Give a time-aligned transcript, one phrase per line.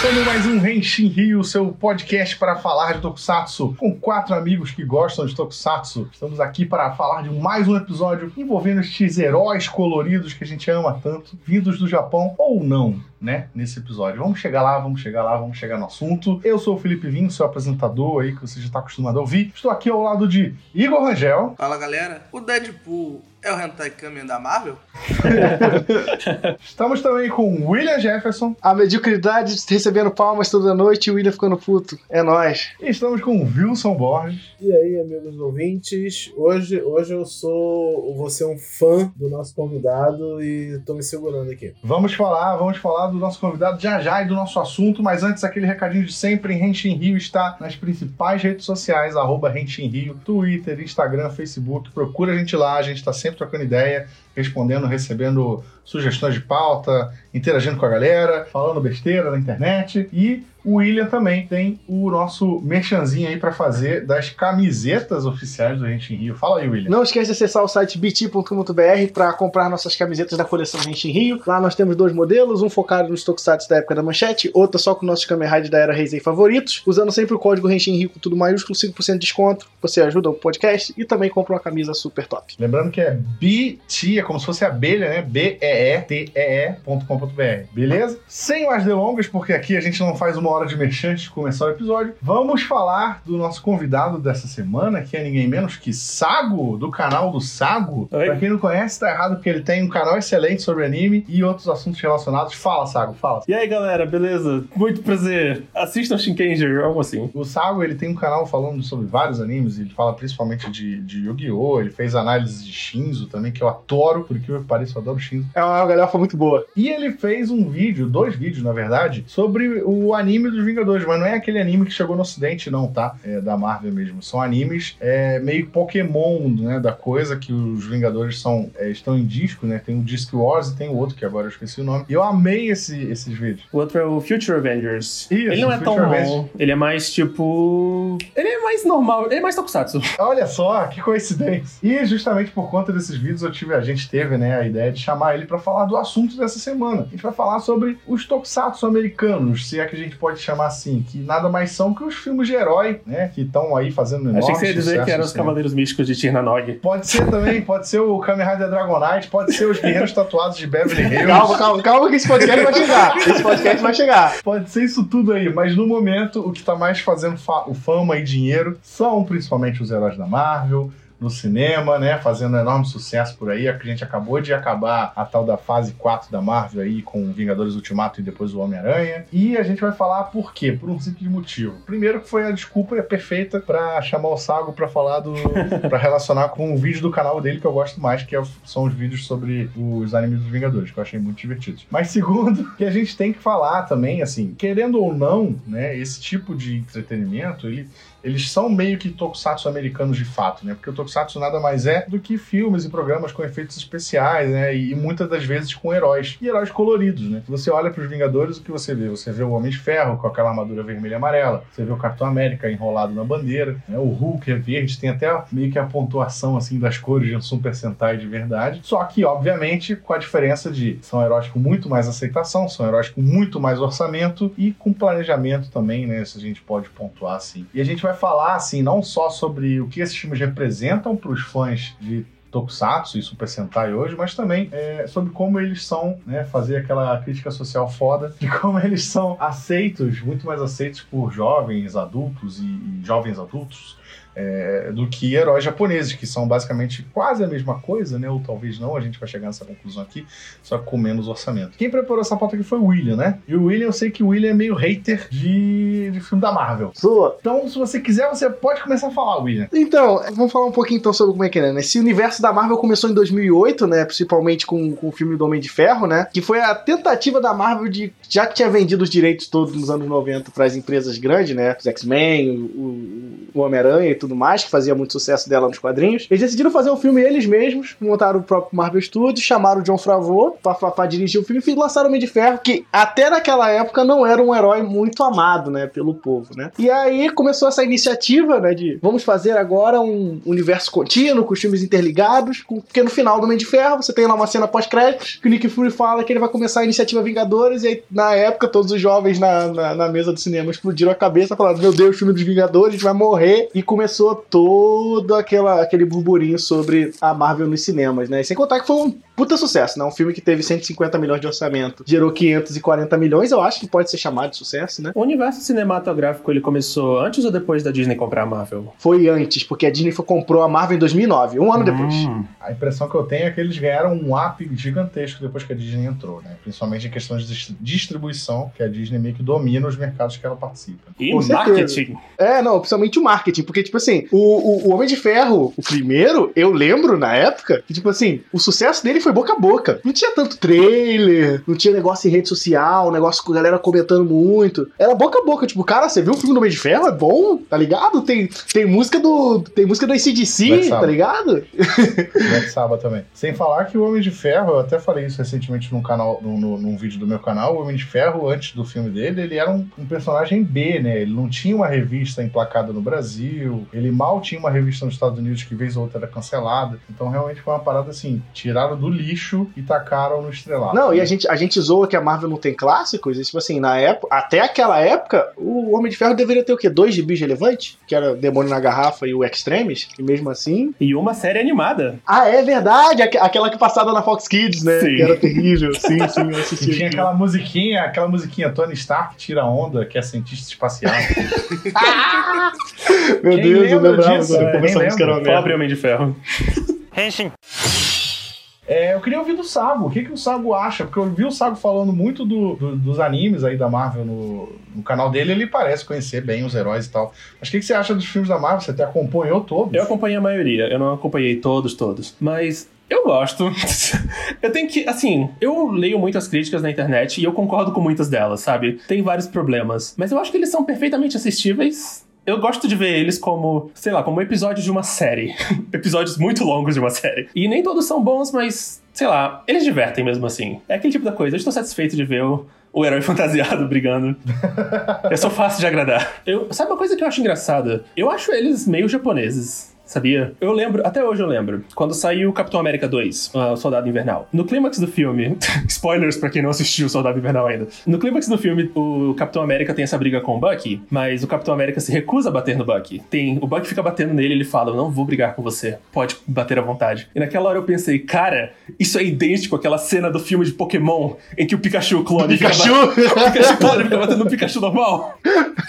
[0.00, 4.84] começando mais um Henshin Rio, seu podcast para falar de Tokusatsu, com quatro amigos que
[4.84, 6.08] gostam de Tokusatsu.
[6.12, 10.70] Estamos aqui para falar de mais um episódio envolvendo estes heróis coloridos que a gente
[10.70, 13.48] ama tanto, vindos do Japão ou não, né?
[13.52, 14.22] Nesse episódio.
[14.22, 16.40] Vamos chegar lá, vamos chegar lá, vamos chegar no assunto.
[16.44, 19.50] Eu sou o Felipe Vinho, seu apresentador aí, que você já está acostumado a ouvir.
[19.52, 21.54] Estou aqui ao lado de Igor Rangel.
[21.58, 24.76] Fala galera, o Deadpool é o Hentai Kamen da Marvel?
[26.60, 28.54] Estamos também com William Jefferson.
[28.60, 31.98] A mediocridade recebendo palmas toda noite e o William ficando puto.
[32.08, 32.72] É nóis.
[32.80, 34.40] E estamos com Wilson Borges.
[34.60, 38.14] E aí, amigos ouvintes, hoje, hoje eu sou.
[38.16, 41.74] Vou ser um fã do nosso convidado e tô me segurando aqui.
[41.82, 45.44] Vamos falar, vamos falar do nosso convidado já já e do nosso assunto, mas antes
[45.44, 50.80] aquele recadinho de sempre, Renshin Rio está nas principais redes sociais, arroba Renshin Rio, Twitter,
[50.80, 56.34] Instagram, Facebook, procura a gente lá, a gente está sempre trocando ideia, respondendo, recebendo sugestões
[56.34, 61.80] de pauta, interagindo com a galera, falando besteira na internet e o William também tem
[61.88, 66.34] o nosso merchanzinho aí para fazer das camisetas oficiais do Gente em Rio.
[66.34, 66.90] Fala aí, William.
[66.90, 71.12] Não esquece de acessar o site bt.com.br para comprar nossas camisetas da coleção Gente em
[71.12, 71.40] Rio.
[71.46, 74.94] Lá nós temos dois modelos, um focado nos tokusatsu da época da manchete, outro só
[74.94, 76.82] com nossos Kamen da era Heisei favoritos.
[76.84, 79.66] Usando sempre o código Renshin Rio com tudo maiúsculo, 5% de desconto.
[79.80, 82.54] Você ajuda o podcast e também compra uma camisa super top.
[82.58, 85.22] Lembrando que é BT, é como se fosse abelha, né?
[85.22, 87.72] B-E-E-T-E-E.com.br.
[87.72, 88.20] Beleza?
[88.28, 91.30] Sem mais delongas, porque aqui a gente não faz uma hora de merchan antes de
[91.30, 92.14] começar o episódio.
[92.20, 97.32] Vamos falar do nosso convidado dessa semana, que é ninguém menos que Sago, do canal
[97.32, 98.06] do Sago.
[98.12, 98.26] Oi.
[98.26, 101.42] Pra quem não conhece, tá errado, porque ele tem um canal excelente sobre anime e
[101.42, 102.52] outros assuntos relacionados.
[102.52, 103.42] Fala, Sago, fala.
[103.48, 104.62] E aí, galera, beleza?
[104.76, 105.62] Muito prazer.
[105.74, 107.30] Assistam Shinkenger, algo assim.
[107.32, 111.24] O Sago, ele tem um canal falando sobre vários animes, ele fala principalmente de, de
[111.24, 115.02] Yu-Gi-Oh!, ele fez análise de Shinzo também, que eu adoro, por que eu pareço, eu
[115.02, 115.46] adoro Shinzo.
[115.54, 116.64] É uma galhofa muito boa.
[116.76, 121.18] E ele fez um vídeo, dois vídeos na verdade, sobre o anime dos Vingadores, mas
[121.18, 123.16] não é aquele anime que chegou no ocidente não, tá?
[123.24, 124.22] É da Marvel mesmo.
[124.22, 129.24] São animes é, meio Pokémon, né, da coisa, que os Vingadores são, é, estão em
[129.24, 129.80] disco, né?
[129.84, 132.04] Tem o Disc Wars e tem o outro, que agora eu esqueci o nome.
[132.08, 133.66] E eu amei esse, esses vídeos.
[133.72, 135.28] O outro é o Future Avengers.
[135.30, 136.14] Isso, ele não é tão Future.
[136.14, 136.50] Avengers.
[136.58, 138.18] Ele é mais tipo.
[138.34, 139.26] Ele é mais normal.
[139.26, 140.00] Ele é mais tokusatsu.
[140.18, 141.78] Olha só, que coincidência.
[141.82, 145.00] E justamente por conta desses vídeos eu tive, a gente teve, né, a ideia de
[145.00, 147.02] chamar ele pra falar do assunto dessa semana.
[147.02, 150.66] A gente vai falar sobre os tokusatsu americanos, se é que a gente pode chamar
[150.66, 154.28] assim, que nada mais são que os filmes de herói, né, que estão aí fazendo
[154.30, 155.32] enorme Achei que você ia dizer que eram os.
[155.32, 156.72] Cavaleiros Místicos de Tirnanog.
[156.74, 160.66] Pode ser também, pode ser o Kamen Rider Dragonite, pode ser os guerreiros tatuados de
[160.66, 161.26] Beverly Hills.
[161.26, 163.16] Calma, calma, calma que esse podcast vai chegar.
[163.18, 164.42] Esse podcast vai chegar.
[164.42, 167.74] Pode ser isso tudo aí, mas no momento o que tá mais fazendo fa- o
[167.74, 170.90] fama e dinheiro são principalmente os heróis da Marvel.
[171.20, 172.18] No cinema, né?
[172.18, 173.68] Fazendo enorme sucesso por aí.
[173.68, 177.74] A gente acabou de acabar a tal da fase 4 da Marvel aí, com Vingadores
[177.74, 179.26] Ultimato e depois o Homem-Aranha.
[179.32, 180.72] E a gente vai falar por quê?
[180.72, 181.74] Por um simples motivo.
[181.86, 185.34] Primeiro que foi a desculpa perfeita pra chamar o Sago pra falar do.
[185.88, 188.84] pra relacionar com o vídeo do canal dele que eu gosto mais, que é são
[188.84, 191.86] os vídeos sobre os animes dos Vingadores, que eu achei muito divertidos.
[191.90, 196.20] Mas segundo, que a gente tem que falar também, assim, querendo ou não, né, esse
[196.20, 197.88] tipo de entretenimento, ele,
[198.22, 200.74] eles são meio que tokusatsu americanos de fato, né?
[200.74, 204.76] Porque o tokusatsu nada mais é do que filmes e programas com efeitos especiais, né?
[204.76, 206.36] E, muitas das vezes com heróis.
[206.40, 207.42] E heróis coloridos, né?
[207.48, 209.08] Você olha pros Vingadores, o que você vê?
[209.08, 211.64] Você vê o Homem de Ferro com aquela armadura vermelha e amarela.
[211.70, 213.76] Você vê o Capitão América enrolado na bandeira.
[213.88, 213.98] Né?
[213.98, 217.40] O Hulk é verde, tem até meio que a pontuação assim das cores de um
[217.40, 218.80] Super Sentai de verdade.
[218.82, 223.08] Só que, obviamente, com a diferença de são heróis com muito mais aceitação, são heróis
[223.08, 226.24] com muito mais orçamento e com planejamento também, né?
[226.24, 227.66] Se a gente pode pontuar assim.
[227.72, 231.30] E a gente vai falar, assim, não só sobre o que esses filmes representam para
[231.30, 236.18] os fãs de Tokusatsu e Super Sentai hoje, mas também é, sobre como eles são,
[236.26, 241.32] né, fazer aquela crítica social foda de como eles são aceitos, muito mais aceitos por
[241.32, 243.98] jovens adultos e, e jovens adultos
[244.40, 248.30] é, do que heróis japoneses, que são basicamente quase a mesma coisa, né?
[248.30, 250.24] Ou talvez não, a gente vai chegar nessa conclusão aqui,
[250.62, 251.72] só com menos orçamento.
[251.76, 253.38] Quem preparou essa pauta aqui foi o William, né?
[253.48, 256.52] E o William, eu sei que o William é meio hater de, de filme da
[256.52, 256.92] Marvel.
[256.94, 257.36] Sua.
[257.40, 259.68] Então, se você quiser, você pode começar a falar, William.
[259.72, 261.80] Então, vamos falar um pouquinho então sobre como é que é, né?
[261.80, 264.04] Esse universo da Marvel começou em 2008, né?
[264.04, 266.28] Principalmente com, com o filme do Homem de Ferro, né?
[266.32, 269.90] Que foi a tentativa da Marvel de, já que tinha vendido os direitos todos nos
[269.90, 271.76] anos 90 para as empresas grandes, né?
[271.78, 275.78] Os X-Men, o, o- o Homem-Aranha e tudo mais, que fazia muito sucesso dela nos
[275.78, 276.26] quadrinhos.
[276.30, 279.98] Eles decidiram fazer um filme eles mesmos, montaram o próprio Marvel Studios, chamaram o John
[279.98, 284.04] Favreau pra dirigir o filme e lançaram o Homem de Ferro, que até naquela época
[284.04, 286.70] não era um herói muito amado, né, pelo povo, né?
[286.78, 291.60] E aí começou essa iniciativa, né, de vamos fazer agora um universo contínuo, com os
[291.60, 294.66] filmes interligados, com- porque no final do Homem de Ferro você tem lá uma cena
[294.68, 298.02] pós-créditos que o Nick Fury fala que ele vai começar a iniciativa Vingadores, e aí
[298.10, 301.78] na época todos os jovens na, na, na mesa do cinema explodiram a cabeça, falaram:
[301.78, 303.68] Meu Deus, filme dos Vingadores, vai morrer.
[303.74, 308.40] E começou todo aquela, aquele burburinho sobre a Marvel nos cinemas, né?
[308.40, 310.04] E sem contar que foi um puta sucesso, né?
[310.04, 314.10] Um filme que teve 150 milhões de orçamento, gerou 540 milhões, eu acho que pode
[314.10, 315.12] ser chamado de sucesso, né?
[315.14, 318.92] O universo cinematográfico ele começou antes ou depois da Disney comprar a Marvel?
[318.98, 322.12] Foi antes, porque a Disney foi- comprou a Marvel em 2009, um ano depois.
[322.14, 322.44] Hum.
[322.60, 325.76] A impressão que eu tenho é que eles ganharam um up gigantesco depois que a
[325.76, 326.56] Disney entrou, né?
[326.62, 330.44] Principalmente em questões de dis- distribuição, que a Disney meio que domina os mercados que
[330.46, 331.12] ela participa.
[331.18, 331.72] E Com certeza.
[331.72, 332.16] marketing.
[332.36, 335.82] É, não, principalmente o marketing, porque, tipo assim, o, o, o Homem de Ferro, o
[335.82, 340.00] primeiro, eu lembro na época, que, tipo assim, o sucesso dele foi boca a boca.
[340.04, 344.24] Não tinha tanto trailer, não tinha negócio em rede social, negócio com a galera comentando
[344.24, 344.88] muito.
[344.98, 347.06] Era boca a boca, tipo, cara, você viu o filme do Homem de Ferro?
[347.06, 348.22] É bom, tá ligado?
[348.22, 349.60] Tem, tem música do.
[349.60, 351.64] Tem música do ACDC, tá ligado?
[352.34, 353.24] Black Sabbath também.
[353.32, 356.58] Sem falar que o Homem de Ferro, eu até falei isso recentemente num canal, num,
[356.58, 359.56] num- num vídeo do meu canal, o Homem de Ferro, antes do filme dele, ele
[359.56, 361.22] era um, um personagem B, né?
[361.22, 365.38] Ele não tinha uma revista emplacada no Brasil, ele mal tinha uma revista nos Estados
[365.38, 366.98] Unidos que vez ou outra era cancelada.
[367.10, 370.94] Então realmente foi uma parada assim, tiraram do lixo e tacaram no estrelado.
[370.94, 373.58] Não, e a gente, a gente zoa que a Marvel não tem clássicos, e tipo
[373.58, 376.88] assim, na época, até aquela época, o Homem de Ferro deveria ter o quê?
[376.88, 377.98] Dois gibis relevantes?
[378.06, 380.94] Que era Demônio na Garrafa e o Extremes, e mesmo assim.
[381.00, 382.18] E uma série animada.
[382.26, 383.22] Ah, é verdade!
[383.22, 385.00] aque- Aquela que passava na Fox Kids, né?
[385.00, 385.16] Sim.
[385.16, 385.94] Que era terrível.
[385.94, 386.90] Sim, sim, eu E assisti.
[386.94, 391.12] tinha aquela musiquinha, aquela musiquinha Tony Stark tira onda, que é cientista espacial.
[393.42, 394.52] Meu Quem Deus, eu lembra lembrava disso?
[394.58, 395.74] quando essa música era uma Pobre.
[395.74, 396.36] Homem de Ferro.
[398.86, 400.06] É, eu queria ouvir do Sago.
[400.06, 401.04] O que, que o Sago acha?
[401.04, 404.72] Porque eu vi o Sago falando muito do- do- dos animes aí da Marvel no,
[404.96, 405.52] no canal dele.
[405.52, 407.34] Ele parece conhecer bem os heróis e tal.
[407.60, 408.80] Mas o que, que você acha dos filmes da Marvel?
[408.80, 409.92] Você até acompanhou todos?
[409.92, 412.34] Eu acompanhei a maioria, eu não acompanhei todos, todos.
[412.40, 413.70] Mas eu gosto.
[414.62, 418.30] eu tenho que, assim, eu leio muitas críticas na internet e eu concordo com muitas
[418.30, 419.00] delas, sabe?
[419.06, 420.14] Tem vários problemas.
[420.16, 422.26] Mas eu acho que eles são perfeitamente assistíveis.
[422.48, 425.54] Eu gosto de ver eles como, sei lá, como episódios de uma série.
[425.92, 427.46] Episódios muito longos de uma série.
[427.54, 430.80] E nem todos são bons, mas, sei lá, eles divertem mesmo assim.
[430.88, 431.56] É aquele tipo da coisa.
[431.56, 434.34] Eu estou satisfeito de ver o, o herói fantasiado brigando.
[435.30, 436.40] Eu sou fácil de agradar.
[436.46, 438.06] Eu, sabe uma coisa que eu acho engraçada?
[438.16, 439.94] Eu acho eles meio japoneses.
[440.08, 440.54] Sabia?
[440.58, 444.48] Eu lembro, até hoje eu lembro, quando saiu Capitão América 2, ah, o Soldado Invernal.
[444.50, 445.54] No clímax do filme,
[445.86, 447.88] spoilers pra quem não assistiu o Soldado Invernal ainda.
[448.06, 451.46] No clímax do filme, o Capitão América tem essa briga com o Bucky, mas o
[451.46, 453.20] Capitão América se recusa a bater no Bucky.
[453.28, 455.98] Tem, o Bucky fica batendo nele e ele fala: Eu não vou brigar com você,
[456.10, 457.28] pode bater à vontade.
[457.34, 461.34] E naquela hora eu pensei, cara, isso é idêntico àquela cena do filme de Pokémon
[461.58, 462.92] em que o Pikachu clone fica Pikachu!
[462.94, 465.38] ba- o Pikachu clone fica batendo no Pikachu normal.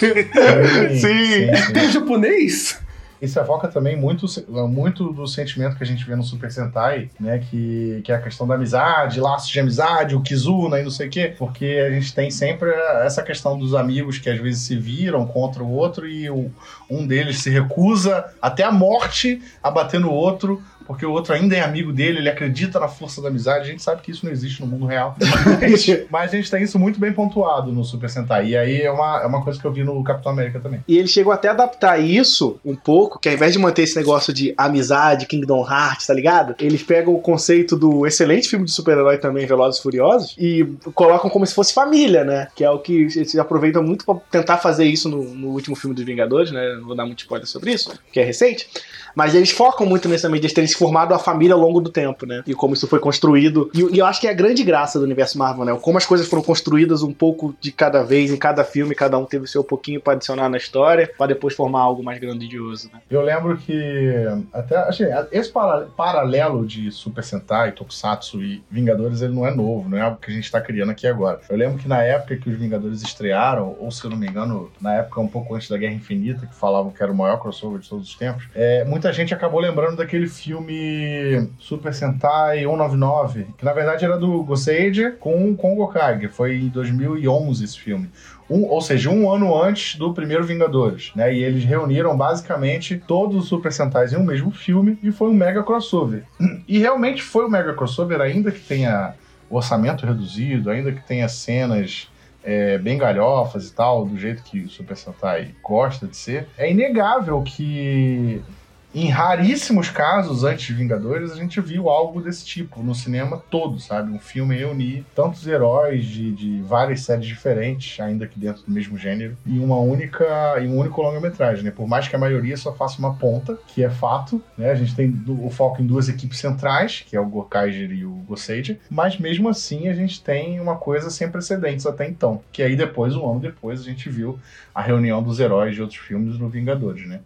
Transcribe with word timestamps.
Sim. 0.99 1.73
Tem 1.73 1.89
japonês? 1.89 2.79
Isso 3.21 3.37
evoca 3.39 3.67
também 3.67 3.95
muito, 3.97 4.25
muito 4.69 5.11
do 5.11 5.27
sentimento 5.27 5.75
que 5.75 5.83
a 5.83 5.85
gente 5.87 6.05
vê 6.05 6.15
no 6.15 6.23
Super 6.23 6.51
Sentai, 6.51 7.09
né? 7.19 7.39
Que, 7.49 8.01
que 8.03 8.11
é 8.11 8.15
a 8.15 8.21
questão 8.21 8.47
da 8.47 8.55
amizade, 8.55 9.19
laços 9.19 9.49
de 9.49 9.59
amizade, 9.59 10.15
o 10.15 10.21
Kizuna 10.21 10.79
e 10.79 10.83
não 10.83 10.91
sei 10.91 11.07
o 11.07 11.09
quê. 11.09 11.33
Porque 11.37 11.83
a 11.85 11.89
gente 11.91 12.13
tem 12.13 12.31
sempre 12.31 12.69
essa 13.03 13.21
questão 13.21 13.57
dos 13.57 13.75
amigos 13.75 14.17
que 14.19 14.29
às 14.29 14.39
vezes 14.39 14.61
se 14.61 14.75
viram 14.75 15.25
contra 15.25 15.63
o 15.63 15.71
outro 15.71 16.07
e 16.07 16.29
o- 16.29 16.49
um 16.89 17.05
deles 17.05 17.39
se 17.39 17.49
recusa 17.49 18.25
até 18.41 18.63
a 18.63 18.71
morte 18.71 19.41
a 19.61 19.69
bater 19.69 19.99
no 19.99 20.11
outro. 20.11 20.61
Porque 20.87 21.05
o 21.05 21.11
outro 21.11 21.35
ainda 21.35 21.55
é 21.55 21.61
amigo 21.61 21.93
dele, 21.93 22.17
ele 22.17 22.29
acredita 22.29 22.79
na 22.79 22.87
força 22.87 23.21
da 23.21 23.27
amizade. 23.27 23.59
A 23.61 23.71
gente 23.71 23.83
sabe 23.83 24.01
que 24.01 24.09
isso 24.09 24.25
não 24.25 24.31
existe 24.31 24.59
no 24.61 24.65
mundo 24.65 24.87
real. 24.87 25.15
Mas, 26.09 26.33
a 26.33 26.35
gente 26.35 26.49
tem 26.49 26.63
isso 26.63 26.79
muito 26.79 26.99
bem 26.99 27.13
pontuado 27.13 27.71
no 27.71 27.83
Super 27.83 28.09
Sentai. 28.09 28.47
E 28.47 28.57
aí 28.57 28.81
é 28.81 28.91
uma, 28.91 29.21
é 29.21 29.25
uma 29.27 29.43
coisa 29.43 29.59
que 29.59 29.65
eu 29.65 29.71
vi 29.71 29.83
no 29.83 30.03
Capitão 30.03 30.31
América 30.31 30.59
também. 30.59 30.83
E 30.87 30.97
ele 30.97 31.07
chegou 31.07 31.31
até 31.31 31.47
a 31.47 31.51
adaptar 31.51 31.99
isso 31.99 32.59
um 32.65 32.75
pouco, 32.75 33.08
que 33.17 33.29
ao 33.29 33.35
invés 33.35 33.53
de 33.53 33.59
manter 33.59 33.83
esse 33.83 33.95
negócio 33.95 34.33
de 34.33 34.53
amizade, 34.57 35.25
Kingdom 35.25 35.65
Hearts, 35.67 36.07
tá 36.07 36.13
ligado? 36.13 36.55
Eles 36.59 36.83
pegam 36.83 37.13
o 37.13 37.21
conceito 37.21 37.75
do 37.75 38.05
excelente 38.05 38.49
filme 38.49 38.65
de 38.65 38.71
super-herói 38.71 39.17
também, 39.17 39.45
Velozes 39.45 39.79
e 39.79 39.83
Furiosos, 39.83 40.35
e 40.37 40.65
colocam 40.93 41.29
como 41.29 41.45
se 41.45 41.53
fosse 41.53 41.73
família, 41.73 42.23
né? 42.23 42.47
Que 42.55 42.63
é 42.63 42.69
o 42.69 42.79
que 42.79 42.93
eles 43.15 43.35
aproveitam 43.37 43.81
muito 43.81 44.05
pra 44.05 44.15
tentar 44.29 44.57
fazer 44.57 44.85
isso 44.85 45.07
no, 45.07 45.23
no 45.23 45.47
último 45.49 45.75
filme 45.75 45.95
dos 45.95 46.03
Vingadores, 46.03 46.51
né? 46.51 46.75
Não 46.75 46.85
vou 46.85 46.95
dar 46.95 47.05
muito 47.05 47.19
spoiler 47.19 47.47
sobre 47.47 47.71
isso, 47.71 47.91
que 48.11 48.19
é 48.19 48.23
recente. 48.23 48.67
Mas 49.15 49.35
eles 49.35 49.51
focam 49.51 49.85
muito 49.85 50.03
também, 50.03 50.19
de 50.39 50.45
eles 50.45 50.53
terem 50.53 50.67
se 50.67 50.75
formado 50.75 51.13
a 51.13 51.19
família 51.19 51.53
ao 51.53 51.59
longo 51.59 51.81
do 51.81 51.89
tempo, 51.89 52.25
né? 52.25 52.43
E 52.45 52.53
como 52.53 52.73
isso 52.73 52.87
foi 52.87 52.99
construído. 52.99 53.69
E, 53.73 53.95
e 53.95 53.99
eu 53.99 54.05
acho 54.05 54.21
que 54.21 54.27
é 54.27 54.31
a 54.31 54.33
grande 54.33 54.63
graça 54.63 54.99
do 54.99 55.05
universo 55.05 55.37
Marvel, 55.37 55.65
né? 55.65 55.77
Como 55.81 55.97
as 55.97 56.05
coisas 56.05 56.27
foram 56.27 56.43
construídas 56.43 57.03
um 57.03 57.13
pouco 57.13 57.55
de 57.59 57.71
cada 57.71 58.03
vez, 58.03 58.31
em 58.31 58.37
cada 58.37 58.63
filme, 58.63 58.95
cada 58.95 59.17
um 59.17 59.25
teve 59.25 59.45
o 59.45 59.47
seu 59.47 59.63
pouquinho 59.63 59.99
pra 60.01 60.13
adicionar 60.13 60.49
na 60.49 60.57
história, 60.57 61.11
pra 61.17 61.27
depois 61.27 61.55
formar 61.55 61.81
algo 61.81 62.03
mais 62.03 62.19
grandioso, 62.19 62.89
né? 62.93 62.98
Eu 63.09 63.21
lembro 63.21 63.57
que 63.57 64.25
até 64.53 64.77
assim, 64.77 65.03
esse 65.31 65.51
para- 65.51 65.87
paralelo 65.95 66.65
de 66.65 66.91
Super 66.91 67.23
Sentai, 67.23 67.71
Tokusatsu 67.71 68.41
e 68.41 68.63
Vingadores, 68.69 69.21
ele 69.21 69.33
não 69.33 69.45
é 69.45 69.53
novo, 69.53 69.89
não 69.89 69.97
é 69.97 70.01
algo 70.01 70.17
que 70.17 70.31
a 70.31 70.33
gente 70.33 70.45
está 70.45 70.59
criando 70.61 70.91
aqui 70.91 71.07
agora. 71.07 71.39
Eu 71.49 71.57
lembro 71.57 71.77
que 71.77 71.87
na 71.87 72.01
época 72.03 72.35
que 72.37 72.49
os 72.49 72.57
Vingadores 72.57 73.01
estrearam, 73.01 73.75
ou 73.79 73.91
se 73.91 74.03
eu 74.03 74.09
não 74.09 74.17
me 74.17 74.27
engano, 74.27 74.71
na 74.81 74.95
época 74.95 75.19
um 75.21 75.27
pouco 75.27 75.55
antes 75.55 75.69
da 75.69 75.77
Guerra 75.77 75.93
Infinita, 75.93 76.45
que 76.45 76.55
falavam 76.55 76.91
que 76.91 77.01
era 77.01 77.11
o 77.11 77.15
maior 77.15 77.37
crossover 77.37 77.79
de 77.79 77.89
todos 77.89 78.09
os 78.09 78.15
tempos, 78.15 78.47
é, 78.55 78.83
muita 78.85 79.11
gente 79.13 79.33
acabou 79.33 79.59
lembrando 79.59 79.97
daquele 79.97 80.27
filme 80.27 81.49
Super 81.59 81.93
Sentai 81.93 82.59
199, 82.59 83.47
que 83.57 83.65
na 83.65 83.73
verdade 83.73 84.05
era 84.05 84.17
do 84.17 84.43
Goseiger 84.43 85.17
com, 85.17 85.51
o 85.51 85.75
Gokage. 85.75 86.27
Foi 86.29 86.55
em 86.55 86.69
2011 86.69 87.63
esse 87.63 87.79
filme. 87.79 88.09
Um, 88.49 88.65
ou 88.65 88.81
seja, 88.81 89.09
um 89.09 89.31
ano 89.31 89.55
antes 89.61 89.95
do 89.95 90.13
primeiro 90.13 90.43
Vingadores, 90.43 91.11
né? 91.15 91.33
E 91.33 91.43
eles 91.43 91.63
reuniram 91.63 92.17
basicamente 92.17 92.97
todos 92.97 93.37
os 93.37 93.47
Super 93.47 93.71
Sentais 93.71 94.11
em 94.11 94.17
um 94.17 94.23
mesmo 94.23 94.51
filme 94.51 94.97
e 95.03 95.11
foi 95.11 95.29
um 95.29 95.33
mega 95.33 95.61
crossover. 95.63 96.23
E 96.67 96.79
realmente 96.79 97.21
foi 97.21 97.45
um 97.45 97.49
mega 97.49 97.73
crossover, 97.73 98.19
ainda 98.21 98.51
que 98.51 98.59
tenha 98.59 99.13
orçamento 99.49 100.05
reduzido, 100.05 100.69
ainda 100.69 100.91
que 100.91 101.01
tenha 101.07 101.27
cenas 101.27 102.07
é, 102.43 102.77
bem 102.77 102.97
galhofas 102.97 103.67
e 103.67 103.73
tal, 103.73 104.05
do 104.05 104.17
jeito 104.17 104.43
que 104.43 104.61
o 104.61 104.69
Super 104.69 104.95
Sentai 104.95 105.51
gosta 105.63 106.07
de 106.07 106.15
ser, 106.15 106.47
é 106.57 106.71
inegável 106.71 107.41
que 107.41 108.41
em 108.93 109.07
raríssimos 109.09 109.89
casos, 109.89 110.43
antes 110.43 110.65
de 110.65 110.73
Vingadores, 110.73 111.31
a 111.31 111.35
gente 111.35 111.61
viu 111.61 111.89
algo 111.89 112.21
desse 112.21 112.43
tipo 112.43 112.81
no 112.81 112.95
cinema 112.95 113.41
todo, 113.49 113.79
sabe? 113.79 114.11
Um 114.11 114.19
filme 114.19 114.57
reunir 114.57 115.05
tantos 115.15 115.45
heróis 115.45 116.05
de, 116.05 116.31
de 116.31 116.61
várias 116.61 117.01
séries 117.01 117.27
diferentes, 117.27 117.99
ainda 117.99 118.25
que 118.25 118.39
dentro 118.39 118.63
do 118.63 118.71
mesmo 118.71 118.97
gênero, 118.97 119.37
em 119.45 119.59
uma 119.59 119.77
única, 119.77 120.55
em 120.59 120.67
um 120.67 120.77
único 120.77 121.01
longa-metragem, 121.01 121.63
né? 121.63 121.71
Por 121.71 121.87
mais 121.87 122.07
que 122.07 122.15
a 122.15 122.19
maioria 122.19 122.57
só 122.57 122.73
faça 122.73 122.97
uma 122.97 123.13
ponta, 123.13 123.59
que 123.67 123.83
é 123.83 123.89
fato, 123.89 124.41
né? 124.57 124.71
A 124.71 124.75
gente 124.75 124.95
tem 124.95 125.23
o 125.27 125.49
foco 125.51 125.81
em 125.81 125.85
duas 125.85 126.09
equipes 126.09 126.39
centrais, 126.39 127.05
que 127.07 127.15
é 127.15 127.19
o 127.19 127.25
Gokaiger 127.27 127.91
e 127.91 128.05
o 128.05 128.11
Goseiger, 128.27 128.79
mas 128.89 129.19
mesmo 129.19 129.49
assim 129.49 129.87
a 129.87 129.93
gente 129.93 130.23
tem 130.23 130.59
uma 130.59 130.75
coisa 130.75 131.11
sem 131.11 131.29
precedentes 131.29 131.85
até 131.85 132.07
então, 132.07 132.41
que 132.51 132.63
aí 132.63 132.75
depois, 132.75 133.15
um 133.15 133.29
ano 133.29 133.39
depois, 133.39 133.81
a 133.81 133.83
gente 133.83 134.09
viu 134.09 134.39
a 134.73 134.81
reunião 134.81 135.21
dos 135.21 135.39
heróis 135.39 135.75
de 135.75 135.81
outros 135.81 135.99
filmes 135.99 136.39
no 136.39 136.49
Vingadores, 136.49 137.07
né? 137.07 137.19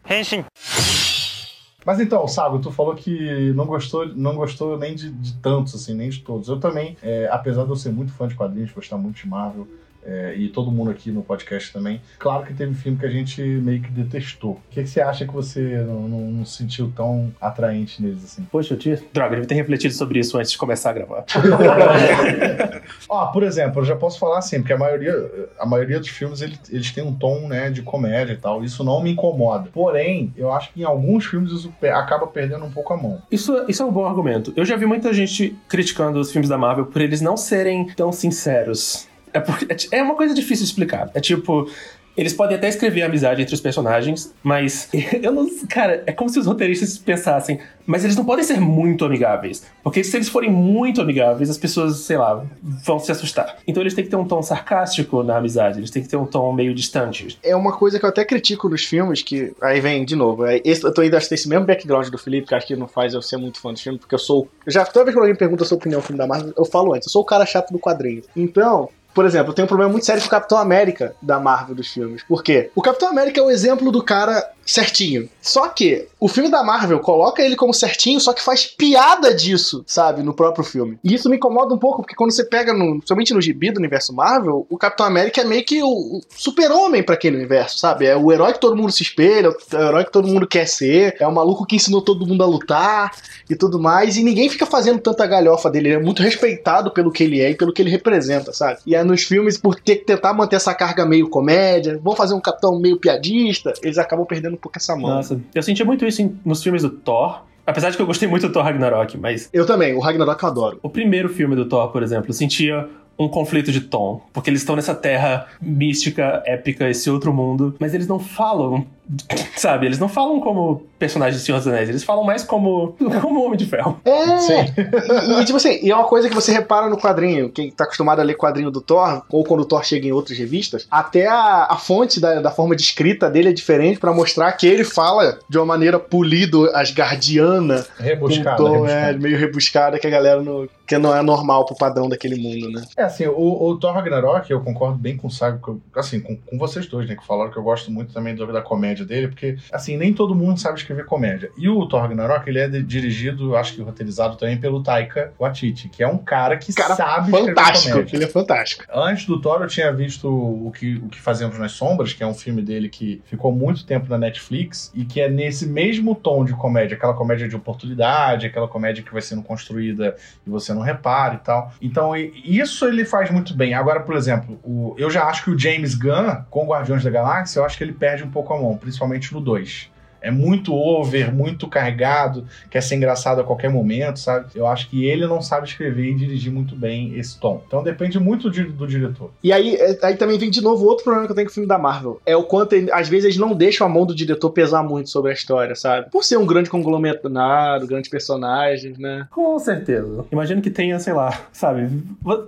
Mas 1.85 1.99
então, 1.99 2.27
Sago, 2.27 2.59
tu 2.59 2.71
falou 2.71 2.95
que 2.95 3.51
não 3.53 3.65
gostou, 3.65 4.07
não 4.07 4.35
gostou 4.35 4.77
nem 4.77 4.95
de, 4.95 5.11
de 5.11 5.33
tantos, 5.35 5.75
assim, 5.75 5.93
nem 5.93 6.09
de 6.09 6.19
todos. 6.19 6.47
Eu 6.47 6.59
também, 6.59 6.97
é, 7.01 7.27
apesar 7.31 7.63
de 7.65 7.69
eu 7.69 7.75
ser 7.75 7.91
muito 7.91 8.13
fã 8.13 8.27
de 8.27 8.35
quadrinhos, 8.35 8.71
gostar 8.71 8.97
muito 8.97 9.17
de 9.17 9.27
Marvel, 9.27 9.67
é, 10.05 10.33
e 10.37 10.49
todo 10.49 10.71
mundo 10.71 10.91
aqui 10.91 11.11
no 11.11 11.21
podcast 11.23 11.71
também, 11.71 12.01
claro 12.19 12.45
que 12.45 12.53
teve 12.53 12.73
filme 12.73 12.97
que 12.97 13.05
a 13.05 13.09
gente 13.09 13.41
meio 13.41 13.81
que 13.81 13.89
detestou. 13.91 14.51
O 14.53 14.61
que, 14.69 14.83
que 14.83 14.89
você 14.89 15.01
acha 15.01 15.25
que 15.25 15.33
você 15.33 15.77
não, 15.87 16.07
não- 16.07 16.31
não 16.31 16.45
sentiu 16.45 16.91
tão 16.95 17.31
atraente 17.39 18.01
neles, 18.01 18.23
assim? 18.23 18.43
Poxa, 18.51 18.73
eu 18.73 18.77
tinha... 18.77 18.99
Droga, 19.13 19.31
devia 19.31 19.47
ter 19.47 19.55
refletido 19.55 19.93
sobre 19.93 20.19
isso 20.19 20.37
antes 20.37 20.51
de 20.51 20.57
começar 20.57 20.89
a 20.89 20.93
gravar. 20.93 21.25
Ó, 23.09 23.27
por 23.27 23.43
exemplo, 23.43 23.81
eu 23.81 23.85
já 23.85 23.95
posso 23.95 24.19
falar 24.19 24.39
assim, 24.39 24.59
porque 24.59 24.73
a 24.73 24.77
maioria, 24.77 25.13
a 25.59 25.65
maioria 25.65 25.99
dos 25.99 26.09
filmes 26.09 26.41
ele- 26.41 26.57
eles 26.69 26.91
têm 26.91 27.03
um 27.03 27.13
tom 27.13 27.47
né, 27.47 27.69
de 27.69 27.81
comédia 27.81 28.33
e 28.33 28.37
tal. 28.37 28.63
Isso 28.63 28.83
não 28.83 29.01
me 29.01 29.11
incomoda. 29.11 29.69
Porém, 29.73 30.33
eu 30.35 30.51
acho 30.51 30.71
que 30.73 30.81
em 30.81 30.83
alguns 30.85 31.25
filmes 31.25 31.51
isso 31.51 31.73
acaba 31.93 32.27
perdendo 32.27 32.65
um 32.65 32.71
pouco 32.71 32.93
a 32.93 32.97
mão. 32.97 33.21
Isso, 33.31 33.65
isso 33.67 33.81
é 33.83 33.85
um 33.85 33.91
bom 33.91 34.05
argumento. 34.05 34.53
Eu 34.55 34.65
já 34.65 34.75
vi 34.75 34.85
muita 34.85 35.13
gente 35.13 35.55
criticando 35.67 36.19
os 36.19 36.31
filmes 36.31 36.49
da 36.49 36.57
Marvel 36.57 36.85
por 36.85 37.01
eles 37.01 37.21
não 37.21 37.37
serem 37.37 37.87
tão 37.95 38.11
sinceros. 38.11 39.07
É, 39.33 39.39
porque- 39.39 39.67
é 39.91 39.97
é 39.99 40.03
uma 40.03 40.15
coisa 40.15 40.33
difícil 40.33 40.63
de 40.65 40.69
explicar. 40.71 41.09
É 41.13 41.19
tipo. 41.19 41.67
Eles 42.15 42.31
podem 42.31 42.55
até 42.55 42.69
escrever 42.69 43.01
amizade 43.01 43.41
entre 43.41 43.55
os 43.55 43.59
personagens, 43.59 44.31
mas 44.43 44.87
eu 45.19 45.31
não. 45.31 45.49
Cara, 45.67 46.03
é 46.05 46.11
como 46.11 46.29
se 46.29 46.37
os 46.37 46.45
roteiristas 46.45 46.95
pensassem, 46.95 47.59
mas 47.87 48.03
eles 48.03 48.15
não 48.15 48.23
podem 48.23 48.45
ser 48.45 48.59
muito 48.61 49.03
amigáveis. 49.03 49.65
Porque 49.83 50.03
se 50.03 50.15
eles 50.15 50.29
forem 50.29 50.51
muito 50.51 51.01
amigáveis, 51.01 51.49
as 51.49 51.57
pessoas, 51.57 51.97
sei 52.01 52.15
lá, 52.19 52.45
vão 52.61 52.99
se 52.99 53.11
assustar. 53.11 53.57
Então 53.65 53.81
eles 53.81 53.95
têm 53.95 54.03
que 54.03 54.11
ter 54.11 54.15
um 54.15 54.25
tom 54.27 54.43
sarcástico 54.43 55.23
na 55.23 55.37
amizade, 55.37 55.79
eles 55.79 55.89
têm 55.89 56.03
que 56.03 56.07
ter 56.07 56.15
um 56.17 56.27
tom 56.27 56.53
meio 56.53 56.75
distante. 56.75 57.35
É 57.41 57.55
uma 57.55 57.75
coisa 57.75 57.97
que 57.97 58.05
eu 58.05 58.09
até 58.09 58.23
critico 58.23 58.69
nos 58.69 58.85
filmes, 58.85 59.23
que 59.23 59.51
aí 59.59 59.81
vem 59.81 60.05
de 60.05 60.15
novo. 60.15 60.45
é, 60.45 60.61
esse- 60.63 60.83
eu 60.85 60.93
tô 60.93 61.01
ainda 61.01 61.17
esse 61.17 61.49
mesmo 61.49 61.65
background 61.65 62.09
do 62.09 62.17
Felipe, 62.19 62.45
que 62.47 62.53
acho 62.53 62.67
que 62.67 62.75
não 62.75 62.87
faz 62.87 63.15
eu 63.15 63.23
ser 63.23 63.37
muito 63.37 63.59
fã 63.59 63.73
do 63.73 63.79
filme, 63.79 63.97
porque 63.97 64.13
eu 64.13 64.19
sou. 64.19 64.47
Já 64.67 64.85
toda 64.85 65.05
vez 65.05 65.15
que 65.15 65.19
alguém 65.19 65.35
pergunta 65.35 65.63
a 65.63 65.65
sua 65.65 65.77
opinião 65.79 65.99
no 65.99 66.05
filme 66.05 66.19
da 66.19 66.27
Marvel, 66.27 66.53
eu 66.55 66.63
falo 66.65 66.93
antes, 66.93 67.07
eu 67.07 67.11
sou 67.11 67.23
o 67.23 67.25
cara 67.25 67.43
chato 67.43 67.71
do 67.71 67.79
quadrinho. 67.79 68.21
Então. 68.35 68.87
Por 69.13 69.25
exemplo, 69.25 69.51
eu 69.51 69.53
tenho 69.53 69.65
um 69.65 69.67
problema 69.67 69.91
muito 69.91 70.05
sério 70.05 70.21
com 70.21 70.27
o 70.27 70.31
Capitão 70.31 70.57
América 70.57 71.15
da 71.21 71.39
Marvel 71.39 71.75
dos 71.75 71.87
filmes. 71.87 72.23
Por 72.23 72.43
quê? 72.43 72.71
O 72.75 72.81
Capitão 72.81 73.09
América 73.09 73.39
é 73.39 73.43
o 73.43 73.51
exemplo 73.51 73.91
do 73.91 74.03
cara 74.03 74.51
certinho. 74.65 75.29
Só 75.41 75.67
que 75.67 76.07
o 76.19 76.27
filme 76.27 76.49
da 76.49 76.63
Marvel 76.63 76.99
coloca 76.99 77.41
ele 77.41 77.55
como 77.55 77.73
certinho, 77.73 78.19
só 78.19 78.31
que 78.31 78.41
faz 78.41 78.65
piada 78.65 79.33
disso, 79.33 79.83
sabe, 79.85 80.23
no 80.23 80.33
próprio 80.33 80.63
filme. 80.63 80.97
E 81.03 81.13
isso 81.13 81.29
me 81.29 81.35
incomoda 81.35 81.73
um 81.73 81.77
pouco, 81.77 82.01
porque 82.01 82.15
quando 82.15 82.31
você 82.31 82.45
pega, 82.45 82.73
no, 82.73 83.01
somente 83.05 83.33
no 83.33 83.41
gibi 83.41 83.71
do 83.71 83.79
universo 83.79 84.13
Marvel, 84.13 84.65
o 84.69 84.77
Capitão 84.77 85.05
América 85.05 85.41
é 85.41 85.43
meio 85.43 85.65
que 85.65 85.83
o, 85.83 85.87
o 85.87 86.21
super-homem 86.29 87.03
pra 87.03 87.15
aquele 87.15 87.35
universo, 87.35 87.77
sabe? 87.77 88.05
É 88.05 88.15
o 88.15 88.31
herói 88.31 88.53
que 88.53 88.61
todo 88.61 88.75
mundo 88.75 88.91
se 88.91 89.03
espelha, 89.03 89.53
é 89.71 89.77
o 89.77 89.87
herói 89.87 90.05
que 90.05 90.11
todo 90.11 90.27
mundo 90.27 90.47
quer 90.47 90.67
ser, 90.67 91.17
é 91.19 91.27
o 91.27 91.33
maluco 91.33 91.65
que 91.65 91.75
ensinou 91.75 92.01
todo 92.01 92.25
mundo 92.25 92.41
a 92.41 92.47
lutar 92.47 93.11
e 93.49 93.55
tudo 93.55 93.79
mais, 93.79 94.15
e 94.15 94.23
ninguém 94.23 94.47
fica 94.47 94.65
fazendo 94.65 94.99
tanta 94.99 95.27
galhofa 95.27 95.69
dele, 95.69 95.89
ele 95.89 95.95
é 95.95 95.99
muito 95.99 96.23
respeitado 96.23 96.91
pelo 96.91 97.11
que 97.11 97.23
ele 97.23 97.41
é 97.41 97.51
e 97.51 97.55
pelo 97.55 97.73
que 97.73 97.81
ele 97.81 97.89
representa, 97.89 98.53
sabe? 98.53 98.79
E 98.85 98.95
aí 98.95 99.03
nos 99.03 99.23
filmes, 99.23 99.57
por 99.57 99.75
ter 99.75 99.97
que 99.97 100.05
tentar 100.05 100.33
manter 100.33 100.55
essa 100.55 100.73
carga 100.73 101.05
meio 101.05 101.29
comédia, 101.29 101.99
vão 102.01 102.15
fazer 102.15 102.33
um 102.33 102.39
capitão 102.39 102.79
meio 102.79 102.97
piadista, 102.97 103.73
eles 103.83 103.97
acabam 103.97 104.25
perdendo 104.25 104.52
um 104.55 104.57
pouco 104.57 104.77
essa 104.77 104.95
mão. 104.95 105.09
Nossa, 105.15 105.39
eu 105.53 105.63
senti 105.63 105.83
muito 105.83 106.05
isso 106.05 106.21
em- 106.21 106.37
nos 106.45 106.61
filmes 106.63 106.81
do 106.81 106.89
Thor. 106.89 107.43
Apesar 107.65 107.89
de 107.89 107.95
que 107.95 108.01
eu 108.01 108.05
gostei 108.07 108.27
muito 108.27 108.47
do 108.47 108.51
Thor 108.53 108.63
Ragnarok, 108.63 109.17
mas 109.17 109.49
Eu 109.53 109.65
também, 109.65 109.93
o 109.95 109.99
Ragnarok 109.99 110.43
eu 110.43 110.49
adoro. 110.49 110.79
O 110.83 110.89
primeiro 110.89 111.29
filme 111.29 111.55
do 111.55 111.65
Thor, 111.65 111.89
por 111.91 112.03
exemplo, 112.03 112.33
sentia 112.33 112.89
um 113.17 113.27
conflito 113.29 113.71
de 113.71 113.79
tom, 113.79 114.21
porque 114.33 114.49
eles 114.49 114.61
estão 114.61 114.75
nessa 114.75 114.93
terra 114.95 115.45
mística, 115.61 116.41
épica, 116.45 116.89
esse 116.89 117.09
outro 117.09 117.31
mundo, 117.31 117.75
mas 117.79 117.93
eles 117.93 118.07
não 118.07 118.17
falam, 118.19 118.85
sabe? 119.57 119.85
Eles 119.85 119.99
não 119.99 120.07
falam 120.09 120.39
como 120.39 120.83
personagens 120.97 121.39
de 121.39 121.45
Senhor 121.45 121.57
dos 121.57 121.67
Anéis, 121.67 121.89
eles 121.89 122.03
falam 122.03 122.23
mais 122.23 122.43
como 122.43 122.95
como 123.21 123.43
Homem 123.45 123.57
de 123.57 123.65
Ferro. 123.65 123.99
É! 124.05 124.37
Sim. 124.39 124.53
E, 124.77 125.41
e, 125.41 125.45
tipo 125.45 125.57
assim, 125.57 125.79
e 125.81 125.91
é 125.91 125.95
uma 125.95 126.05
coisa 126.05 126.29
que 126.29 126.35
você 126.35 126.51
repara 126.51 126.89
no 126.89 126.97
quadrinho, 126.97 127.49
quem 127.49 127.69
tá 127.71 127.83
acostumado 127.83 128.19
a 128.19 128.23
ler 128.23 128.35
quadrinho 128.35 128.71
do 128.71 128.79
Thor, 128.81 129.23
ou 129.29 129.43
quando 129.43 129.61
o 129.61 129.65
Thor 129.65 129.83
chega 129.83 130.07
em 130.07 130.11
outras 130.11 130.37
revistas, 130.37 130.87
até 130.89 131.27
a, 131.27 131.67
a 131.69 131.77
fonte 131.77 132.19
da, 132.21 132.39
da 132.39 132.51
forma 132.51 132.75
de 132.75 132.81
escrita 132.83 133.29
dele 133.29 133.49
é 133.49 133.53
diferente 133.53 133.99
pra 133.99 134.13
mostrar 134.13 134.51
que 134.53 134.65
ele 134.67 134.83
fala 134.83 135.39
de 135.49 135.57
uma 135.57 135.65
maneira 135.65 135.99
polido, 135.99 136.69
asgardiana, 136.73 137.85
com 137.97 138.03
um 138.03 138.05
Rebuscado, 138.05 138.63
tom 138.63 138.71
rebuscado. 138.71 138.91
é, 139.09 139.13
meio 139.13 139.37
rebuscada 139.37 139.99
que 139.99 140.07
a 140.07 140.09
galera 140.09 140.41
não, 140.41 140.67
que 140.87 140.97
não 140.97 141.15
é 141.15 141.21
normal 141.21 141.65
pro 141.65 141.75
padrão 141.75 142.07
daquele 142.07 142.35
mundo, 142.35 142.69
né? 142.71 142.83
É 142.97 143.03
assim, 143.03 143.27
o, 143.27 143.67
o 143.69 143.77
Thor 143.77 143.93
Ragnarok, 143.93 144.49
eu 144.49 144.61
concordo 144.61 144.97
bem 144.97 145.17
com 145.17 145.27
o 145.27 145.31
Sago, 145.31 145.81
assim, 145.95 146.19
com, 146.19 146.35
com 146.37 146.57
vocês 146.57 146.87
dois, 146.87 147.07
né, 147.07 147.15
que 147.15 147.25
falaram 147.25 147.51
que 147.51 147.57
eu 147.57 147.63
gosto 147.63 147.91
muito 147.91 148.13
também 148.13 148.35
do- 148.35 148.43
da 148.53 148.61
comédia 148.61 148.92
dele, 149.03 149.27
porque, 149.27 149.57
assim, 149.71 149.97
nem 149.97 150.13
todo 150.13 150.35
mundo 150.35 150.59
sabe 150.59 150.77
escrever 150.77 151.05
comédia. 151.05 151.49
E 151.57 151.67
o 151.67 151.85
Thor 151.87 152.01
Ragnarok, 152.01 152.47
ele 152.47 152.59
é 152.59 152.67
de- 152.67 152.83
dirigido, 152.83 153.55
acho 153.55 153.73
que 153.73 153.81
roteirizado 153.81 154.35
também 154.37 154.57
pelo 154.57 154.83
Taika 154.83 155.33
Waititi, 155.39 155.89
que 155.89 156.03
é 156.03 156.07
um 156.07 156.17
cara 156.17 156.57
que 156.57 156.71
Cara 156.73 156.95
sabe 156.95 157.29
escrever 157.31 157.47
Fantástico, 157.55 157.93
comédia. 157.93 158.15
ele 158.15 158.23
é 158.25 158.27
fantástico. 158.27 158.83
Antes 158.93 159.25
do 159.25 159.41
Thor, 159.41 159.61
eu 159.61 159.67
tinha 159.67 159.91
visto 159.91 160.27
o 160.29 160.71
que, 160.71 160.95
o 160.97 161.07
que 161.09 161.19
Fazemos 161.19 161.57
nas 161.57 161.71
Sombras, 161.71 162.13
que 162.13 162.21
é 162.21 162.27
um 162.27 162.33
filme 162.33 162.61
dele 162.61 162.89
que 162.89 163.21
ficou 163.25 163.51
muito 163.51 163.85
tempo 163.85 164.07
na 164.09 164.17
Netflix 164.17 164.91
e 164.93 165.05
que 165.05 165.21
é 165.21 165.29
nesse 165.29 165.65
mesmo 165.65 166.13
tom 166.13 166.43
de 166.43 166.53
comédia, 166.53 166.95
aquela 166.97 167.13
comédia 167.13 167.47
de 167.47 167.55
oportunidade, 167.55 168.45
aquela 168.47 168.67
comédia 168.67 169.03
que 169.03 169.11
vai 169.11 169.21
sendo 169.21 169.41
construída 169.41 170.15
e 170.45 170.49
você 170.49 170.73
não 170.73 170.81
repara 170.81 171.35
e 171.35 171.37
tal. 171.37 171.71
Então, 171.81 172.13
isso 172.15 172.85
ele 172.85 173.05
faz 173.05 173.29
muito 173.31 173.55
bem. 173.55 173.73
Agora, 173.73 174.01
por 174.01 174.15
exemplo, 174.15 174.59
o- 174.63 174.95
eu 174.97 175.09
já 175.09 175.23
acho 175.25 175.43
que 175.45 175.49
o 175.51 175.57
James 175.57 175.95
Gunn, 175.95 176.43
com 176.49 176.65
Guardiões 176.67 177.03
da 177.03 177.09
Galáxia, 177.09 177.59
eu 177.59 177.65
acho 177.65 177.77
que 177.77 177.83
ele 177.83 177.93
perde 177.93 178.23
um 178.23 178.29
pouco 178.31 178.53
a 178.53 178.61
mão, 178.61 178.77
principalmente 178.83 179.33
no 179.33 179.41
2. 179.41 179.92
É 180.23 180.31
muito 180.31 180.73
over, 180.73 181.31
muito 181.33 181.67
carregado, 181.67 182.45
quer 182.71 182.81
ser 182.81 182.95
engraçado 182.95 183.41
a 183.41 183.43
qualquer 183.43 183.69
momento, 183.69 184.17
sabe? 184.19 184.45
Eu 184.55 184.65
acho 184.65 184.89
que 184.89 185.05
ele 185.05 185.27
não 185.27 185.41
sabe 185.41 185.67
escrever 185.67 186.05
e 186.11 186.15
dirigir 186.15 186.51
muito 186.51 186.75
bem 186.75 187.13
esse 187.19 187.37
tom. 187.39 187.61
Então 187.67 187.83
depende 187.83 188.19
muito 188.19 188.49
de- 188.49 188.63
do 188.63 188.87
diretor. 188.87 189.29
E 189.43 189.51
aí, 189.51 189.75
é- 189.75 189.99
aí 190.01 190.15
também 190.15 190.37
vem 190.39 190.49
de 190.49 190.61
novo 190.61 190.85
outro 190.85 191.03
problema 191.03 191.27
que 191.27 191.31
eu 191.31 191.35
tenho 191.35 191.47
com 191.47 191.51
o 191.51 191.53
filme 191.53 191.67
da 191.67 191.77
Marvel. 191.77 192.21
É 192.25 192.35
o 192.35 192.43
quanto, 192.43 192.73
ele- 192.73 192.91
às 192.91 193.07
vezes, 193.09 193.25
eles 193.25 193.37
não 193.37 193.53
deixam 193.53 193.85
a 193.85 193.89
mão 193.89 194.05
do 194.05 194.15
diretor 194.15 194.49
pesar 194.51 194.81
muito 194.81 195.09
sobre 195.09 195.31
a 195.31 195.33
história, 195.33 195.75
sabe? 195.75 196.09
Por 196.09 196.23
ser 196.23 196.37
um 196.37 196.45
grande 196.45 196.69
conglomerado, 196.69 197.85
grandes 197.85 198.09
personagens, 198.09 198.97
né? 198.97 199.27
Com 199.29 199.59
certeza. 199.59 200.25
Imagino 200.31 200.61
que 200.61 200.69
tenha, 200.69 200.97
sei 200.99 201.13
lá, 201.13 201.37
sabe? 201.51 201.89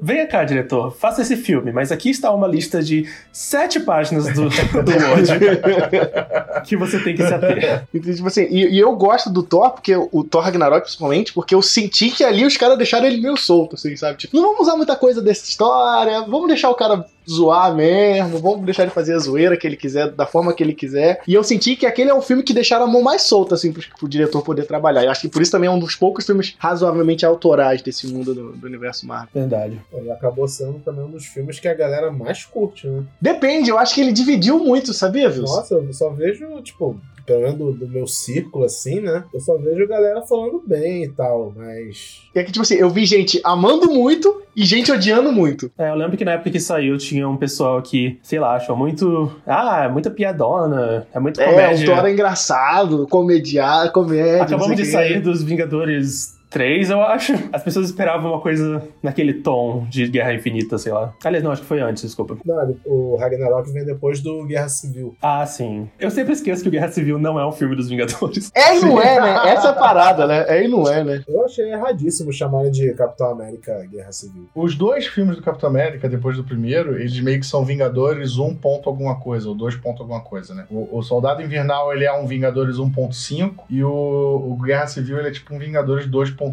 Venha 0.01 0.25
cá, 0.27 0.43
diretor, 0.43 0.95
faça 0.95 1.21
esse 1.21 1.35
filme, 1.35 1.71
mas 1.71 1.91
aqui 1.91 2.09
está 2.09 2.31
uma 2.31 2.47
lista 2.47 2.81
de 2.81 3.05
sete 3.31 3.79
páginas 3.79 4.25
do, 4.33 4.47
do 4.49 4.91
Word 4.91 5.31
que 6.65 6.75
você 6.77 6.99
tem 6.99 7.15
que 7.15 7.25
se 7.25 7.33
ater. 7.33 7.64
Então, 7.93 8.13
tipo 8.13 8.27
assim, 8.27 8.47
e, 8.49 8.75
e 8.75 8.79
eu 8.79 8.95
gosto 8.95 9.29
do 9.29 9.43
Thor, 9.43 9.71
porque 9.71 9.95
o 9.95 10.23
Thor 10.23 10.43
Ragnarok, 10.43 10.83
principalmente, 10.83 11.33
porque 11.33 11.55
eu 11.55 11.61
senti 11.61 12.09
que 12.09 12.23
ali 12.23 12.45
os 12.45 12.57
caras 12.57 12.77
deixaram 12.77 13.05
ele 13.05 13.21
meio 13.21 13.37
solto, 13.37 13.75
assim, 13.75 13.95
sabe? 13.95 14.17
Tipo, 14.17 14.35
não 14.35 14.43
vamos 14.43 14.61
usar 14.61 14.75
muita 14.75 14.95
coisa 14.95 15.21
dessa 15.21 15.45
história, 15.45 16.21
vamos 16.21 16.47
deixar 16.47 16.69
o 16.69 16.75
cara 16.75 17.05
zoar 17.27 17.73
mesmo, 17.75 18.39
vamos 18.39 18.63
deixar 18.65 18.83
ele 18.83 18.91
fazer 18.91 19.13
a 19.13 19.19
zoeira 19.19 19.57
que 19.57 19.65
ele 19.65 19.75
quiser, 19.75 20.11
da 20.11 20.25
forma 20.25 20.53
que 20.53 20.63
ele 20.63 20.73
quiser. 20.73 21.21
E 21.27 21.33
eu 21.33 21.43
senti 21.43 21.75
que 21.75 21.85
aquele 21.85 22.09
é 22.09 22.13
um 22.13 22.21
filme 22.21 22.43
que 22.43 22.53
deixaram 22.53 22.85
a 22.85 22.87
mão 22.87 23.01
mais 23.01 23.23
solta, 23.23 23.55
assim, 23.55 23.71
pro, 23.71 23.83
pro 23.97 24.07
diretor 24.07 24.41
poder 24.43 24.65
trabalhar. 24.65 25.03
E 25.03 25.07
acho 25.07 25.21
que 25.21 25.29
por 25.29 25.41
isso 25.41 25.51
também 25.51 25.67
é 25.67 25.71
um 25.71 25.79
dos 25.79 25.95
poucos 25.95 26.25
filmes 26.25 26.55
razoavelmente 26.57 27.25
autorais 27.25 27.81
desse 27.81 28.07
mundo 28.07 28.33
do, 28.33 28.51
do 28.53 28.67
universo 28.67 29.07
Marvel. 29.07 29.29
Verdade. 29.33 29.81
E 30.03 30.11
acabou 30.11 30.47
sendo 30.47 30.79
também 30.79 31.03
um 31.03 31.11
dos 31.11 31.25
filmes 31.25 31.59
que 31.59 31.67
a 31.67 31.73
galera 31.73 32.11
mais 32.11 32.45
curte, 32.45 32.87
né? 32.87 33.03
Depende, 33.19 33.69
eu 33.69 33.77
acho 33.77 33.95
que 33.95 34.01
ele 34.01 34.11
dividiu 34.11 34.59
muito, 34.59 34.93
sabia, 34.93 35.27
Wilson? 35.27 35.41
Nossa, 35.41 35.75
eu 35.75 35.93
só 35.93 36.09
vejo, 36.11 36.61
tipo, 36.61 36.99
pelo 37.25 37.41
menos 37.41 37.57
do, 37.57 37.71
do 37.73 37.87
meu 37.87 38.07
círculo, 38.07 38.65
assim, 38.65 38.99
né? 38.99 39.23
Eu 39.33 39.39
só 39.39 39.57
vejo 39.57 39.83
a 39.83 39.87
galera 39.87 40.21
falando 40.21 40.61
bem 40.65 41.03
e 41.03 41.09
tal, 41.09 41.53
mas. 41.55 42.21
É 42.33 42.43
que, 42.43 42.51
tipo 42.51 42.63
assim, 42.63 42.75
eu 42.75 42.89
vi 42.89 43.05
gente 43.05 43.39
amando 43.43 43.87
muito 43.91 44.43
e 44.55 44.63
gente 44.63 44.91
odiando 44.91 45.31
muito. 45.31 45.71
É, 45.77 45.89
eu 45.89 45.95
lembro 45.95 46.17
que 46.17 46.25
na 46.25 46.33
época 46.33 46.51
que 46.51 46.59
saiu 46.59 46.97
tinha 46.97 47.27
um 47.27 47.37
pessoal 47.37 47.81
que, 47.81 48.19
sei 48.21 48.39
lá, 48.39 48.55
achou 48.55 48.75
muito. 48.75 49.31
Ah, 49.45 49.85
é 49.85 49.89
muita 49.89 50.09
piadona, 50.09 51.07
é 51.13 51.19
muita 51.19 51.43
É, 51.43 51.47
o 51.47 51.51
comédia. 51.51 51.95
Thor 51.95 52.05
é 52.05 52.11
engraçado, 52.11 53.07
comediar, 53.07 53.91
comédia. 53.91 54.43
Acabamos 54.43 54.75
de 54.75 54.83
o 54.83 54.85
quê. 54.85 54.91
sair 54.91 55.19
dos 55.19 55.43
Vingadores 55.43 56.34
3, 56.49 56.89
eu 56.89 57.01
acho. 57.01 57.33
As 57.51 57.63
pessoas 57.63 57.87
esperavam 57.87 58.31
uma 58.31 58.41
coisa 58.41 58.81
naquele 59.01 59.33
tom 59.33 59.85
de 59.89 60.07
Guerra 60.07 60.33
Infinita, 60.33 60.77
sei 60.77 60.91
lá. 60.91 61.13
Aliás, 61.23 61.43
não, 61.43 61.51
acho 61.51 61.61
que 61.61 61.67
foi 61.67 61.81
antes, 61.81 62.03
desculpa. 62.03 62.37
Não, 62.45 62.61
ele- 62.63 62.77
o 62.85 63.15
Ragnarok 63.17 63.69
vem 63.71 63.83
depois 63.85 64.21
do 64.21 64.45
Guerra 64.45 64.69
Civil. 64.69 65.15
Ah, 65.21 65.45
sim. 65.45 65.89
Eu 65.99 66.09
sempre 66.11 66.33
esqueço 66.33 66.61
que 66.63 66.69
o 66.69 66.71
Guerra 66.71 66.89
Civil 66.89 67.17
não 67.19 67.39
é 67.39 67.45
um 67.45 67.51
filme 67.51 67.75
dos 67.75 67.89
Vingadores. 67.89 68.51
É 68.55 68.77
e 68.77 68.81
não 68.81 69.01
é, 69.01 69.19
né? 69.19 69.49
Essa 69.51 69.67
é 69.67 69.69
a 69.71 69.73
parada, 69.73 70.25
né? 70.27 70.45
É 70.47 70.63
e 70.63 70.67
não 70.67 70.87
é, 70.87 71.03
né? 71.03 71.23
Eu 71.27 71.45
achei 71.45 71.71
erradíssimo 71.71 72.31
chamarem 72.31 72.71
de 72.71 72.93
Capitão 72.93 73.29
América 73.31 73.85
Guerra 73.91 74.11
Civil. 74.11 74.47
Os 74.55 74.75
dois 74.75 75.07
filmes 75.07 75.35
do 75.35 75.41
Capitão 75.41 75.69
América, 75.69 76.07
depois 76.07 76.37
do 76.37 76.43
primeiro, 76.43 76.95
eles 76.99 77.19
meio 77.19 77.39
que 77.39 77.45
são 77.45 77.65
Vingadores 77.65 78.37
1 78.37 78.55
ponto 78.55 78.87
alguma 78.89 79.19
coisa, 79.19 79.49
ou 79.49 79.55
2 79.55 79.75
ponto 79.75 80.01
alguma 80.01 80.21
coisa, 80.21 80.53
né? 80.53 80.65
O, 80.69 80.97
o 80.99 81.01
Soldado 81.03 81.41
Invernal, 81.41 81.93
ele 81.93 82.05
é 82.05 82.13
um 82.13 82.25
Vingadores 82.25 82.77
1.5 82.77 83.53
e 83.69 83.83
o, 83.83 83.89
o 83.91 84.57
Guerra 84.63 84.87
Civil, 84.87 85.17
ele 85.19 85.27
é 85.29 85.31
tipo 85.31 85.53
um 85.53 85.59
Vingadores 85.59 86.07
2.5. 86.07 86.44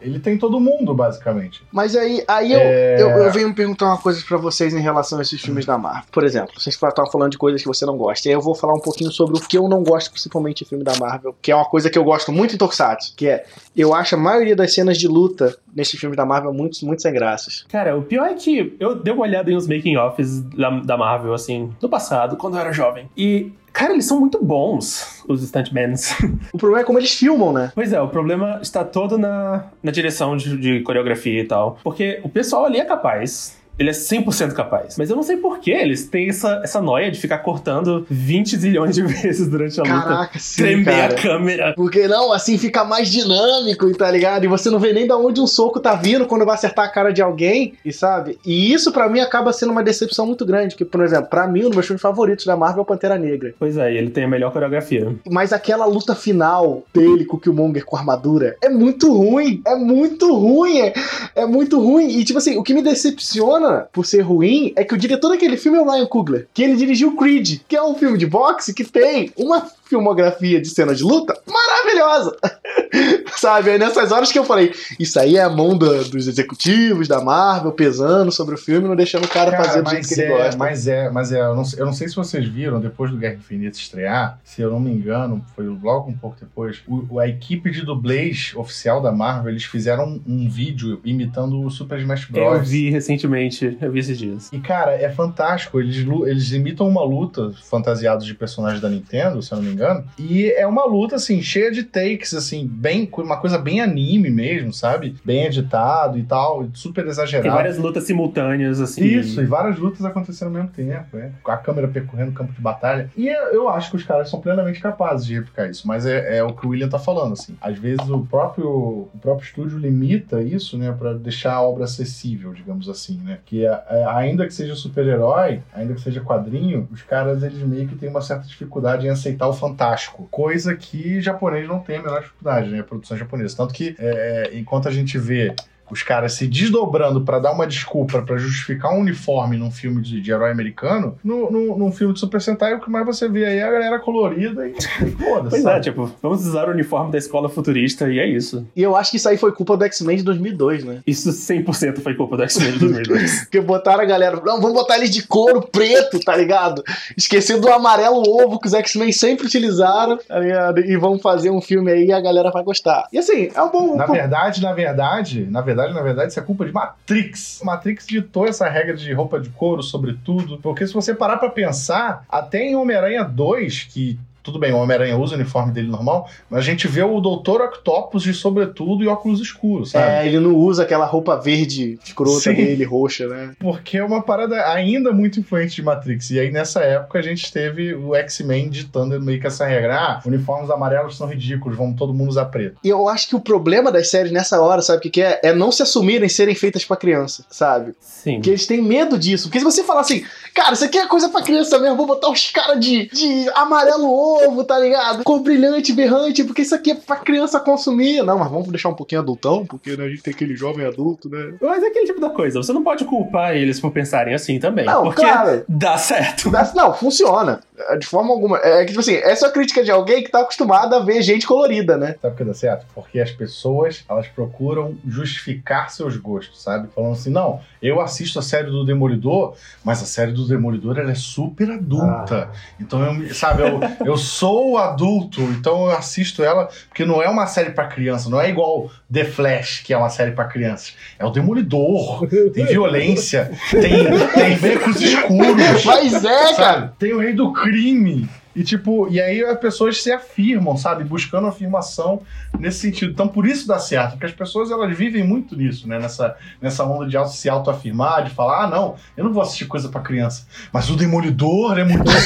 Ele 0.00 0.18
tem 0.18 0.38
todo 0.38 0.58
mundo, 0.58 0.94
basicamente. 0.94 1.62
Mas 1.72 1.94
aí, 1.94 2.24
aí 2.26 2.52
eu, 2.52 2.58
É. 2.60 3.02
eu, 3.02 3.08
eu 3.10 3.32
venho 3.32 3.54
perguntar 3.54 3.86
uma 3.86 3.98
coisa 3.98 4.22
pra 4.26 4.36
vocês 4.36 4.72
em 4.74 4.80
relação 4.80 5.18
a 5.18 5.22
esses 5.22 5.40
filmes 5.40 5.64
da 5.66 5.76
Marvel. 5.78 6.04
Por 6.10 6.24
exemplo, 6.24 6.52
vocês 6.58 6.74
estavam 6.74 7.10
falando 7.10 7.30
de 7.32 7.38
coisas 7.38 7.60
que 7.60 7.68
você 7.68 7.84
não 7.86 7.96
gosta. 7.96 8.26
E 8.26 8.30
aí 8.30 8.34
eu 8.34 8.40
vou 8.40 8.54
falar 8.54 8.74
um 8.74 8.80
pouquinho 8.80 9.10
sobre 9.10 9.36
o 9.36 9.40
que 9.40 9.58
eu 9.58 9.68
não 9.68 9.82
gosto, 9.82 10.10
principalmente 10.10 10.62
em 10.62 10.66
filme 10.66 10.84
da 10.84 10.96
Marvel, 10.96 11.34
que 11.40 11.52
é 11.52 11.56
uma 11.56 11.64
coisa 11.64 11.90
que 11.90 11.98
eu 11.98 12.04
gosto 12.04 12.32
muito 12.32 12.54
em 12.54 12.58
Tokusatsu, 12.58 13.14
que 13.16 13.28
é, 13.28 13.44
eu 13.76 13.94
acho 13.94 14.14
a 14.14 14.18
maioria 14.18 14.56
das 14.56 14.72
cenas 14.74 14.96
de 14.98 15.06
luta 15.08 15.56
nesse 15.76 15.98
filme 15.98 16.16
da 16.16 16.24
Marvel 16.24 16.52
muito, 16.52 16.84
muito 16.84 17.02
sem 17.02 17.12
graças. 17.12 17.64
Cara, 17.68 17.96
o 17.96 18.02
pior 18.02 18.26
é 18.26 18.34
que 18.34 18.74
eu 18.80 18.94
dei 18.94 19.12
uma 19.12 19.22
olhada 19.22 19.50
em 19.50 19.56
uns 19.56 19.68
making-offs 19.68 20.40
da, 20.40 20.70
da 20.70 20.96
Marvel, 20.96 21.34
assim, 21.34 21.70
no 21.80 21.88
passado, 21.88 22.36
quando 22.36 22.54
eu 22.54 22.60
era 22.60 22.72
jovem. 22.72 23.10
E, 23.16 23.52
cara, 23.72 23.92
eles 23.92 24.06
são 24.06 24.18
muito 24.18 24.42
bons, 24.42 25.22
os 25.28 25.42
stuntmans. 25.42 26.16
O 26.52 26.58
problema 26.58 26.82
é 26.82 26.84
como 26.84 26.98
eles 26.98 27.12
filmam, 27.12 27.52
né? 27.52 27.70
Pois 27.74 27.92
é, 27.92 28.00
o 28.00 28.08
problema 28.08 28.60
está 28.62 28.82
todo 28.82 29.18
na, 29.18 29.66
na 29.82 29.90
direção 29.90 30.36
de, 30.36 30.56
de 30.56 30.80
coreografia 30.80 31.40
e 31.40 31.44
tal. 31.44 31.78
Porque 31.82 32.20
o 32.24 32.28
pessoal 32.28 32.64
ali 32.64 32.78
é 32.78 32.84
capaz. 32.84 33.58
Ele 33.78 33.90
é 33.90 33.92
100% 33.92 34.52
capaz. 34.52 34.96
Mas 34.96 35.10
eu 35.10 35.16
não 35.16 35.22
sei 35.22 35.36
por 35.36 35.58
que 35.58 35.70
eles 35.70 36.08
têm 36.08 36.28
essa, 36.28 36.60
essa 36.64 36.80
noia 36.80 37.10
de 37.10 37.20
ficar 37.20 37.38
cortando 37.38 38.06
20 38.08 38.56
zilhões 38.56 38.94
de 38.94 39.02
vezes 39.04 39.48
durante 39.48 39.78
a 39.78 39.82
luta. 39.82 40.08
Caraca, 40.08 40.38
sim, 40.38 40.62
Tremer 40.62 40.84
cara. 40.84 41.14
a 41.14 41.22
câmera. 41.22 41.74
Porque 41.76 42.08
não, 42.08 42.32
assim 42.32 42.56
fica 42.56 42.84
mais 42.84 43.08
dinâmico, 43.08 43.90
tá 43.96 44.10
ligado? 44.10 44.44
E 44.44 44.48
você 44.48 44.70
não 44.70 44.78
vê 44.78 44.92
nem 44.92 45.06
da 45.06 45.16
onde 45.16 45.40
um 45.40 45.46
soco 45.46 45.78
tá 45.78 45.94
vindo 45.94 46.26
quando 46.26 46.44
vai 46.44 46.54
acertar 46.54 46.86
a 46.86 46.88
cara 46.88 47.12
de 47.12 47.20
alguém, 47.20 47.74
e 47.84 47.92
sabe? 47.92 48.38
E 48.44 48.72
isso 48.72 48.92
pra 48.92 49.08
mim 49.08 49.20
acaba 49.20 49.52
sendo 49.52 49.72
uma 49.72 49.82
decepção 49.82 50.26
muito 50.26 50.46
grande, 50.46 50.74
que, 50.74 50.84
por 50.84 51.02
exemplo, 51.02 51.26
pra 51.28 51.46
mim, 51.46 51.60
um 51.60 51.66
dos 51.66 51.74
meus 51.74 51.86
filmes 51.86 52.02
favoritos 52.02 52.46
da 52.46 52.56
Marvel 52.56 52.80
é 52.80 52.82
o 52.82 52.86
Pantera 52.86 53.18
Negra. 53.18 53.54
Pois 53.58 53.76
é, 53.76 53.92
ele 53.92 54.10
tem 54.10 54.24
a 54.24 54.28
melhor 54.28 54.52
coreografia. 54.52 55.14
Mas 55.30 55.52
aquela 55.52 55.84
luta 55.84 56.14
final 56.14 56.82
dele 56.94 57.24
com 57.24 57.36
o 57.36 57.40
Killmonger 57.40 57.84
com 57.84 57.96
a 57.96 58.00
armadura 58.00 58.56
é 58.62 58.68
muito 58.68 59.12
ruim. 59.12 59.60
É 59.66 59.74
muito 59.74 60.34
ruim. 60.34 60.80
É, 60.80 60.94
é 61.34 61.46
muito 61.46 61.78
ruim. 61.80 62.08
E, 62.08 62.24
tipo 62.24 62.38
assim, 62.38 62.56
o 62.56 62.62
que 62.62 62.72
me 62.72 62.82
decepciona 62.82 63.65
por 63.92 64.06
ser 64.06 64.20
ruim 64.20 64.72
é 64.76 64.84
que 64.84 64.94
o 64.94 64.98
diretor 64.98 65.28
daquele 65.28 65.56
filme 65.56 65.78
é 65.78 65.80
o 65.80 65.90
Ryan 65.90 66.06
Coogler, 66.06 66.48
que 66.52 66.62
ele 66.62 66.76
dirigiu 66.76 67.16
Creed, 67.16 67.60
que 67.68 67.76
é 67.76 67.82
um 67.82 67.94
filme 67.94 68.18
de 68.18 68.26
boxe 68.26 68.74
que 68.74 68.84
tem 68.84 69.32
uma 69.36 69.66
filmografia 69.88 70.60
de 70.60 70.68
cena 70.68 70.94
de 70.94 71.02
luta 71.02 71.34
maravilhosa. 71.46 72.36
Sabe? 73.36 73.70
É 73.70 73.78
nessas 73.78 74.10
horas 74.12 74.32
que 74.32 74.38
eu 74.38 74.44
falei, 74.44 74.72
isso 74.98 75.18
aí 75.20 75.36
é 75.36 75.42
a 75.42 75.48
mão 75.50 75.76
da- 75.76 76.02
dos 76.04 76.26
executivos, 76.26 77.06
da 77.08 77.20
Marvel, 77.20 77.72
pesando 77.72 78.32
sobre 78.32 78.54
o 78.54 78.58
filme, 78.58 78.88
não 78.88 78.96
deixando 78.96 79.24
o 79.24 79.28
cara, 79.28 79.56
fazer 79.56 79.82
do 79.82 79.90
jeito 79.90 80.02
mas 80.02 80.08
que 80.08 80.20
ele 80.20 80.32
é, 80.32 80.36
gosta. 80.38 80.56
Mas 80.56 80.88
é, 80.88 81.10
mas 81.10 81.32
é, 81.32 81.40
eu 81.40 81.54
não, 81.54 81.64
sei- 81.64 81.80
eu 81.80 81.86
não 81.86 81.92
sei 81.92 82.08
se 82.08 82.16
vocês 82.16 82.46
viram, 82.48 82.80
depois 82.80 83.10
do 83.10 83.16
Guerra 83.18 83.34
Infinita 83.34 83.76
estrear, 83.78 84.38
se 84.42 84.62
eu 84.62 84.70
não 84.70 84.80
me 84.80 84.90
engano, 84.90 85.44
foi 85.54 85.66
logo 85.66 86.10
um 86.10 86.16
pouco 86.16 86.36
depois, 86.40 86.80
o- 86.88 87.18
a 87.20 87.28
equipe 87.28 87.70
de 87.70 87.82
dublês 87.84 88.52
oficial 88.56 89.00
da 89.02 89.12
Marvel, 89.12 89.50
eles 89.50 89.64
fizeram 89.64 90.04
um, 90.06 90.22
um 90.26 90.48
vídeo 90.48 91.00
imitando 91.04 91.60
o 91.60 91.70
Super 91.70 91.98
Smash 92.00 92.26
Bros. 92.26 92.58
Eu 92.58 92.62
vi 92.64 92.90
recentemente, 92.90 93.76
eu 93.80 93.92
vi 93.92 93.98
esses 94.00 94.18
dias. 94.18 94.48
E, 94.52 94.58
cara, 94.58 94.92
é 94.92 95.10
fantástico. 95.10 95.78
Eles, 95.80 95.96
eles 96.26 96.52
imitam 96.52 96.88
uma 96.88 97.04
luta 97.04 97.52
fantasiados 97.68 98.24
de 98.26 98.34
personagens 98.34 98.80
da 98.80 98.88
Nintendo, 98.88 99.42
se 99.42 99.52
eu 99.52 99.56
não 99.56 99.64
me 99.64 99.70
engano. 99.72 99.75
E 100.18 100.50
é 100.52 100.66
uma 100.66 100.84
luta, 100.84 101.16
assim, 101.16 101.40
cheia 101.42 101.70
de 101.70 101.82
takes, 101.82 102.34
assim, 102.34 102.66
bem, 102.66 103.08
uma 103.18 103.36
coisa 103.38 103.58
bem 103.58 103.80
anime 103.80 104.30
mesmo, 104.30 104.72
sabe? 104.72 105.14
Bem 105.24 105.44
editado 105.46 106.18
e 106.18 106.22
tal, 106.22 106.66
super 106.74 107.02
Tem 107.02 107.10
exagerado. 107.10 107.54
várias 107.54 107.78
lutas 107.78 108.04
simultâneas, 108.04 108.80
assim. 108.80 109.04
Isso, 109.04 109.40
e 109.40 109.46
várias 109.46 109.78
lutas 109.78 110.04
acontecendo 110.04 110.48
ao 110.48 110.54
mesmo 110.54 110.68
tempo, 110.70 111.16
é. 111.16 111.30
Com 111.42 111.50
a 111.50 111.56
câmera 111.56 111.88
percorrendo 111.88 112.30
o 112.30 112.34
campo 112.34 112.52
de 112.52 112.60
batalha. 112.60 113.10
E 113.16 113.28
eu 113.28 113.68
acho 113.68 113.90
que 113.90 113.96
os 113.96 114.04
caras 114.04 114.28
são 114.28 114.40
plenamente 114.40 114.80
capazes 114.80 115.26
de 115.26 115.34
replicar 115.34 115.70
isso, 115.70 115.86
mas 115.86 116.06
é, 116.06 116.38
é 116.38 116.42
o 116.42 116.52
que 116.52 116.66
o 116.66 116.70
William 116.70 116.88
tá 116.88 116.98
falando, 116.98 117.32
assim. 117.32 117.56
Às 117.60 117.78
vezes 117.78 118.08
o 118.08 118.20
próprio, 118.26 118.68
o 118.68 119.18
próprio 119.20 119.46
estúdio 119.46 119.78
limita 119.78 120.40
isso, 120.42 120.76
né, 120.78 120.94
pra 120.96 121.12
deixar 121.14 121.54
a 121.54 121.62
obra 121.62 121.84
acessível, 121.84 122.52
digamos 122.52 122.88
assim, 122.88 123.20
né? 123.24 123.38
Que 123.44 123.66
é, 123.66 123.82
é, 123.90 124.04
ainda 124.08 124.46
que 124.46 124.54
seja 124.54 124.74
super-herói, 124.74 125.60
ainda 125.74 125.94
que 125.94 126.00
seja 126.00 126.20
quadrinho, 126.20 126.88
os 126.92 127.02
caras, 127.02 127.42
eles 127.42 127.62
meio 127.62 127.86
que 127.88 127.94
têm 127.94 128.08
uma 128.08 128.20
certa 128.20 128.46
dificuldade 128.46 129.06
em 129.06 129.10
aceitar 129.10 129.48
o 129.48 129.52
fantástico. 129.68 130.28
Coisa 130.30 130.76
que 130.76 131.20
japonês 131.20 131.66
não 131.68 131.80
tem 131.80 131.96
a 131.96 132.02
menor 132.02 132.20
dificuldade, 132.20 132.70
né? 132.70 132.82
Produção 132.82 133.16
japonesa. 133.16 133.56
Tanto 133.56 133.74
que, 133.74 133.96
é, 133.98 134.50
enquanto 134.54 134.88
a 134.88 134.92
gente 134.92 135.18
vê 135.18 135.54
os 135.90 136.02
caras 136.02 136.34
se 136.34 136.46
desdobrando 136.46 137.20
pra 137.20 137.38
dar 137.38 137.52
uma 137.52 137.66
desculpa 137.66 138.22
pra 138.22 138.36
justificar 138.36 138.92
um 138.92 139.00
uniforme 139.00 139.56
num 139.56 139.70
filme 139.70 140.02
de, 140.02 140.20
de 140.20 140.30
herói 140.30 140.50
americano, 140.50 141.18
no, 141.22 141.50
no, 141.50 141.78
num 141.78 141.92
filme 141.92 142.14
de 142.14 142.20
Super 142.20 142.40
Sentai, 142.40 142.74
o 142.74 142.80
que 142.80 142.90
mais 142.90 143.06
você 143.06 143.28
vê 143.28 143.46
aí 143.46 143.58
é 143.58 143.64
a 143.64 143.70
galera 143.70 143.98
colorida 143.98 144.68
e 144.68 144.74
foda-se. 145.12 145.50
Pois 145.50 145.54
é, 145.54 145.62
sabe? 145.62 145.80
tipo, 145.82 146.10
vamos 146.22 146.46
usar 146.46 146.68
o 146.68 146.72
uniforme 146.72 147.12
da 147.12 147.18
escola 147.18 147.48
futurista 147.48 148.08
e 148.10 148.18
é 148.18 148.26
isso. 148.26 148.66
E 148.74 148.82
eu 148.82 148.96
acho 148.96 149.10
que 149.10 149.16
isso 149.16 149.28
aí 149.28 149.36
foi 149.36 149.52
culpa 149.52 149.76
do 149.76 149.84
X-Men 149.84 150.18
de 150.18 150.22
2002, 150.24 150.84
né? 150.84 151.00
Isso 151.06 151.30
100% 151.30 152.00
foi 152.00 152.14
culpa 152.14 152.36
do 152.36 152.42
X-Men 152.42 152.72
de 152.72 152.78
2002. 152.78 153.40
Porque 153.46 153.60
botaram 153.60 154.02
a 154.02 154.06
galera, 154.06 154.40
não, 154.44 154.60
vamos 154.60 154.74
botar 154.74 154.96
eles 154.96 155.10
de 155.10 155.26
couro 155.26 155.62
preto, 155.62 156.20
tá 156.20 156.36
ligado? 156.36 156.82
Esquecendo 157.16 157.62
do 157.62 157.68
amarelo 157.68 158.22
ovo 158.22 158.58
que 158.58 158.66
os 158.66 158.74
X-Men 158.74 159.12
sempre 159.12 159.46
utilizaram, 159.46 160.18
tá 160.18 160.38
ligado? 160.38 160.80
E 160.80 160.96
vamos 160.96 161.22
fazer 161.22 161.50
um 161.50 161.60
filme 161.60 161.90
aí 161.90 162.06
e 162.06 162.12
a 162.12 162.20
galera 162.20 162.50
vai 162.50 162.62
gostar. 162.62 163.06
E 163.12 163.18
assim, 163.18 163.50
é 163.54 163.62
um 163.62 163.70
bom. 163.70 163.96
Na 163.96 164.06
verdade, 164.06 164.62
na 164.62 164.72
verdade, 164.72 165.46
na 165.50 165.60
verdade, 165.60 165.75
na 165.76 166.02
verdade, 166.02 166.30
isso 166.30 166.40
é 166.40 166.42
culpa 166.42 166.64
de 166.64 166.72
Matrix. 166.72 167.60
Matrix 167.62 168.06
ditou 168.06 168.46
essa 168.46 168.68
regra 168.68 168.96
de 168.96 169.12
roupa 169.12 169.38
de 169.38 169.50
couro, 169.50 169.82
sobretudo, 169.82 170.58
porque 170.58 170.86
se 170.86 170.92
você 170.92 171.14
parar 171.14 171.36
pra 171.36 171.50
pensar, 171.50 172.24
até 172.28 172.62
em 172.62 172.76
Homem-Aranha 172.76 173.24
2, 173.24 173.84
que 173.84 174.18
tudo 174.46 174.60
bem, 174.60 174.72
o 174.72 174.76
Homem-Aranha 174.76 175.18
usa 175.18 175.34
o 175.34 175.38
uniforme 175.38 175.72
dele 175.72 175.88
normal, 175.88 176.30
mas 176.48 176.60
a 176.60 176.62
gente 176.62 176.86
vê 176.86 177.02
o 177.02 177.20
Doutor 177.20 177.60
Octopus 177.62 178.22
de 178.22 178.32
sobretudo 178.32 179.02
e 179.02 179.08
óculos 179.08 179.40
escuros, 179.40 179.90
sabe? 179.90 180.06
É, 180.06 180.26
ele 180.26 180.38
não 180.38 180.54
usa 180.54 180.84
aquela 180.84 181.04
roupa 181.04 181.36
verde 181.36 181.98
escrota 182.04 182.38
Sim. 182.38 182.54
dele, 182.54 182.84
roxa, 182.84 183.26
né? 183.26 183.54
Porque 183.58 183.98
é 183.98 184.04
uma 184.04 184.22
parada 184.22 184.64
ainda 184.68 185.10
muito 185.12 185.40
influente 185.40 185.74
de 185.74 185.82
Matrix. 185.82 186.30
E 186.30 186.38
aí, 186.38 186.52
nessa 186.52 186.80
época, 186.80 187.18
a 187.18 187.22
gente 187.22 187.52
teve 187.52 187.92
o 187.92 188.14
X-Men 188.14 188.70
ditando 188.70 189.20
meio 189.20 189.40
que 189.40 189.48
essa 189.48 189.66
regra. 189.66 189.96
Ah, 189.96 190.22
uniformes 190.24 190.70
amarelos 190.70 191.16
são 191.16 191.26
ridículos, 191.26 191.76
vamos 191.76 191.96
todo 191.96 192.14
mundo 192.14 192.28
usar 192.28 192.44
preto. 192.44 192.78
E 192.84 192.88
eu 192.88 193.08
acho 193.08 193.28
que 193.28 193.34
o 193.34 193.40
problema 193.40 193.90
das 193.90 194.10
séries 194.10 194.30
nessa 194.30 194.60
hora, 194.60 194.80
sabe 194.80 194.98
o 194.98 195.02
que, 195.02 195.10
que 195.10 195.22
é? 195.22 195.40
É 195.42 195.52
não 195.52 195.72
se 195.72 195.82
assumirem 195.82 196.28
serem 196.28 196.54
feitas 196.54 196.84
pra 196.84 196.96
criança, 196.96 197.44
sabe? 197.50 197.94
Sim. 198.00 198.34
Porque 198.34 198.50
eles 198.50 198.66
têm 198.66 198.80
medo 198.80 199.18
disso. 199.18 199.48
Porque 199.48 199.58
se 199.58 199.64
você 199.64 199.82
falar 199.82 200.02
assim, 200.02 200.24
cara, 200.54 200.74
isso 200.74 200.84
aqui 200.84 200.98
é 200.98 201.06
coisa 201.06 201.28
pra 201.28 201.42
criança 201.42 201.78
mesmo, 201.80 201.96
vou 201.96 202.06
botar 202.06 202.30
os 202.30 202.50
caras 202.50 202.78
de, 202.78 203.08
de 203.08 203.48
amarelo 203.54 204.35
ovo, 204.36 204.64
tá 204.64 204.78
ligado? 204.78 205.24
Cor 205.24 205.40
brilhante, 205.40 205.92
berrante, 205.92 206.44
porque 206.44 206.62
isso 206.62 206.74
aqui 206.74 206.92
é 206.92 206.94
pra 206.94 207.16
criança 207.16 207.60
consumir. 207.60 208.22
Não, 208.22 208.38
mas 208.38 208.50
vamos 208.50 208.68
deixar 208.68 208.88
um 208.88 208.94
pouquinho 208.94 209.20
adultão, 209.20 209.64
porque 209.66 209.96
né, 209.96 210.04
a 210.04 210.08
gente 210.08 210.22
tem 210.22 210.34
aquele 210.34 210.56
jovem 210.56 210.86
adulto, 210.86 211.28
né? 211.28 211.54
Mas 211.60 211.82
é 211.82 211.86
aquele 211.88 212.06
tipo 212.06 212.20
da 212.20 212.30
coisa, 212.30 212.62
você 212.62 212.72
não 212.72 212.82
pode 212.82 213.04
culpar 213.04 213.56
eles 213.56 213.80
por 213.80 213.90
pensarem 213.90 214.34
assim 214.34 214.58
também. 214.58 214.84
Não, 214.84 215.04
porque 215.04 215.22
claro. 215.22 215.64
dá 215.68 215.96
certo. 215.98 216.50
Mas, 216.50 216.74
Não, 216.74 216.92
funciona. 216.94 217.60
De 217.98 218.06
forma 218.06 218.32
alguma. 218.32 218.58
É 218.58 218.80
que, 218.80 218.88
tipo 218.88 219.00
assim, 219.00 219.14
essa 219.16 219.46
é 219.46 219.48
a 219.48 219.52
crítica 219.52 219.84
de 219.84 219.90
alguém 219.90 220.22
que 220.22 220.30
tá 220.30 220.40
acostumado 220.40 220.94
a 220.94 221.00
ver 221.00 221.22
gente 221.22 221.46
colorida, 221.46 221.96
né? 221.96 222.16
Sabe 222.20 222.34
por 222.34 222.36
que 222.36 222.44
dá 222.44 222.54
certo? 222.54 222.86
Porque 222.94 223.20
as 223.20 223.30
pessoas, 223.30 224.04
elas 224.08 224.26
procuram 224.28 224.96
justificar 225.06 225.90
seus 225.90 226.16
gostos, 226.16 226.62
sabe? 226.62 226.88
Falando 226.94 227.12
assim, 227.12 227.30
não, 227.30 227.60
eu 227.82 228.00
assisto 228.00 228.38
a 228.38 228.42
série 228.42 228.70
do 228.70 228.84
Demolidor, 228.84 229.54
mas 229.84 230.02
a 230.02 230.06
série 230.06 230.32
do 230.32 230.46
Demolidor, 230.46 230.98
ela 230.98 231.10
é 231.10 231.14
super 231.14 231.70
adulta. 231.70 232.50
Então, 232.80 233.02
eu, 233.02 233.34
sabe, 233.34 233.62
eu, 233.62 233.80
eu 234.04 234.16
sou 234.26 234.76
adulto, 234.76 235.40
então 235.40 235.86
eu 235.86 235.96
assisto 235.96 236.42
ela, 236.42 236.68
porque 236.88 237.04
não 237.04 237.22
é 237.22 237.28
uma 237.28 237.46
série 237.46 237.70
pra 237.70 237.86
criança, 237.86 238.28
não 238.28 238.40
é 238.40 238.48
igual 238.48 238.90
The 239.12 239.24
Flash, 239.24 239.82
que 239.84 239.92
é 239.92 239.96
uma 239.96 240.10
série 240.10 240.32
pra 240.32 240.44
crianças. 240.44 240.94
É 241.18 241.24
o 241.24 241.30
Demolidor, 241.30 242.26
tem 242.52 242.66
violência, 242.66 243.50
tem, 243.70 244.04
tem 244.34 244.56
becos 244.58 245.00
escuros. 245.00 245.84
Mas 245.84 246.24
é, 246.24 246.54
cara. 246.54 246.54
Sabe? 246.54 246.92
Tem 246.98 247.12
o 247.12 247.20
rei 247.20 247.32
do 247.32 247.52
crime. 247.52 248.28
E 248.56 248.64
tipo, 248.64 249.06
e 249.10 249.20
aí 249.20 249.44
as 249.44 249.58
pessoas 249.58 250.02
se 250.02 250.10
afirmam, 250.10 250.76
sabe? 250.76 251.04
Buscando 251.04 251.46
afirmação 251.46 252.22
nesse 252.58 252.80
sentido. 252.80 253.12
Então 253.12 253.28
por 253.28 253.46
isso 253.46 253.68
dá 253.68 253.78
certo, 253.78 254.12
porque 254.12 254.24
as 254.24 254.32
pessoas 254.32 254.70
elas 254.70 254.96
vivem 254.96 255.22
muito 255.22 255.54
nisso, 255.54 255.86
né? 255.86 255.98
Nessa, 255.98 256.34
nessa 256.60 256.82
onda 256.84 257.06
de 257.06 257.16
se 257.36 257.50
autoafirmar, 257.50 258.24
de 258.24 258.30
falar, 258.30 258.64
ah, 258.64 258.66
não, 258.66 258.96
eu 259.16 259.24
não 259.24 259.32
vou 259.32 259.42
assistir 259.42 259.66
coisa 259.66 259.90
pra 259.90 260.00
criança. 260.00 260.46
Mas 260.72 260.88
o 260.88 260.96
Demolidor 260.96 261.78
é 261.78 261.84
muito 261.84 262.10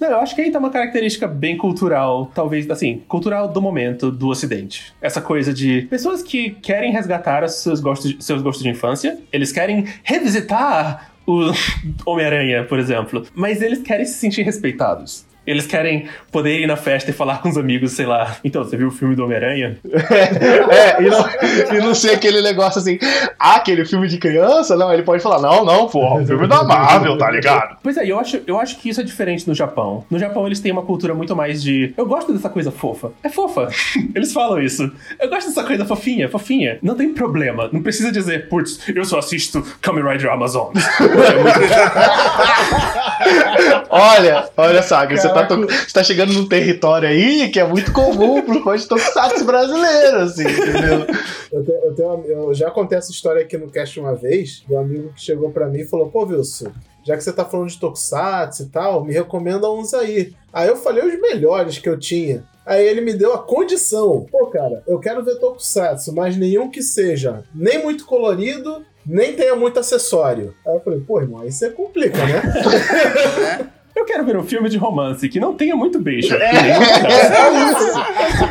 Não, 0.00 0.08
eu 0.08 0.20
acho 0.20 0.34
que 0.34 0.40
aí 0.40 0.50
tá 0.50 0.58
uma 0.58 0.70
característica 0.70 1.26
bem 1.26 1.56
cultural, 1.56 2.30
talvez, 2.34 2.68
assim, 2.70 3.02
cultural 3.08 3.48
do 3.48 3.60
momento 3.60 4.10
do 4.10 4.28
Ocidente. 4.28 4.92
Essa 5.00 5.20
coisa 5.20 5.52
de 5.52 5.82
pessoas 5.82 6.22
que 6.22 6.50
querem 6.50 6.92
resgatar 6.92 7.48
seus 7.48 7.80
gostos, 7.80 8.16
seus 8.20 8.42
gostos 8.42 8.62
de 8.62 8.70
infância, 8.70 9.18
eles 9.32 9.50
querem 9.52 9.86
revisitar 10.02 11.09
o 11.30 11.52
Homem-Aranha, 12.06 12.64
por 12.64 12.78
exemplo, 12.78 13.26
mas 13.34 13.62
eles 13.62 13.80
querem 13.80 14.04
se 14.04 14.14
sentir 14.14 14.42
respeitados. 14.42 15.24
Eles 15.46 15.66
querem 15.66 16.08
poder 16.30 16.60
ir 16.60 16.66
na 16.66 16.76
festa 16.76 17.10
e 17.10 17.14
falar 17.14 17.42
com 17.42 17.48
os 17.48 17.56
amigos, 17.56 17.92
sei 17.92 18.06
lá. 18.06 18.36
Então, 18.44 18.64
você 18.64 18.76
viu 18.76 18.88
o 18.88 18.90
filme 18.90 19.14
do 19.14 19.24
Homem-Aranha? 19.24 19.78
É, 20.70 21.02
e 21.02 21.08
não, 21.08 21.28
e 21.76 21.80
não 21.80 21.94
ser 21.94 22.10
aquele 22.10 22.40
negócio 22.42 22.80
assim, 22.80 22.98
ah, 23.38 23.56
aquele 23.56 23.84
filme 23.84 24.06
de 24.06 24.18
criança? 24.18 24.76
Não, 24.76 24.92
ele 24.92 25.02
pode 25.02 25.22
falar, 25.22 25.40
não, 25.40 25.64
não, 25.64 25.88
pô, 25.88 26.18
o 26.18 26.26
filme 26.26 26.46
da 26.46 26.62
Marvel, 26.62 27.16
tá 27.18 27.30
ligado? 27.30 27.76
Pois 27.82 27.96
é, 27.96 28.06
eu 28.06 28.18
acho, 28.18 28.40
eu 28.46 28.58
acho 28.58 28.78
que 28.78 28.88
isso 28.88 29.00
é 29.00 29.04
diferente 29.04 29.48
no 29.48 29.54
Japão. 29.54 30.04
No 30.10 30.18
Japão 30.18 30.46
eles 30.46 30.60
têm 30.60 30.72
uma 30.72 30.82
cultura 30.82 31.14
muito 31.14 31.34
mais 31.34 31.62
de. 31.62 31.92
Eu 31.96 32.06
gosto 32.06 32.32
dessa 32.32 32.48
coisa 32.48 32.70
fofa. 32.70 33.12
É 33.22 33.28
fofa. 33.28 33.68
Eles 34.14 34.32
falam 34.32 34.60
isso. 34.60 34.90
Eu 35.18 35.28
gosto 35.28 35.48
dessa 35.48 35.64
coisa 35.64 35.84
fofinha, 35.84 36.28
fofinha. 36.28 36.78
Não 36.82 36.94
tem 36.94 37.12
problema. 37.12 37.68
Não 37.72 37.82
precisa 37.82 38.12
dizer, 38.12 38.48
putz, 38.48 38.80
eu 38.88 39.04
só 39.04 39.18
assisto 39.18 39.64
Kamen 39.80 40.04
Rider 40.04 40.30
Amazon. 40.30 40.72
Olha, 43.90 44.48
olha, 44.56 44.82
Saga, 44.82 45.16
você 45.16 45.28
tá, 45.34 45.46
to- 45.46 45.66
você 45.66 45.92
tá 45.92 46.02
chegando 46.04 46.32
num 46.32 46.48
território 46.48 47.08
aí 47.08 47.48
que 47.50 47.58
é 47.60 47.66
muito 47.66 47.92
comum 47.92 48.42
pros 48.42 48.62
fãs 48.62 48.82
de 48.82 48.88
Tokusatsu 48.88 49.44
brasileiros, 49.46 50.32
assim, 50.32 50.42
entendeu? 50.44 51.06
Eu, 51.52 51.64
te- 51.64 51.70
eu 51.72 51.94
tenho, 51.94 52.24
eu 52.26 52.54
já 52.54 52.70
contei 52.70 52.98
essa 52.98 53.10
história 53.10 53.42
aqui 53.42 53.56
no 53.58 53.70
cast 53.70 53.98
uma 53.98 54.14
vez, 54.14 54.62
de 54.66 54.74
um 54.74 54.78
amigo 54.80 55.12
que 55.14 55.22
chegou 55.22 55.50
pra 55.50 55.66
mim 55.68 55.80
e 55.80 55.86
falou, 55.86 56.08
pô, 56.10 56.24
Wilson, 56.24 56.70
já 57.04 57.16
que 57.16 57.24
você 57.24 57.32
tá 57.32 57.44
falando 57.44 57.68
de 57.70 57.78
Tokusatsu 57.80 58.62
e 58.64 58.66
tal, 58.66 59.04
me 59.04 59.12
recomenda 59.12 59.70
uns 59.70 59.94
aí. 59.94 60.32
Aí 60.52 60.68
eu 60.68 60.76
falei 60.76 61.02
os 61.04 61.20
melhores 61.20 61.78
que 61.78 61.88
eu 61.88 61.98
tinha. 61.98 62.44
Aí 62.66 62.86
ele 62.86 63.00
me 63.00 63.14
deu 63.14 63.32
a 63.32 63.38
condição. 63.38 64.26
Pô, 64.30 64.46
cara, 64.48 64.82
eu 64.86 64.98
quero 65.00 65.24
ver 65.24 65.36
Tokusatsu, 65.36 66.14
mas 66.14 66.36
nenhum 66.36 66.70
que 66.70 66.82
seja 66.82 67.42
nem 67.54 67.82
muito 67.82 68.04
colorido, 68.04 68.84
nem 69.04 69.32
tenha 69.34 69.56
muito 69.56 69.80
acessório. 69.80 70.54
Aí 70.64 70.74
eu 70.74 70.80
falei, 70.80 71.00
pô, 71.00 71.20
irmão, 71.20 71.40
aí 71.40 71.50
você 71.50 71.70
complica, 71.70 72.18
né? 72.18 72.42
né? 74.00 74.02
Eu 74.02 74.06
quero 74.06 74.24
ver 74.24 74.36
um 74.36 74.42
filme 74.44 74.68
de 74.68 74.76
romance 74.78 75.28
que 75.28 75.38
não 75.40 75.54
tenha 75.54 75.76
muito 75.76 76.00
beijo. 76.00 76.34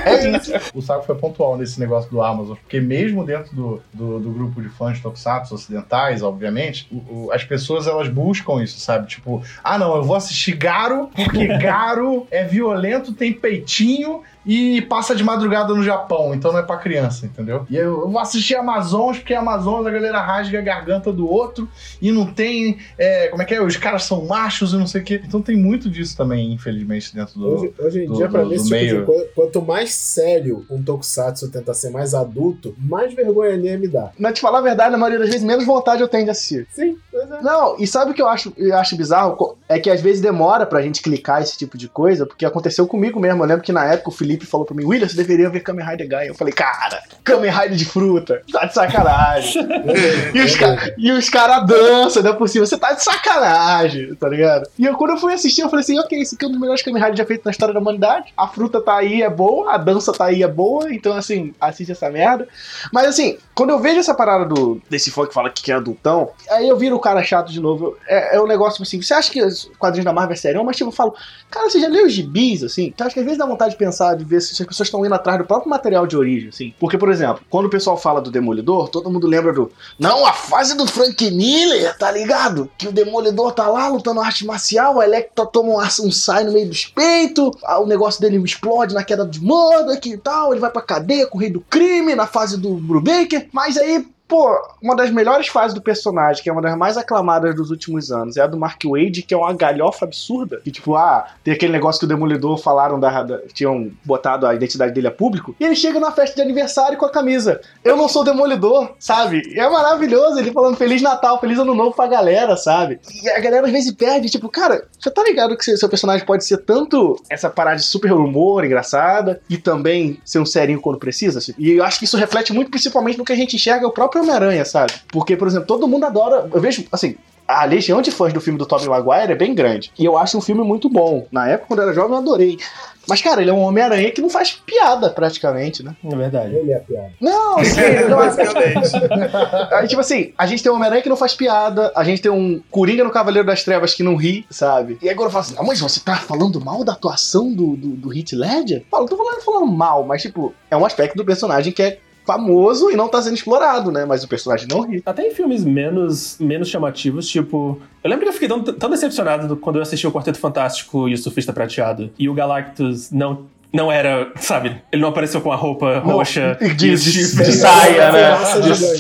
É 0.06 0.38
isso. 0.38 0.54
O 0.74 0.82
Saco 0.82 1.06
foi 1.06 1.16
pontual 1.16 1.58
nesse 1.58 1.80
negócio 1.80 2.10
do 2.10 2.22
Amazon, 2.22 2.56
porque 2.56 2.80
mesmo 2.80 3.24
dentro 3.26 3.56
do, 3.56 3.82
do, 3.94 4.20
do 4.20 4.32
grupo 4.32 4.62
de 4.62 4.70
fãs 4.70 4.98
de 4.98 5.04
Tokusatsu 5.04 5.54
ocidentais, 5.56 6.22
obviamente, 6.22 6.88
o- 6.92 7.26
o- 7.28 7.32
as 7.32 7.44
pessoas 7.44 7.88
elas 7.88 8.08
buscam 8.08 8.64
isso, 8.64 8.80
sabe? 8.80 9.08
Tipo, 9.08 9.42
ah 9.64 9.78
não, 9.78 9.96
eu 9.96 10.04
vou 10.04 10.16
assistir 10.16 10.54
Garo, 10.56 11.10
porque 11.16 11.48
Garo 11.60 12.28
é 12.32 12.44
violento, 12.44 13.14
tem 13.14 13.34
peitinho 13.34 14.22
e 14.46 14.82
passa 14.84 15.14
de 15.16 15.24
madrugada 15.24 15.74
no 15.74 15.84
Japão, 15.84 16.34
então 16.34 16.52
não 16.52 16.60
é 16.60 16.64
pra 16.64 16.78
criança, 16.78 17.26
entendeu? 17.26 17.66
E 17.70 17.76
eu, 17.76 18.02
eu 18.02 18.10
vou 18.10 18.20
assistir 18.20 18.56
Amazons, 18.56 19.18
porque 19.18 19.34
Amazons 19.34 19.86
a 19.86 19.92
galera 19.92 20.22
rasga 20.22 20.60
a 20.60 20.62
garganta 20.62 21.12
do 21.12 21.30
outro 21.30 21.68
e 22.02 22.12
não 22.12 22.26
tem. 22.26 22.78
é, 22.98 23.28
como 23.28 23.42
é 23.42 23.46
que 23.46 23.54
é? 23.54 23.62
Os 23.62 23.76
caras 23.78 24.04
são 24.04 24.26
machos 24.26 24.74
e 24.74 24.78
não 24.78 24.88
sei 24.88 25.02
o 25.02 25.04
quê. 25.04 25.22
Então 25.26 25.42
tem 25.42 25.56
muito 25.58 25.90
disso 25.90 26.16
também, 26.16 26.52
infelizmente, 26.54 27.14
dentro 27.14 27.38
do. 27.40 27.48
Hoje, 27.48 27.74
hoje 27.80 28.04
em 28.04 28.08
do- 28.08 28.16
dia, 28.16 28.30
pra 28.30 28.42
do- 28.42 28.50
mim, 28.50 28.56
do 28.56 28.62
esse 28.62 28.64
tipo 28.66 28.76
meio. 28.76 29.00
de 29.02 29.06
coisa, 29.06 29.30
quanto 29.36 29.62
mais 29.62 29.94
sério 29.94 30.66
um 30.70 30.82
Tokusatsu 30.82 31.50
tenta 31.52 31.74
ser 31.74 31.90
mais 31.90 32.14
adulto, 32.14 32.74
mais 32.80 33.14
vergonha 33.14 33.54
alheia 33.54 33.78
me 33.78 33.88
dá. 33.88 34.12
Mas 34.18 34.34
te 34.36 34.42
falar 34.42 34.60
a 34.60 34.62
verdade, 34.62 34.92
na 34.92 34.98
maioria 34.98 35.20
das 35.20 35.30
vezes, 35.30 35.44
menos 35.44 35.66
vontade 35.66 36.02
eu 36.02 36.08
tenho 36.08 36.24
de 36.24 36.32
assistir. 36.32 36.66
Sim, 36.72 36.98
pois 37.12 37.30
é. 37.30 37.42
Não, 37.42 37.76
e 37.78 37.86
sabe 37.86 38.12
o 38.12 38.14
que 38.14 38.22
eu 38.22 38.28
acho, 38.28 38.54
eu 38.58 38.76
acho 38.78 38.96
bizarro? 38.96 39.58
É 39.68 39.80
que 39.80 39.90
às 39.90 40.02
vezes 40.02 40.22
demora 40.22 40.66
pra 40.66 40.82
gente 40.82 41.02
clicar 41.02 41.42
esse 41.42 41.58
tipo 41.58 41.78
de 41.78 41.88
coisa, 41.90 42.26
porque 42.26 42.46
aconteceu 42.46 42.88
comigo 42.88 43.20
mesmo. 43.20 43.44
Eu 43.44 43.48
lembro 43.48 43.64
que 43.64 43.72
na 43.72 43.86
época 43.86 44.10
o 44.10 44.12
Felipe 44.14 44.29
falou 44.38 44.66
pra 44.66 44.76
mim, 44.76 44.86
William, 44.86 45.08
você 45.08 45.16
deveria 45.16 45.50
ver 45.50 45.62
Kamen 45.62 45.86
Rider 45.86 46.08
Guy. 46.08 46.28
Eu 46.28 46.36
falei, 46.36 46.54
cara, 46.54 47.02
Kamen 47.24 47.52
Rider 47.52 47.76
de 47.76 47.86
fruta, 47.86 48.42
tá 48.52 48.66
de 48.66 48.74
sacanagem. 48.74 49.62
e 50.34 50.42
os, 50.42 50.56
ca- 50.56 50.78
os 51.18 51.30
caras 51.30 51.66
dançam, 51.68 52.24
né, 52.24 52.34
por 52.34 52.48
cima, 52.50 52.66
você 52.66 52.78
tá 52.78 52.94
de 52.94 53.04
sacanagem, 53.04 54.16
tá 54.16 54.28
ligado? 54.28 54.70
E 54.78 54.86
eu, 54.86 54.96
quando 54.96 55.12
eu 55.12 55.18
fui 55.18 55.34
assistir, 55.34 55.62
eu 55.62 55.70
falei 55.70 55.84
assim, 55.84 56.00
ok, 56.00 56.20
esse 56.22 56.36
aqui 56.36 56.46
é 56.46 56.48
um 56.48 56.52
dos 56.52 56.60
melhores 56.60 56.82
Kamen 56.82 57.02
Rider 57.02 57.18
já 57.18 57.26
feito 57.26 57.46
na 57.46 57.52
história 57.52 57.74
da 57.74 57.80
humanidade. 57.80 58.34
A 58.38 58.48
fruta 58.48 58.82
tá 58.82 58.96
aí, 58.98 59.22
é 59.22 59.30
boa, 59.30 59.74
a 59.74 59.78
dança 59.78 60.12
tá 60.12 60.26
aí, 60.26 60.44
é 60.44 60.48
boa, 60.48 60.94
então 60.94 61.14
assim, 61.14 61.54
assiste 61.60 61.92
essa 61.92 62.10
merda. 62.10 62.48
Mas 62.92 63.08
assim, 63.08 63.38
quando 63.56 63.72
eu 63.72 63.80
vejo 63.80 64.00
essa 64.00 64.14
parada 64.14 64.46
do 64.46 64.82
desse 64.90 65.12
fã 65.12 65.26
que 65.26 65.34
fala 65.34 65.50
que 65.50 65.72
é 65.72 65.76
adultão, 65.76 66.30
aí 66.50 66.68
eu 66.68 66.78
viro 66.78 66.96
o 66.96 67.00
cara 67.00 67.24
chato 67.24 67.52
de 67.52 67.60
novo. 67.60 67.98
É, 68.08 68.36
é 68.38 68.42
um 68.42 68.48
negócio 68.48 68.82
assim, 68.84 69.02
você 69.02 69.14
acha 69.14 69.32
que 69.32 69.42
os 69.44 69.70
quadrinhos 69.78 70.06
da 70.06 70.14
Marvel 70.14 70.34
é 70.34 70.38
sério? 70.38 70.64
Mas 70.64 70.76
tipo, 70.78 70.90
eu 70.90 70.94
falo, 70.96 71.14
cara, 71.50 71.70
você 71.70 71.80
já 71.80 71.88
leu 71.88 72.06
os 72.06 72.14
gibis, 72.14 72.64
assim? 72.64 72.94
Eu 72.98 73.06
acho 73.06 73.14
que 73.14 73.20
às 73.20 73.26
vezes 73.26 73.38
dá 73.40 73.46
vontade 73.46 73.72
de 73.72 73.78
pensar, 73.78 74.18
de 74.20 74.30
ver 74.30 74.42
se 74.42 74.62
as 74.62 74.68
pessoas 74.68 74.88
estão 74.88 75.06
indo 75.06 75.16
atrás 75.16 75.38
do 75.40 75.46
próprio 75.46 75.70
material 75.70 76.06
de 76.06 76.18
origem, 76.18 76.50
assim. 76.50 76.74
Porque, 76.80 76.98
por 76.98 77.10
exemplo, 77.10 77.42
quando 77.50 77.66
o 77.66 77.70
pessoal 77.70 77.98
fala 77.98 78.22
do 78.22 78.32
Demolidor, 78.32 78.90
todo 78.90 79.10
mundo 79.10 79.28
lembra 79.28 79.54
do. 79.54 79.72
Não, 79.98 80.26
a 80.26 80.34
fase 80.34 80.76
do 80.76 80.86
Frank 80.86 81.32
Miller, 81.32 81.98
tá 81.98 82.12
ligado? 82.12 82.70
Que 82.78 82.88
o 82.88 82.92
Demolidor 82.92 83.52
tá 83.52 83.68
lá 83.68 83.88
lutando 83.88 84.22
arte 84.22 84.46
marcial, 84.46 84.98
o 84.98 85.04
Electro 85.04 85.46
toma 85.46 85.70
um, 85.70 86.08
um 86.08 86.12
sai 86.12 86.44
no 86.44 86.52
meio 86.52 86.68
dos 86.68 86.86
peitos, 86.86 87.52
o 87.80 87.86
negócio 87.86 88.22
dele 88.22 88.38
explode 88.44 88.94
na 88.94 89.04
queda 89.04 89.26
de 89.26 89.42
Murdoch 89.42 90.08
e 90.08 90.18
tal, 90.18 90.52
ele 90.52 90.62
vai 90.62 90.70
pra 90.70 90.82
cadeia 90.82 91.28
com 91.28 91.38
o 91.38 91.42
rei 91.42 91.50
do 91.50 91.62
crime 91.62 92.16
na 92.16 92.28
fase 92.28 92.58
do 92.58 92.76
Brubaker, 92.76 93.48
mas 93.52 93.78
aí. 93.78 94.06
Pô, 94.30 94.48
uma 94.82 94.96
das 94.96 95.10
melhores 95.10 95.48
fases 95.48 95.74
do 95.74 95.82
personagem, 95.82 96.44
que 96.44 96.50
é 96.50 96.54
uma 96.54 96.62
das 96.62 96.78
mais 96.78 96.98
aclamadas 96.98 97.56
dos 97.56 97.72
últimos 97.72 98.12
anos, 98.12 98.38
é 98.38 98.42
a 98.42 98.48
do 98.48 98.58
Mark 98.60 98.80
Wade, 98.86 99.24
que 99.24 99.34
é 99.34 99.38
uma 99.38 99.52
galhofa 99.54 100.06
absurda. 100.06 100.62
Que, 100.64 100.70
tipo, 100.70 100.96
ah, 100.96 101.26
tem 101.44 101.52
aquele 101.54 101.72
negócio 101.74 102.00
que 102.00 102.06
o 102.06 102.08
Demolidor 102.08 102.58
falaram 102.60 103.00
da, 103.00 103.24
da- 103.24 103.40
tinham 103.52 103.92
botado 104.06 104.46
a 104.46 104.54
identidade 104.54 104.94
dele 104.94 105.08
a 105.08 105.12
público. 105.12 105.56
E 105.60 105.66
ele 105.66 105.76
chega 105.76 106.00
na 106.00 106.12
festa 106.12 106.36
de 106.36 106.42
aniversário 106.44 106.96
com 106.96 107.06
a 107.06 107.12
camisa. 107.12 107.60
Eu 107.84 107.98
não 107.98 108.08
sou 108.08 108.24
Demolidor, 108.24 108.92
sabe? 109.00 109.42
E 109.48 109.60
é 109.60 109.68
maravilhoso 109.68 110.38
ele 110.38 110.52
falando 110.52 110.78
Feliz 110.78 111.02
Natal, 111.02 111.40
Feliz 111.40 111.58
Ano 111.58 111.74
Novo 111.74 111.96
pra 111.96 112.06
galera, 112.06 112.56
sabe? 112.56 113.00
E 113.24 113.28
a 113.32 113.40
galera 113.40 113.66
às 113.66 113.74
vezes 113.74 113.92
perde, 113.92 114.30
tipo, 114.30 114.48
cara, 114.48 114.88
você 115.00 115.10
tá 115.10 115.24
ligado 115.24 115.58
que 115.58 115.64
seu 115.76 115.90
personagem 115.90 116.24
pode 116.24 116.46
ser 116.46 116.58
tanto 116.58 117.20
essa 117.32 117.50
parada 117.50 117.78
de 117.78 117.84
super 117.84 118.14
humor 118.14 118.64
engraçada 118.64 119.42
e 119.50 119.58
também 119.58 120.22
ser 120.24 120.38
um 120.38 120.46
serinho 120.46 120.80
quando 120.80 121.00
precisa? 121.00 121.40
E 121.58 121.72
eu 121.72 121.84
acho 121.84 121.98
que 121.98 122.06
isso 122.06 122.16
reflete 122.16 122.54
muito 122.54 122.70
principalmente 122.70 123.18
no 123.18 123.26
que 123.26 123.34
a 123.34 123.36
gente 123.36 123.56
enxerga 123.56 123.88
o 123.88 123.92
próprio 123.92 124.19
Homem-Aranha, 124.20 124.66
sabe? 124.66 124.94
Porque, 125.12 125.36
por 125.36 125.48
exemplo, 125.48 125.68
todo 125.68 125.88
mundo 125.88 126.06
adora. 126.06 126.50
Eu 126.54 126.62
vejo, 126.62 126.86
assim, 126.92 127.16
a 127.50 127.66
legião 127.66 128.00
de 128.00 128.12
fãs 128.12 128.32
do 128.32 128.40
filme 128.40 128.60
do 128.60 128.66
Tobey 128.66 128.88
Maguire 128.88 129.32
é 129.32 129.36
bem 129.36 129.56
grande. 129.56 129.92
E 129.98 130.06
eu 130.06 130.16
acho 130.16 130.38
um 130.38 130.42
filme 130.42 130.62
muito 130.64 130.88
bom. 130.88 131.26
Na 131.32 131.48
época, 131.48 131.70
quando 131.70 131.80
eu 131.80 131.86
era 131.86 131.96
jovem, 131.96 132.12
eu 132.12 132.20
adorei. 132.20 132.60
Mas, 133.08 133.24
cara, 133.24 133.42
ele 133.42 133.50
é 133.50 133.54
um 133.54 133.62
Homem-Aranha 133.62 134.12
que 134.12 134.22
não 134.22 134.30
faz 134.30 134.52
piada, 134.52 135.10
praticamente, 135.10 135.82
né? 135.82 135.96
É 136.04 136.16
verdade. 136.16 136.56
Ele 136.56 136.72
é 136.72 136.78
piada. 136.78 137.12
Não, 137.20 137.58
sim, 137.66 137.82
não, 138.08 138.18
Basicamente. 138.18 138.92
Aí, 139.74 139.88
tipo 139.88 140.00
assim, 140.00 140.32
a 140.38 140.46
gente 140.46 140.62
tem 140.62 140.72
um 140.72 140.76
Homem-Aranha 140.76 141.02
que 141.02 141.10
não 141.10 141.16
faz 141.16 141.34
piada, 141.34 141.92
a 141.96 142.04
gente 142.04 142.22
tem 142.22 142.32
um 142.32 142.62
Coringa 142.70 143.04
no 143.04 143.10
Cavaleiro 143.10 143.48
das 143.48 143.64
Trevas 143.64 143.96
que 143.96 144.04
não 144.04 144.16
ri, 144.16 144.46
sabe? 144.52 145.00
E 145.02 145.10
agora 145.10 145.30
eu 145.30 145.32
falo 145.32 145.46
assim, 145.46 145.56
ah, 145.58 145.64
mas 145.64 145.80
você 145.80 146.00
tá 146.00 146.18
falando 146.18 146.64
mal 146.64 146.84
da 146.84 146.92
atuação 146.92 147.52
do, 147.52 147.76
do, 147.76 147.88
do 147.96 148.14
Heath 148.16 148.34
Ledger? 148.34 148.84
Fala, 148.92 149.02
não 149.02 149.10
tô 149.10 149.18
falando, 149.18 149.42
falando 149.42 149.72
mal, 149.72 150.04
mas 150.06 150.22
tipo, 150.22 150.54
é 150.70 150.78
um 150.78 150.86
aspecto 150.86 151.18
do 151.18 151.26
personagem 151.26 151.74
que 151.74 151.82
é 151.82 151.98
famoso 152.34 152.92
e 152.92 152.96
não 152.96 153.08
tá 153.08 153.20
sendo 153.22 153.34
explorado, 153.36 153.92
né? 153.92 154.06
Mas 154.06 154.24
o 154.24 154.28
personagem 154.28 154.68
não 154.70 154.82
ri. 154.82 155.02
Até 155.06 155.28
em 155.28 155.32
filmes 155.34 155.64
menos, 155.66 156.38
menos 156.40 156.68
chamativos, 156.70 157.28
tipo. 157.28 157.80
Eu 158.04 158.10
lembro 158.10 158.24
que 158.26 158.30
eu 158.30 158.34
fiquei 158.34 158.48
tão, 158.48 158.62
tão 158.64 158.90
decepcionado 158.90 159.48
do- 159.48 159.58
quando 159.58 159.78
eu 159.78 159.82
assisti 159.82 160.06
o 160.06 160.12
Quarteto 160.12 160.38
Fantástico 160.38 161.10
e 161.10 161.14
o 161.14 161.18
Surfista 161.18 161.52
Prateado. 161.52 162.12
E 162.20 162.30
o 162.30 162.34
Galactus 162.34 163.12
não. 163.12 163.46
Não 163.72 163.92
era, 163.92 164.32
sabe? 164.38 164.82
Ele 164.92 165.02
não 165.02 165.10
apareceu 165.10 165.40
com 165.42 165.52
a 165.52 165.56
roupa 165.56 165.96
Não, 166.02 166.14
roxa. 166.14 166.58
de- 166.60 166.66
e 166.66 166.74
de- 166.76 166.98
chifres. 166.98 167.36
de 167.48 167.52
saia, 167.54 168.12
né? 168.12 168.32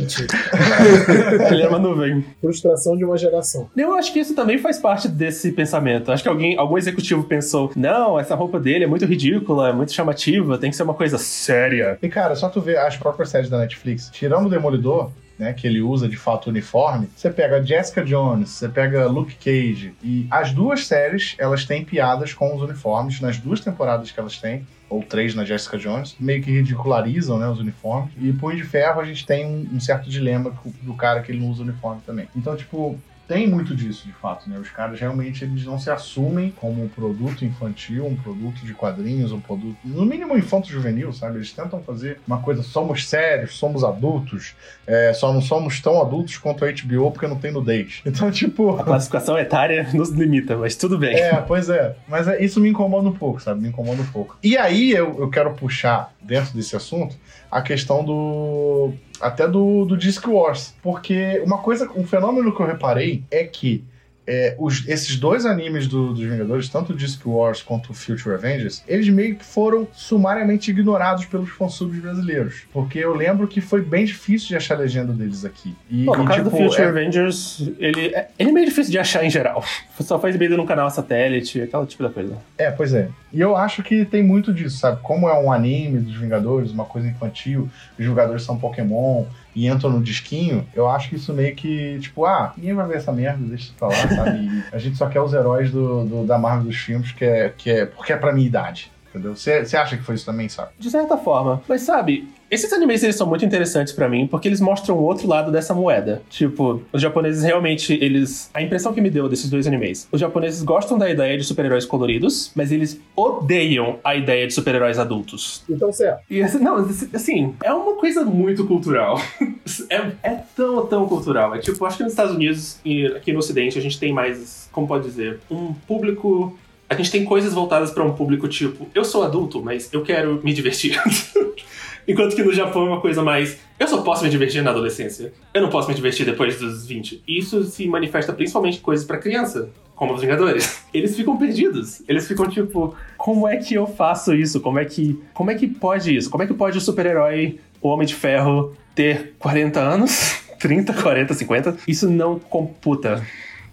De-. 0.06 0.28
Ele 1.54 1.62
era 1.62 1.70
uma 1.70 1.80
nuvem. 1.80 2.24
Frustração 2.40 2.96
de 2.96 3.04
uma 3.04 3.18
geração. 3.18 3.68
Eu 3.76 3.94
acho 3.96 4.14
que 4.14 4.20
isso 4.20 4.36
também 4.36 4.58
faz 4.58 4.78
parte 4.78 5.08
desse 5.08 5.52
pensamento. 5.52 6.12
Acho 6.12 6.22
que 6.24 6.30
alguém, 6.30 6.58
algum 6.58 6.78
executivo 6.78 7.24
pensou: 7.24 7.72
não, 7.76 8.20
essa 8.20 8.36
roupa 8.36 8.60
dele 8.60 8.84
é 8.84 8.88
muito 8.88 9.06
ridícula, 9.06 9.70
é 9.70 9.74
muito 9.74 9.92
chamativa, 9.92 10.58
tem 10.58 10.70
que 10.70 10.76
ser 10.76 10.84
uma 10.84 10.94
coisa 10.94 11.18
séria. 11.18 11.98
E 12.02 12.08
cara, 12.10 12.36
só 12.36 12.48
tu 12.50 12.62
ver 12.62 12.78
as 12.78 12.96
próprias 12.96 13.30
séries 13.30 13.50
da 13.50 13.58
Netflix, 13.58 14.10
tirando 14.14 14.46
o 14.46 14.50
Demolidor, 14.50 15.10
né, 15.40 15.54
que 15.54 15.66
ele 15.66 15.82
usa 15.82 16.10
de 16.10 16.18
fato 16.18 16.50
uniforme, 16.50 17.10
você 17.16 17.30
pega 17.30 17.64
Jessica 17.64 18.04
Jones, 18.04 18.50
você 18.50 18.68
pega 18.68 19.08
Luke 19.08 19.36
Cage, 19.36 19.94
e 20.04 20.28
as 20.30 20.52
duas 20.52 20.86
séries, 20.86 21.36
elas 21.40 21.64
têm 21.64 21.86
piadas 21.86 22.34
com 22.34 22.54
os 22.54 22.62
uniformes, 22.62 23.22
nas 23.22 23.38
duas 23.38 23.62
temporadas 23.62 24.12
que 24.12 24.20
elas 24.20 24.38
têm, 24.38 24.68
ou 24.90 25.02
três 25.02 25.34
na 25.34 25.46
Jessica 25.46 25.78
Jones, 25.78 26.16
meio 26.20 26.44
que 26.44 26.52
ridicularizam, 26.52 27.40
né, 27.40 27.48
os 27.48 27.60
uniformes, 27.60 28.12
e 28.20 28.34
Punho 28.34 28.58
de 28.58 28.64
Ferro 28.64 29.00
a 29.00 29.06
gente 29.06 29.26
tem 29.26 29.46
um, 29.46 29.76
um 29.76 29.80
certo 29.80 30.10
dilema 30.10 30.54
do 30.82 30.94
cara 30.94 31.22
que 31.22 31.32
ele 31.32 31.40
não 31.40 31.50
usa 31.50 31.64
uniforme 31.64 32.02
também. 32.06 32.28
Então, 32.36 32.56
tipo, 32.58 33.00
tem 33.30 33.48
muito 33.48 33.76
disso, 33.76 34.08
de 34.08 34.12
fato, 34.14 34.50
né? 34.50 34.58
Os 34.58 34.72
caras 34.72 35.00
realmente 35.00 35.44
eles 35.44 35.64
não 35.64 35.78
se 35.78 35.92
assumem 35.92 36.52
como 36.60 36.84
um 36.84 36.88
produto 36.88 37.46
infantil, 37.46 38.08
um 38.08 38.16
produto 38.16 38.66
de 38.66 38.74
quadrinhos, 38.74 39.32
um 39.32 39.40
produto, 39.40 39.78
no 39.86 40.04
mínimo 40.04 40.36
infanto-juvenil, 40.36 41.14
sabe? 41.14 41.38
Eles 41.38 41.54
tentam 41.54 41.80
fazer 41.84 42.20
uma 42.26 42.40
coisa, 42.40 42.64
somos 42.64 43.08
sérios, 43.08 43.56
somos 43.56 43.84
adultos, 43.84 44.56
é, 44.88 45.14
só 45.14 45.32
não 45.32 45.44
somos 45.44 45.80
tão 45.80 46.02
adultos 46.02 46.40
quanto 46.40 46.66
a 46.66 46.72
HBO 46.72 47.12
porque 47.12 47.28
não 47.28 47.38
tem 47.38 47.52
nudez. 47.52 48.02
Então, 48.10 48.32
tipo. 48.32 48.76
A 48.76 48.84
classificação 48.84 49.38
etária 49.38 49.88
nos 49.94 50.10
limita, 50.10 50.58
mas 50.58 50.76
tudo 50.76 50.98
bem. 50.98 51.16
É, 51.16 51.36
pois 51.36 51.70
é. 51.70 51.96
Mas 52.08 52.28
é, 52.28 52.44
isso 52.44 52.60
me 52.60 52.68
incomoda 52.68 53.08
um 53.08 53.14
pouco, 53.14 53.40
sabe? 53.40 53.62
Me 53.62 53.70
incomoda 53.70 54.02
um 54.02 54.08
pouco. 54.08 54.36
E 54.42 54.58
aí 54.58 54.92
eu, 54.92 55.16
eu 55.20 55.30
quero 55.30 55.54
puxar, 55.54 56.12
dentro 56.20 56.56
desse 56.56 56.76
assunto, 56.76 57.16
a 57.52 57.62
questão 57.62 58.04
do. 58.04 58.94
Até 59.22 59.48
do, 59.48 59.86
do 59.86 59.98
Disc 59.98 60.26
Wars. 60.28 60.74
Porque 60.82 61.42
uma 61.46 61.60
coisa, 61.60 61.90
um 61.96 62.06
fenômeno 62.06 62.56
que 62.56 62.62
eu 62.62 62.68
reparei 62.68 63.24
é 63.30 63.44
que 63.44 63.84
é, 64.32 64.56
os- 64.60 64.88
esses 64.88 65.16
dois 65.18 65.44
animes 65.46 65.88
do- 65.88 66.14
dos 66.14 66.24
Vingadores, 66.24 66.70
tanto 66.70 66.94
o 66.94 66.96
Disc 66.96 67.20
Wars 67.26 67.64
quanto 67.64 67.90
o 67.92 67.94
Future 67.96 68.36
Avengers, 68.36 68.84
eles 68.88 69.10
meio 69.10 69.36
que 69.36 69.44
foram 69.44 69.88
sumariamente 69.92 70.70
ignorados 70.70 71.26
pelos 71.26 71.50
fansubs 71.50 72.00
brasileiros. 72.00 72.62
Porque 72.72 73.00
eu 73.00 73.16
lembro 73.16 73.48
que 73.48 73.60
foi 73.60 73.82
bem 73.82 74.06
difícil 74.06 74.50
de 74.50 74.56
achar 74.56 74.76
a 74.76 74.80
legenda 74.80 75.12
deles 75.14 75.44
aqui. 75.46 75.76
E, 75.90 76.06
Bom, 76.06 76.16
no 76.18 76.24
e, 76.24 76.28
caso 76.28 76.44
do 76.44 76.50
tipo, 76.52 76.62
Future 76.64 76.84
é- 76.84 76.88
Avengers, 76.90 77.72
ele 77.80 78.08
é, 78.14 78.28
ele 78.38 78.50
é 78.50 78.54
meio 78.54 78.66
difícil 78.68 78.92
de 78.92 79.00
achar 79.00 79.24
em 79.24 79.30
geral. 79.32 79.64
Só 80.00 80.20
foi 80.20 80.30
exibido 80.30 80.56
num 80.56 80.66
canal 80.66 80.90
satélite, 80.92 81.62
aquela 81.62 81.86
tipo 81.86 82.04
da 82.04 82.10
coisa. 82.10 82.38
É, 82.58 82.70
pois 82.70 82.94
é. 82.94 83.10
E 83.34 83.40
eu 83.42 83.56
acho 83.58 83.82
que 83.84 84.06
tem 84.06 84.22
muito 84.24 84.54
disso, 84.54 84.78
sabe? 84.78 85.00
Como 85.02 85.28
é 85.28 85.34
um 85.40 85.52
anime 85.52 86.00
dos 86.00 86.16
Vingadores, 86.16 86.72
uma 86.72 86.86
coisa 86.86 87.08
infantil, 87.08 87.70
os 87.98 88.06
Vingadores 88.06 88.44
são 88.44 88.58
Pokémon 88.58 89.26
e 89.56 89.68
entram 89.68 89.90
no 89.90 90.02
disquinho, 90.02 90.66
eu 90.74 90.88
acho 90.88 91.10
que 91.10 91.16
isso 91.16 91.34
meio 91.34 91.56
que, 91.56 91.98
tipo, 92.00 92.26
ah, 92.26 92.54
ninguém 92.56 92.74
vai 92.74 92.88
ver 92.88 92.98
essa 92.98 93.12
merda, 93.12 93.40
deixa 93.46 93.64
isso 93.66 93.76
pra 93.78 93.88
lá, 93.88 93.96
sabe? 93.96 94.40
E 94.72 94.76
a 94.76 94.78
gente 94.80 94.98
só 94.98 95.08
quer 95.08 95.22
os 95.22 95.34
heróis 95.34 95.72
do, 95.72 96.06
do- 96.06 96.26
da 96.26 96.38
Marvel 96.38 96.66
dos 96.68 96.78
filmes, 96.78 97.12
que 97.12 97.26
é, 97.26 97.50
que 97.58 97.70
é 97.70 97.86
porque 97.86 98.14
é 98.14 98.18
pra 98.18 98.32
minha 98.34 98.46
idade. 98.48 98.92
Entendeu? 99.10 99.36
Você 99.36 99.66
você 99.66 99.76
acha 99.76 99.98
que 99.98 100.04
foi 100.04 100.14
isso 100.16 100.26
também, 100.26 100.48
sabe? 100.48 100.70
De 100.78 100.90
certa 100.92 101.18
forma. 101.18 101.62
Mas 101.68 101.82
sabe, 101.82 102.30
esses 102.50 102.72
animes 102.74 103.04
eles 103.04 103.16
são 103.16 103.28
muito 103.28 103.46
interessantes 103.46 103.94
pra 103.94 104.10
mim 104.10 104.28
porque 104.28 104.48
eles 104.48 104.60
mostram 104.60 104.98
o 104.98 105.04
outro 105.04 105.28
lado 105.28 105.52
dessa 105.52 105.74
moeda. 105.74 106.22
Tipo, 106.30 106.82
os 106.92 107.02
japoneses 107.02 107.44
realmente, 107.44 107.94
eles. 107.94 108.50
A 108.54 108.62
impressão 108.62 108.94
que 108.94 109.02
me 109.02 109.10
deu 109.10 109.30
desses 109.30 109.50
dois 109.50 109.68
animes. 109.68 110.08
Os 110.12 110.20
japoneses 110.20 110.64
gostam 110.64 110.98
da 110.98 111.10
ideia 111.10 111.38
de 111.38 111.44
super-heróis 111.44 111.86
coloridos, 111.86 112.52
mas 112.56 112.72
eles 112.72 113.00
odeiam 113.16 114.00
a 114.04 114.16
ideia 114.16 114.48
de 114.48 114.54
super-heróis 114.54 114.98
adultos. 114.98 115.64
Então, 115.70 115.92
certo. 115.92 116.22
E 116.30 116.42
assim, 116.42 116.60
não, 116.60 116.78
assim, 117.14 117.56
é 117.64 117.72
uma 117.72 117.96
coisa 117.96 118.24
muito 118.24 118.66
cultural. 118.66 119.20
É, 119.90 120.32
é 120.32 120.40
tão, 120.56 120.86
tão 120.88 121.08
cultural. 121.08 121.54
É 121.54 121.60
tipo, 121.60 121.86
acho 121.86 121.98
que 121.98 122.04
nos 122.04 122.14
Estados 122.14 122.34
Unidos 122.34 122.80
e 122.84 123.06
aqui 123.06 123.32
no 123.32 123.40
Ocidente 123.40 123.78
a 123.78 123.82
gente 123.82 124.00
tem 124.00 124.12
mais, 124.12 124.68
como 124.72 124.88
pode 124.88 125.04
dizer, 125.04 125.40
um 125.50 125.74
público. 125.74 126.58
A 126.90 126.96
gente 126.96 127.12
tem 127.12 127.24
coisas 127.24 127.54
voltadas 127.54 127.92
pra 127.92 128.04
um 128.04 128.14
público 128.14 128.48
tipo, 128.48 128.88
eu 128.96 129.06
sou 129.06 129.24
adulto, 129.24 129.62
mas 129.64 129.92
eu 129.94 130.02
quero 130.02 130.42
me 130.44 130.54
divertir. 130.54 131.00
Enquanto 132.10 132.36
que 132.36 132.42
no 132.42 132.52
Japão 132.52 132.88
é 132.88 132.90
uma 132.90 133.02
coisa 133.02 133.22
mais, 133.22 133.60
eu 133.80 133.88
só 133.88 134.02
posso 134.02 134.24
me 134.24 134.32
divertir 134.32 134.64
na 134.64 134.72
adolescência. 134.72 135.32
Eu 135.54 135.62
não 135.62 135.70
posso 135.70 135.88
me 135.88 135.94
divertir 135.94 136.26
depois 136.26 136.60
dos 136.60 136.88
20. 136.88 137.22
E 137.28 137.38
isso 137.38 137.64
se 137.66 137.88
manifesta 137.88 138.34
principalmente 138.34 138.80
em 138.80 138.82
coisas 138.82 139.06
pra 139.06 139.20
criança, 139.20 139.70
como 139.96 140.16
os 140.16 140.22
Vingadores. 140.22 140.82
Eles 140.92 141.16
ficam 141.16 141.38
perdidos. 141.38 142.02
Eles 142.08 142.28
ficam 142.28 142.48
tipo, 142.48 142.96
como 143.16 143.48
é 143.48 143.58
que 143.58 143.76
eu 143.76 143.86
faço 143.86 144.34
isso? 144.34 144.60
Como 144.60 144.80
é 144.80 144.86
que, 144.86 145.22
como 145.36 145.52
é 145.52 145.56
que 145.56 145.68
pode 145.68 146.16
isso? 146.16 146.32
Como 146.32 146.44
é 146.44 146.48
que 146.48 146.54
pode 146.56 146.80
o 146.80 146.82
super-herói, 146.82 147.60
o 147.80 147.90
Homem 147.90 148.08
de 148.08 148.16
Ferro, 148.16 148.74
ter 148.96 149.36
40 149.38 149.80
anos? 149.80 150.40
30, 150.60 150.94
40, 150.94 151.34
50? 151.36 151.78
Isso 151.88 152.10
não 152.10 152.40
computa. 152.40 153.24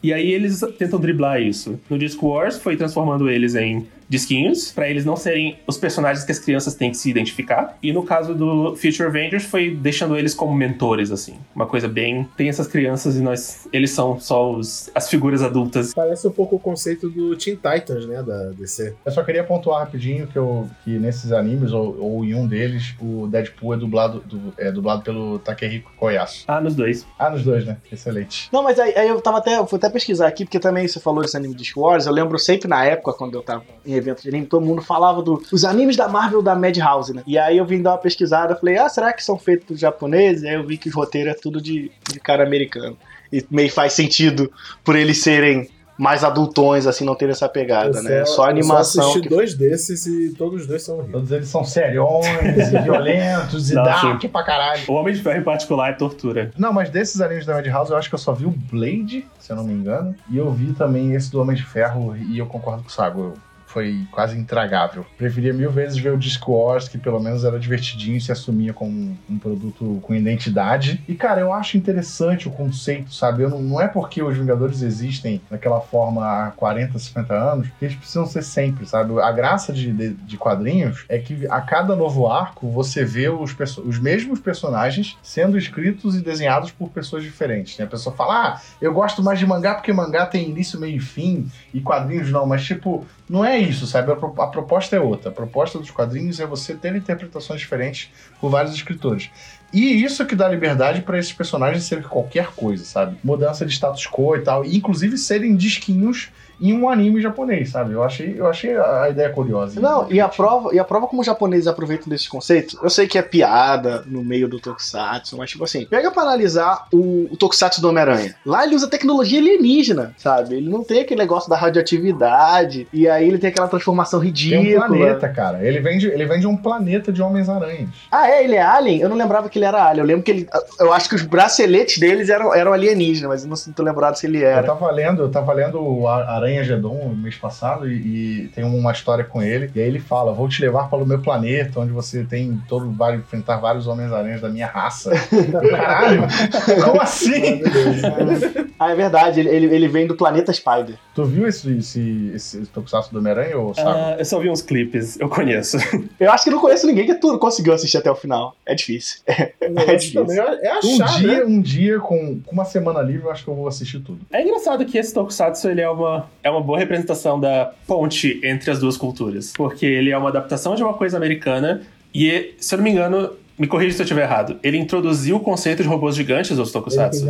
E 0.02 0.12
aí 0.12 0.30
eles 0.30 0.60
tentam 0.78 1.00
driblar 1.00 1.40
isso. 1.40 1.80
No 1.88 1.98
Disc 1.98 2.22
Wars 2.22 2.58
foi 2.58 2.76
transformando 2.76 3.30
eles 3.30 3.54
em 3.54 3.86
disquinhos, 4.08 4.70
pra 4.70 4.88
eles 4.88 5.04
não 5.04 5.16
serem 5.16 5.58
os 5.66 5.76
personagens 5.76 6.24
que 6.24 6.32
as 6.32 6.38
crianças 6.38 6.74
têm 6.74 6.90
que 6.90 6.96
se 6.96 7.10
identificar. 7.10 7.76
E 7.82 7.92
no 7.92 8.02
caso 8.04 8.34
do 8.34 8.76
Future 8.76 9.08
Avengers 9.08 9.44
foi 9.44 9.70
deixando 9.74 10.16
eles 10.16 10.34
como 10.34 10.54
mentores 10.54 11.10
assim, 11.10 11.36
uma 11.54 11.66
coisa 11.66 11.88
bem, 11.88 12.28
tem 12.36 12.48
essas 12.48 12.66
crianças 12.66 13.16
e 13.16 13.20
nós 13.20 13.66
eles 13.72 13.90
são 13.90 14.18
só 14.20 14.50
os, 14.52 14.90
as 14.94 15.08
figuras 15.08 15.42
adultas. 15.42 15.92
Parece 15.94 16.26
um 16.26 16.30
pouco 16.30 16.56
o 16.56 16.58
conceito 16.58 17.08
do 17.08 17.36
Teen 17.36 17.56
Titans, 17.56 18.06
né? 18.06 18.22
Da 18.22 18.50
DC. 18.50 18.94
Eu 19.04 19.12
só 19.12 19.22
queria 19.22 19.42
pontuar 19.44 19.80
rapidinho 19.80 20.26
que, 20.26 20.36
eu, 20.36 20.68
que 20.84 20.90
nesses 20.98 21.32
animes, 21.32 21.72
ou, 21.72 21.96
ou 22.00 22.24
em 22.24 22.34
um 22.34 22.46
deles, 22.46 22.94
o 23.00 23.26
Deadpool 23.26 23.74
é 23.74 23.76
dublado, 23.76 24.20
du- 24.24 24.52
é 24.58 24.70
dublado 24.70 25.02
pelo 25.02 25.38
Takehiko 25.40 25.90
Koyasu. 25.96 26.44
Ah, 26.46 26.60
nos 26.60 26.74
dois. 26.74 27.06
Ah, 27.18 27.30
nos 27.30 27.42
dois, 27.42 27.64
né? 27.66 27.76
Excelente. 27.90 28.48
Não, 28.52 28.62
mas 28.62 28.78
aí, 28.78 28.94
aí 28.96 29.08
eu 29.08 29.20
tava 29.20 29.38
até, 29.38 29.58
eu 29.58 29.66
fui 29.66 29.78
até 29.78 29.88
pesquisar 29.90 30.26
aqui, 30.28 30.44
porque 30.44 30.58
também 30.58 30.86
você 30.86 31.00
falou 31.00 31.22
desse 31.22 31.36
anime 31.36 31.54
de 31.54 31.64
Star 31.64 31.82
Wars, 31.82 32.06
eu 32.06 32.12
lembro 32.12 32.38
sempre 32.38 32.68
na 32.68 32.84
época, 32.84 33.12
quando 33.12 33.34
eu 33.34 33.42
tava 33.42 33.64
em 33.84 33.94
evento 33.96 34.22
de 34.22 34.28
anime, 34.28 34.46
todo 34.46 34.64
mundo 34.64 34.82
falava 34.82 35.22
dos 35.22 35.64
animes 35.64 35.96
da 35.96 36.08
Marvel 36.08 36.42
da 36.42 36.54
Madhouse, 36.54 37.12
né? 37.14 37.22
E 37.26 37.38
aí 37.38 37.56
eu 37.58 37.64
vim 37.64 37.82
dar 37.82 37.92
uma 37.92 37.98
pesquisada, 37.98 38.56
falei, 38.56 38.76
ah, 38.78 38.88
será 38.88 39.12
que 39.12 39.22
são 39.24 39.38
feitos 39.38 39.66
por 39.66 39.76
japoneses? 39.76 40.44
Aí 40.44 40.54
eu 40.54 40.66
vi 40.66 40.76
que 40.78 40.88
o 40.88 40.92
roteiro 40.92 41.30
é 41.30 41.34
tudo 41.34 41.60
de, 41.60 41.90
de 42.10 42.20
cara 42.20 42.44
americano. 42.44 42.96
E 43.32 43.44
meio 43.50 43.70
faz 43.72 43.92
sentido 43.92 44.50
por 44.84 44.94
eles 44.96 45.22
serem 45.22 45.68
mais 45.98 46.22
adultões, 46.22 46.86
assim, 46.86 47.06
não 47.06 47.14
terem 47.14 47.32
essa 47.32 47.48
pegada, 47.48 48.02
né? 48.02 48.20
É 48.20 48.24
só 48.26 48.42
a 48.42 48.46
Eu 48.46 48.50
animação. 48.50 49.02
assisti 49.02 49.22
que- 49.22 49.28
dois 49.30 49.54
desses 49.54 50.04
e 50.04 50.34
todos 50.36 50.60
os 50.60 50.66
dois 50.66 50.82
são 50.82 50.96
horríveis. 50.96 51.12
Todos 51.14 51.32
eles 51.32 51.48
são 51.48 51.64
seriões 51.64 52.70
e 52.70 52.78
violentos 52.82 53.70
e 53.70 53.74
Não, 53.74 53.82
dark 53.82 54.22
pra 54.30 54.42
caralho. 54.44 54.82
O 54.88 54.92
Homem 54.92 55.14
de 55.14 55.22
Ferro 55.22 55.40
em 55.40 55.42
particular 55.42 55.88
é 55.90 55.92
tortura. 55.94 56.50
Não, 56.58 56.70
mas 56.70 56.90
desses 56.90 57.20
animes 57.22 57.46
da 57.46 57.54
Madhouse, 57.54 57.90
eu 57.90 57.96
acho 57.96 58.10
que 58.10 58.14
eu 58.14 58.18
só 58.18 58.32
vi 58.34 58.44
o 58.44 58.50
Blade, 58.50 59.26
se 59.38 59.50
eu 59.50 59.56
não 59.56 59.64
me 59.64 59.72
engano. 59.72 60.14
E 60.30 60.36
eu 60.36 60.50
vi 60.52 60.74
também 60.74 61.14
esse 61.14 61.30
do 61.32 61.40
Homem 61.40 61.56
de 61.56 61.64
Ferro, 61.64 62.14
e 62.14 62.38
eu 62.38 62.44
concordo 62.44 62.82
com 62.82 62.88
o 62.88 62.92
Sago. 62.92 63.20
eu- 63.22 63.34
Foi 63.66 64.06
quase 64.10 64.38
intragável. 64.38 65.04
Preferia 65.18 65.52
mil 65.52 65.70
vezes 65.70 65.98
ver 65.98 66.12
o 66.12 66.18
Disc 66.18 66.42
Wars, 66.48 66.88
que 66.88 66.96
pelo 66.96 67.20
menos 67.20 67.44
era 67.44 67.58
divertidinho 67.58 68.16
e 68.16 68.20
se 68.20 68.32
assumia 68.32 68.72
como 68.72 69.16
um, 69.28 69.38
produto 69.38 69.98
com 70.02 70.14
identidade. 70.14 71.02
E, 71.06 71.14
cara, 71.14 71.40
eu 71.40 71.52
acho 71.52 71.76
interessante 71.76 72.48
o 72.48 72.50
conceito, 72.50 73.12
sabe? 73.12 73.42
Eu 73.42 73.50
não, 73.50 73.60
não 73.60 73.80
é 73.80 73.88
porque 73.88 74.22
os 74.22 74.36
Vingadores 74.36 74.82
existem 74.82 75.40
daquela 75.50 75.80
forma 75.80 76.24
há 76.24 76.50
40, 76.52 76.98
50 76.98 77.34
anos 77.34 77.68
que 77.78 77.84
eles 77.84 77.96
precisam 77.96 78.24
ser 78.26 78.42
sempre, 78.42 78.86
sabe? 78.86 79.20
A 79.20 79.32
graça 79.32 79.72
de, 79.72 79.92
de, 79.92 80.10
de 80.14 80.36
quadrinhos 80.36 81.04
é 81.08 81.18
que 81.18 81.46
a 81.48 81.60
cada 81.60 81.94
novo 81.94 82.26
arco 82.28 82.70
você 82.70 83.04
vê 83.04 83.28
os, 83.28 83.54
os 83.84 83.98
mesmos 83.98 84.40
personagens 84.40 85.18
sendo 85.22 85.58
escritos 85.58 86.14
e 86.14 86.20
desenhados 86.20 86.70
por 86.70 86.88
pessoas 86.90 87.22
diferentes. 87.22 87.76
Né? 87.78 87.84
A 87.84 87.88
pessoa 87.88 88.14
fala, 88.14 88.46
ah, 88.46 88.60
eu 88.80 88.92
gosto 88.92 89.22
mais 89.22 89.38
de 89.38 89.46
mangá 89.46 89.74
porque 89.74 89.92
mangá 89.92 90.26
tem 90.26 90.48
início, 90.48 90.78
meio 90.78 90.96
e 90.96 91.00
fim, 91.00 91.50
e 91.74 91.80
quadrinhos 91.80 92.30
não, 92.30 92.46
mas 92.46 92.64
tipo, 92.64 93.06
não 93.28 93.44
é 93.44 93.55
isso, 93.58 93.86
sabe? 93.86 94.12
A, 94.12 94.16
pro- 94.16 94.34
a 94.40 94.46
proposta 94.48 94.96
é 94.96 95.00
outra. 95.00 95.30
A 95.30 95.32
proposta 95.32 95.78
dos 95.78 95.90
quadrinhos 95.90 96.40
é 96.40 96.46
você 96.46 96.74
ter 96.74 96.94
interpretações 96.94 97.60
diferentes 97.60 98.10
por 98.40 98.50
vários 98.50 98.74
escritores. 98.74 99.30
E 99.72 100.02
isso 100.04 100.24
que 100.24 100.36
dá 100.36 100.48
liberdade 100.48 101.02
para 101.02 101.18
esses 101.18 101.32
personagens 101.32 101.84
serem 101.84 102.04
qualquer 102.04 102.48
coisa, 102.52 102.84
sabe? 102.84 103.16
Mudança 103.22 103.66
de 103.66 103.72
status 103.72 104.06
quo 104.06 104.36
e 104.36 104.40
tal, 104.40 104.64
e 104.64 104.76
inclusive 104.76 105.18
serem 105.18 105.56
disquinhos 105.56 106.30
em 106.60 106.72
um 106.72 106.88
anime 106.88 107.20
japonês, 107.20 107.70
sabe? 107.70 107.92
Eu 107.92 108.02
achei, 108.02 108.34
eu 108.36 108.46
achei 108.46 108.76
a 108.76 109.08
ideia 109.10 109.30
curiosa. 109.30 109.80
Não, 109.80 110.10
e 110.10 110.20
a 110.20 110.28
prova, 110.28 110.74
e 110.74 110.78
a 110.78 110.84
prova 110.84 111.06
como 111.06 111.20
os 111.20 111.26
japoneses 111.26 111.66
aproveitam 111.66 112.08
desse 112.08 112.28
conceito, 112.28 112.78
eu 112.82 112.88
sei 112.90 113.06
que 113.06 113.18
é 113.18 113.22
piada 113.22 114.02
no 114.06 114.24
meio 114.24 114.48
do 114.48 114.58
Tokusatsu, 114.58 115.36
mas 115.36 115.50
tipo 115.50 115.64
assim, 115.64 115.84
pega 115.86 116.10
pra 116.10 116.22
analisar 116.22 116.86
o, 116.92 117.28
o 117.30 117.36
Tokusatsu 117.36 117.80
do 117.80 117.88
Homem-Aranha. 117.88 118.34
Lá 118.44 118.64
ele 118.64 118.74
usa 118.74 118.88
tecnologia 118.88 119.38
alienígena, 119.38 120.14
sabe? 120.16 120.56
Ele 120.56 120.68
não 120.68 120.82
tem 120.82 121.00
aquele 121.00 121.20
negócio 121.20 121.48
da 121.50 121.56
radioatividade, 121.56 122.86
e 122.92 123.08
aí 123.08 123.26
ele 123.28 123.38
tem 123.38 123.50
aquela 123.50 123.68
transformação 123.68 124.20
Tem 124.20 124.28
ridícula. 124.28 124.84
um 124.86 124.88
planeta, 124.88 125.28
cara. 125.28 125.64
Ele 125.66 125.80
vem 125.80 125.98
de, 125.98 126.06
ele 126.08 126.24
vem 126.26 126.40
de 126.40 126.46
um 126.46 126.56
planeta 126.56 127.12
de 127.12 127.22
Homens-Aranhas. 127.22 127.88
Ah, 128.10 128.28
é? 128.30 128.44
Ele 128.44 128.54
é 128.56 128.62
alien? 128.62 129.00
Eu 129.00 129.08
não 129.08 129.16
lembrava 129.16 129.48
que 129.48 129.58
ele 129.58 129.64
era 129.64 129.82
alien. 129.84 130.00
Eu 130.02 130.06
lembro 130.06 130.22
que 130.22 130.30
ele. 130.30 130.48
Eu 130.78 130.92
acho 130.92 131.08
que 131.08 131.14
os 131.14 131.22
braceletes 131.22 131.98
deles 131.98 132.28
eram, 132.28 132.54
eram 132.54 132.72
alienígenas, 132.72 133.28
mas 133.28 133.42
eu 133.44 133.48
não 133.48 133.56
sinto 133.56 133.82
lembrado 133.82 134.16
se 134.16 134.26
ele 134.26 134.42
Eu 134.42 134.48
era. 134.48 134.62
tava 134.66 134.90
lendo, 134.90 135.22
eu 135.22 135.30
tava 135.30 135.52
lendo 135.52 135.80
o 135.82 136.06
A- 136.08 136.36
Aranha 136.46 136.62
Gedon 136.62 137.08
no 137.08 137.16
mês 137.16 137.36
passado 137.36 137.90
e, 137.90 138.44
e 138.44 138.48
tem 138.48 138.64
uma 138.64 138.92
história 138.92 139.24
com 139.24 139.42
ele. 139.42 139.70
E 139.74 139.80
aí 139.80 139.86
ele 139.86 139.98
fala: 139.98 140.32
Vou 140.32 140.48
te 140.48 140.62
levar 140.62 140.88
para 140.88 140.98
o 140.98 141.06
meu 141.06 141.20
planeta, 141.20 141.80
onde 141.80 141.92
você 141.92 142.24
tem 142.24 142.60
todo, 142.68 142.90
vai 142.92 143.16
enfrentar 143.16 143.56
vários 143.56 143.86
Homens-Aranhas 143.86 144.40
da 144.40 144.48
minha 144.48 144.66
raça. 144.66 145.10
Caralho! 145.70 146.22
Como 146.84 147.00
assim? 147.00 147.62
Ah, 148.78 148.90
é 148.90 148.94
verdade. 148.94 149.40
Ele, 149.40 149.48
ele, 149.48 149.74
ele 149.74 149.88
vem 149.88 150.06
do 150.06 150.14
planeta 150.14 150.52
Spider. 150.52 150.96
Tu 151.14 151.24
viu 151.24 151.46
esse, 151.46 151.78
esse, 151.78 152.30
esse 152.34 152.66
Tokusatsu 152.66 153.10
do 153.10 153.18
Homem-Aranha 153.18 153.56
ou 153.56 153.74
sabe? 153.74 153.88
Ah, 153.88 154.16
eu 154.18 154.24
só 154.26 154.38
vi 154.38 154.50
uns 154.50 154.60
clipes, 154.60 155.18
eu 155.18 155.30
conheço. 155.30 155.78
Eu 156.20 156.30
acho 156.30 156.44
que 156.44 156.50
não 156.50 156.60
conheço 156.60 156.86
ninguém 156.86 157.06
que 157.06 157.14
tudo 157.14 157.38
conseguiu 157.38 157.72
assistir 157.72 157.96
até 157.96 158.10
o 158.10 158.14
final. 158.14 158.54
É 158.66 158.74
difícil. 158.74 159.20
O 159.26 159.68
negócio 159.68 159.96
difícil. 159.96 160.26
também 160.26 160.38
é 160.38 160.74
um 160.74 161.02
achar, 161.02 161.18
dia, 161.18 161.38
né? 161.38 161.44
um 161.44 161.60
dia 161.60 162.00
com, 162.00 162.40
com 162.40 162.52
uma 162.52 162.64
semana 162.64 163.00
livre, 163.00 163.24
eu 163.24 163.30
acho 163.30 163.44
que 163.44 163.50
eu 163.50 163.54
vou 163.54 163.66
assistir 163.66 164.00
tudo. 164.00 164.20
É 164.30 164.42
engraçado 164.42 164.84
que 164.84 164.98
esse 164.98 165.12
Tokusatsu 165.12 165.68
ele 165.68 165.80
é 165.80 165.88
uma, 165.88 166.28
é 166.46 166.50
uma 166.50 166.60
boa 166.60 166.78
representação 166.78 167.40
da 167.40 167.72
ponte 167.86 168.40
entre 168.44 168.70
as 168.70 168.78
duas 168.78 168.96
culturas. 168.96 169.52
Porque 169.56 169.84
ele 169.84 170.10
é 170.10 170.16
uma 170.16 170.28
adaptação 170.28 170.76
de 170.76 170.82
uma 170.82 170.94
coisa 170.94 171.16
americana 171.16 171.82
e, 172.14 172.54
se 172.58 172.72
eu 172.72 172.76
não 172.76 172.84
me 172.84 172.90
engano, 172.90 173.30
me 173.58 173.66
corrija 173.66 173.96
se 173.96 174.02
eu 174.02 174.04
estiver 174.04 174.22
errado, 174.22 174.56
ele 174.62 174.76
introduziu 174.76 175.36
o 175.36 175.40
conceito 175.40 175.82
de 175.82 175.88
robôs 175.88 176.14
gigantes 176.14 176.56
aos 176.56 176.70
tokusatsu. 176.70 177.26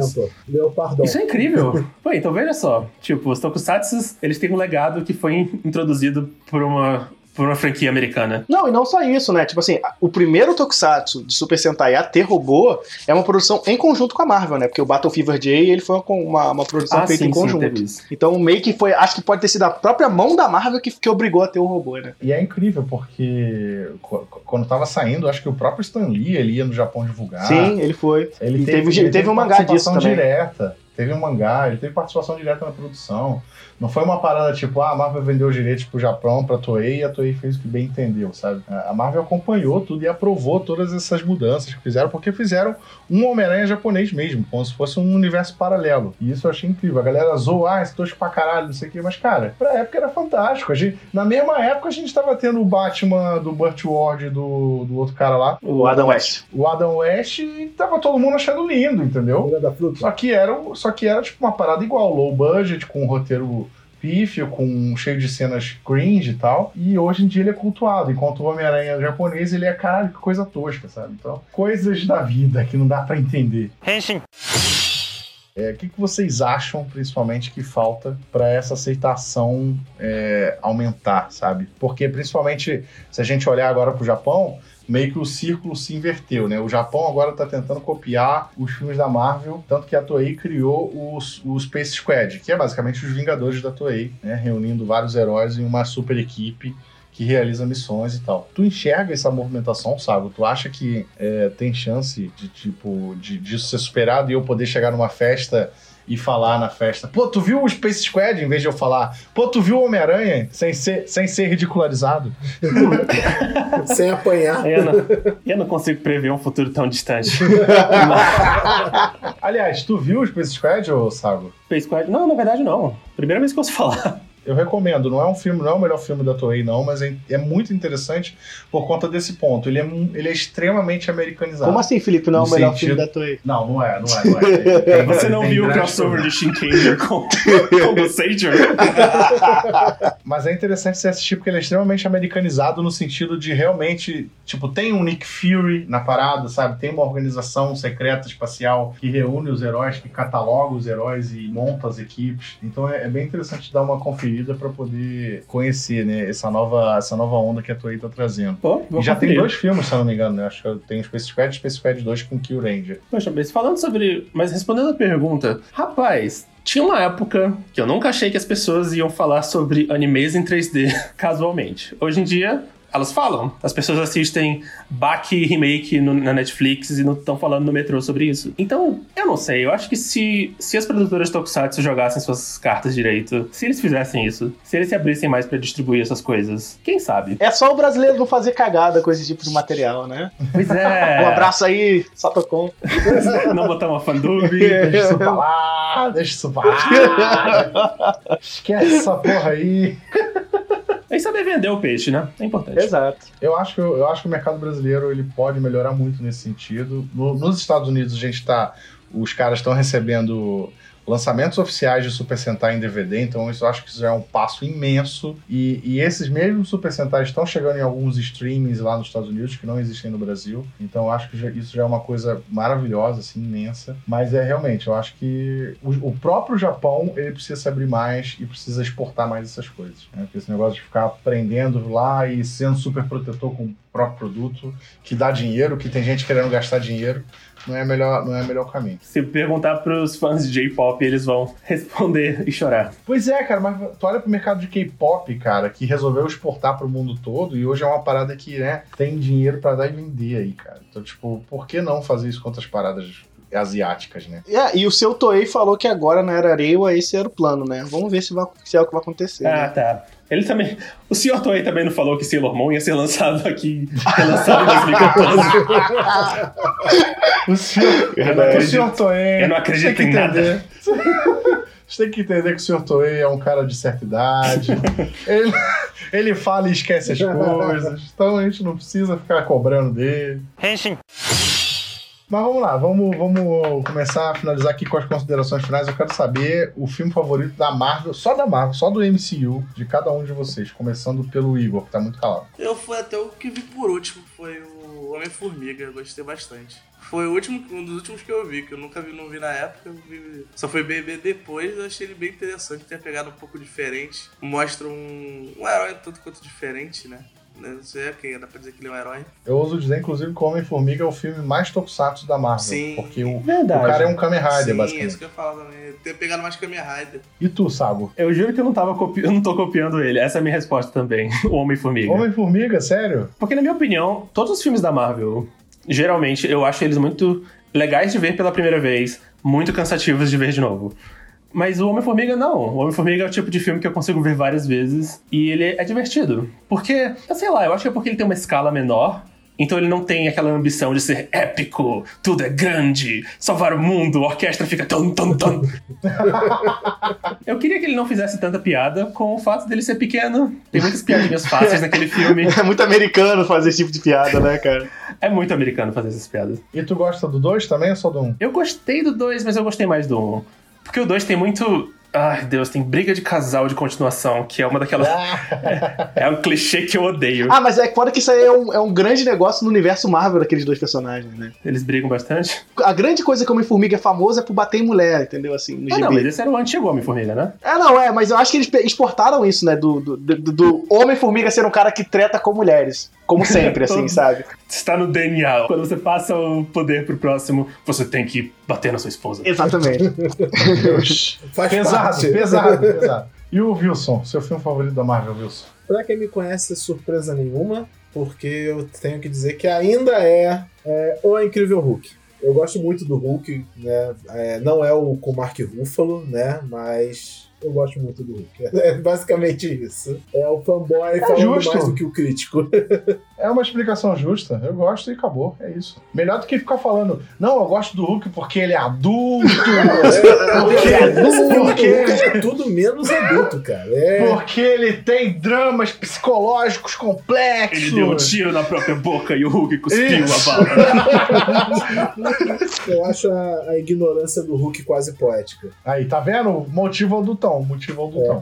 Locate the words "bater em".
374.55-374.87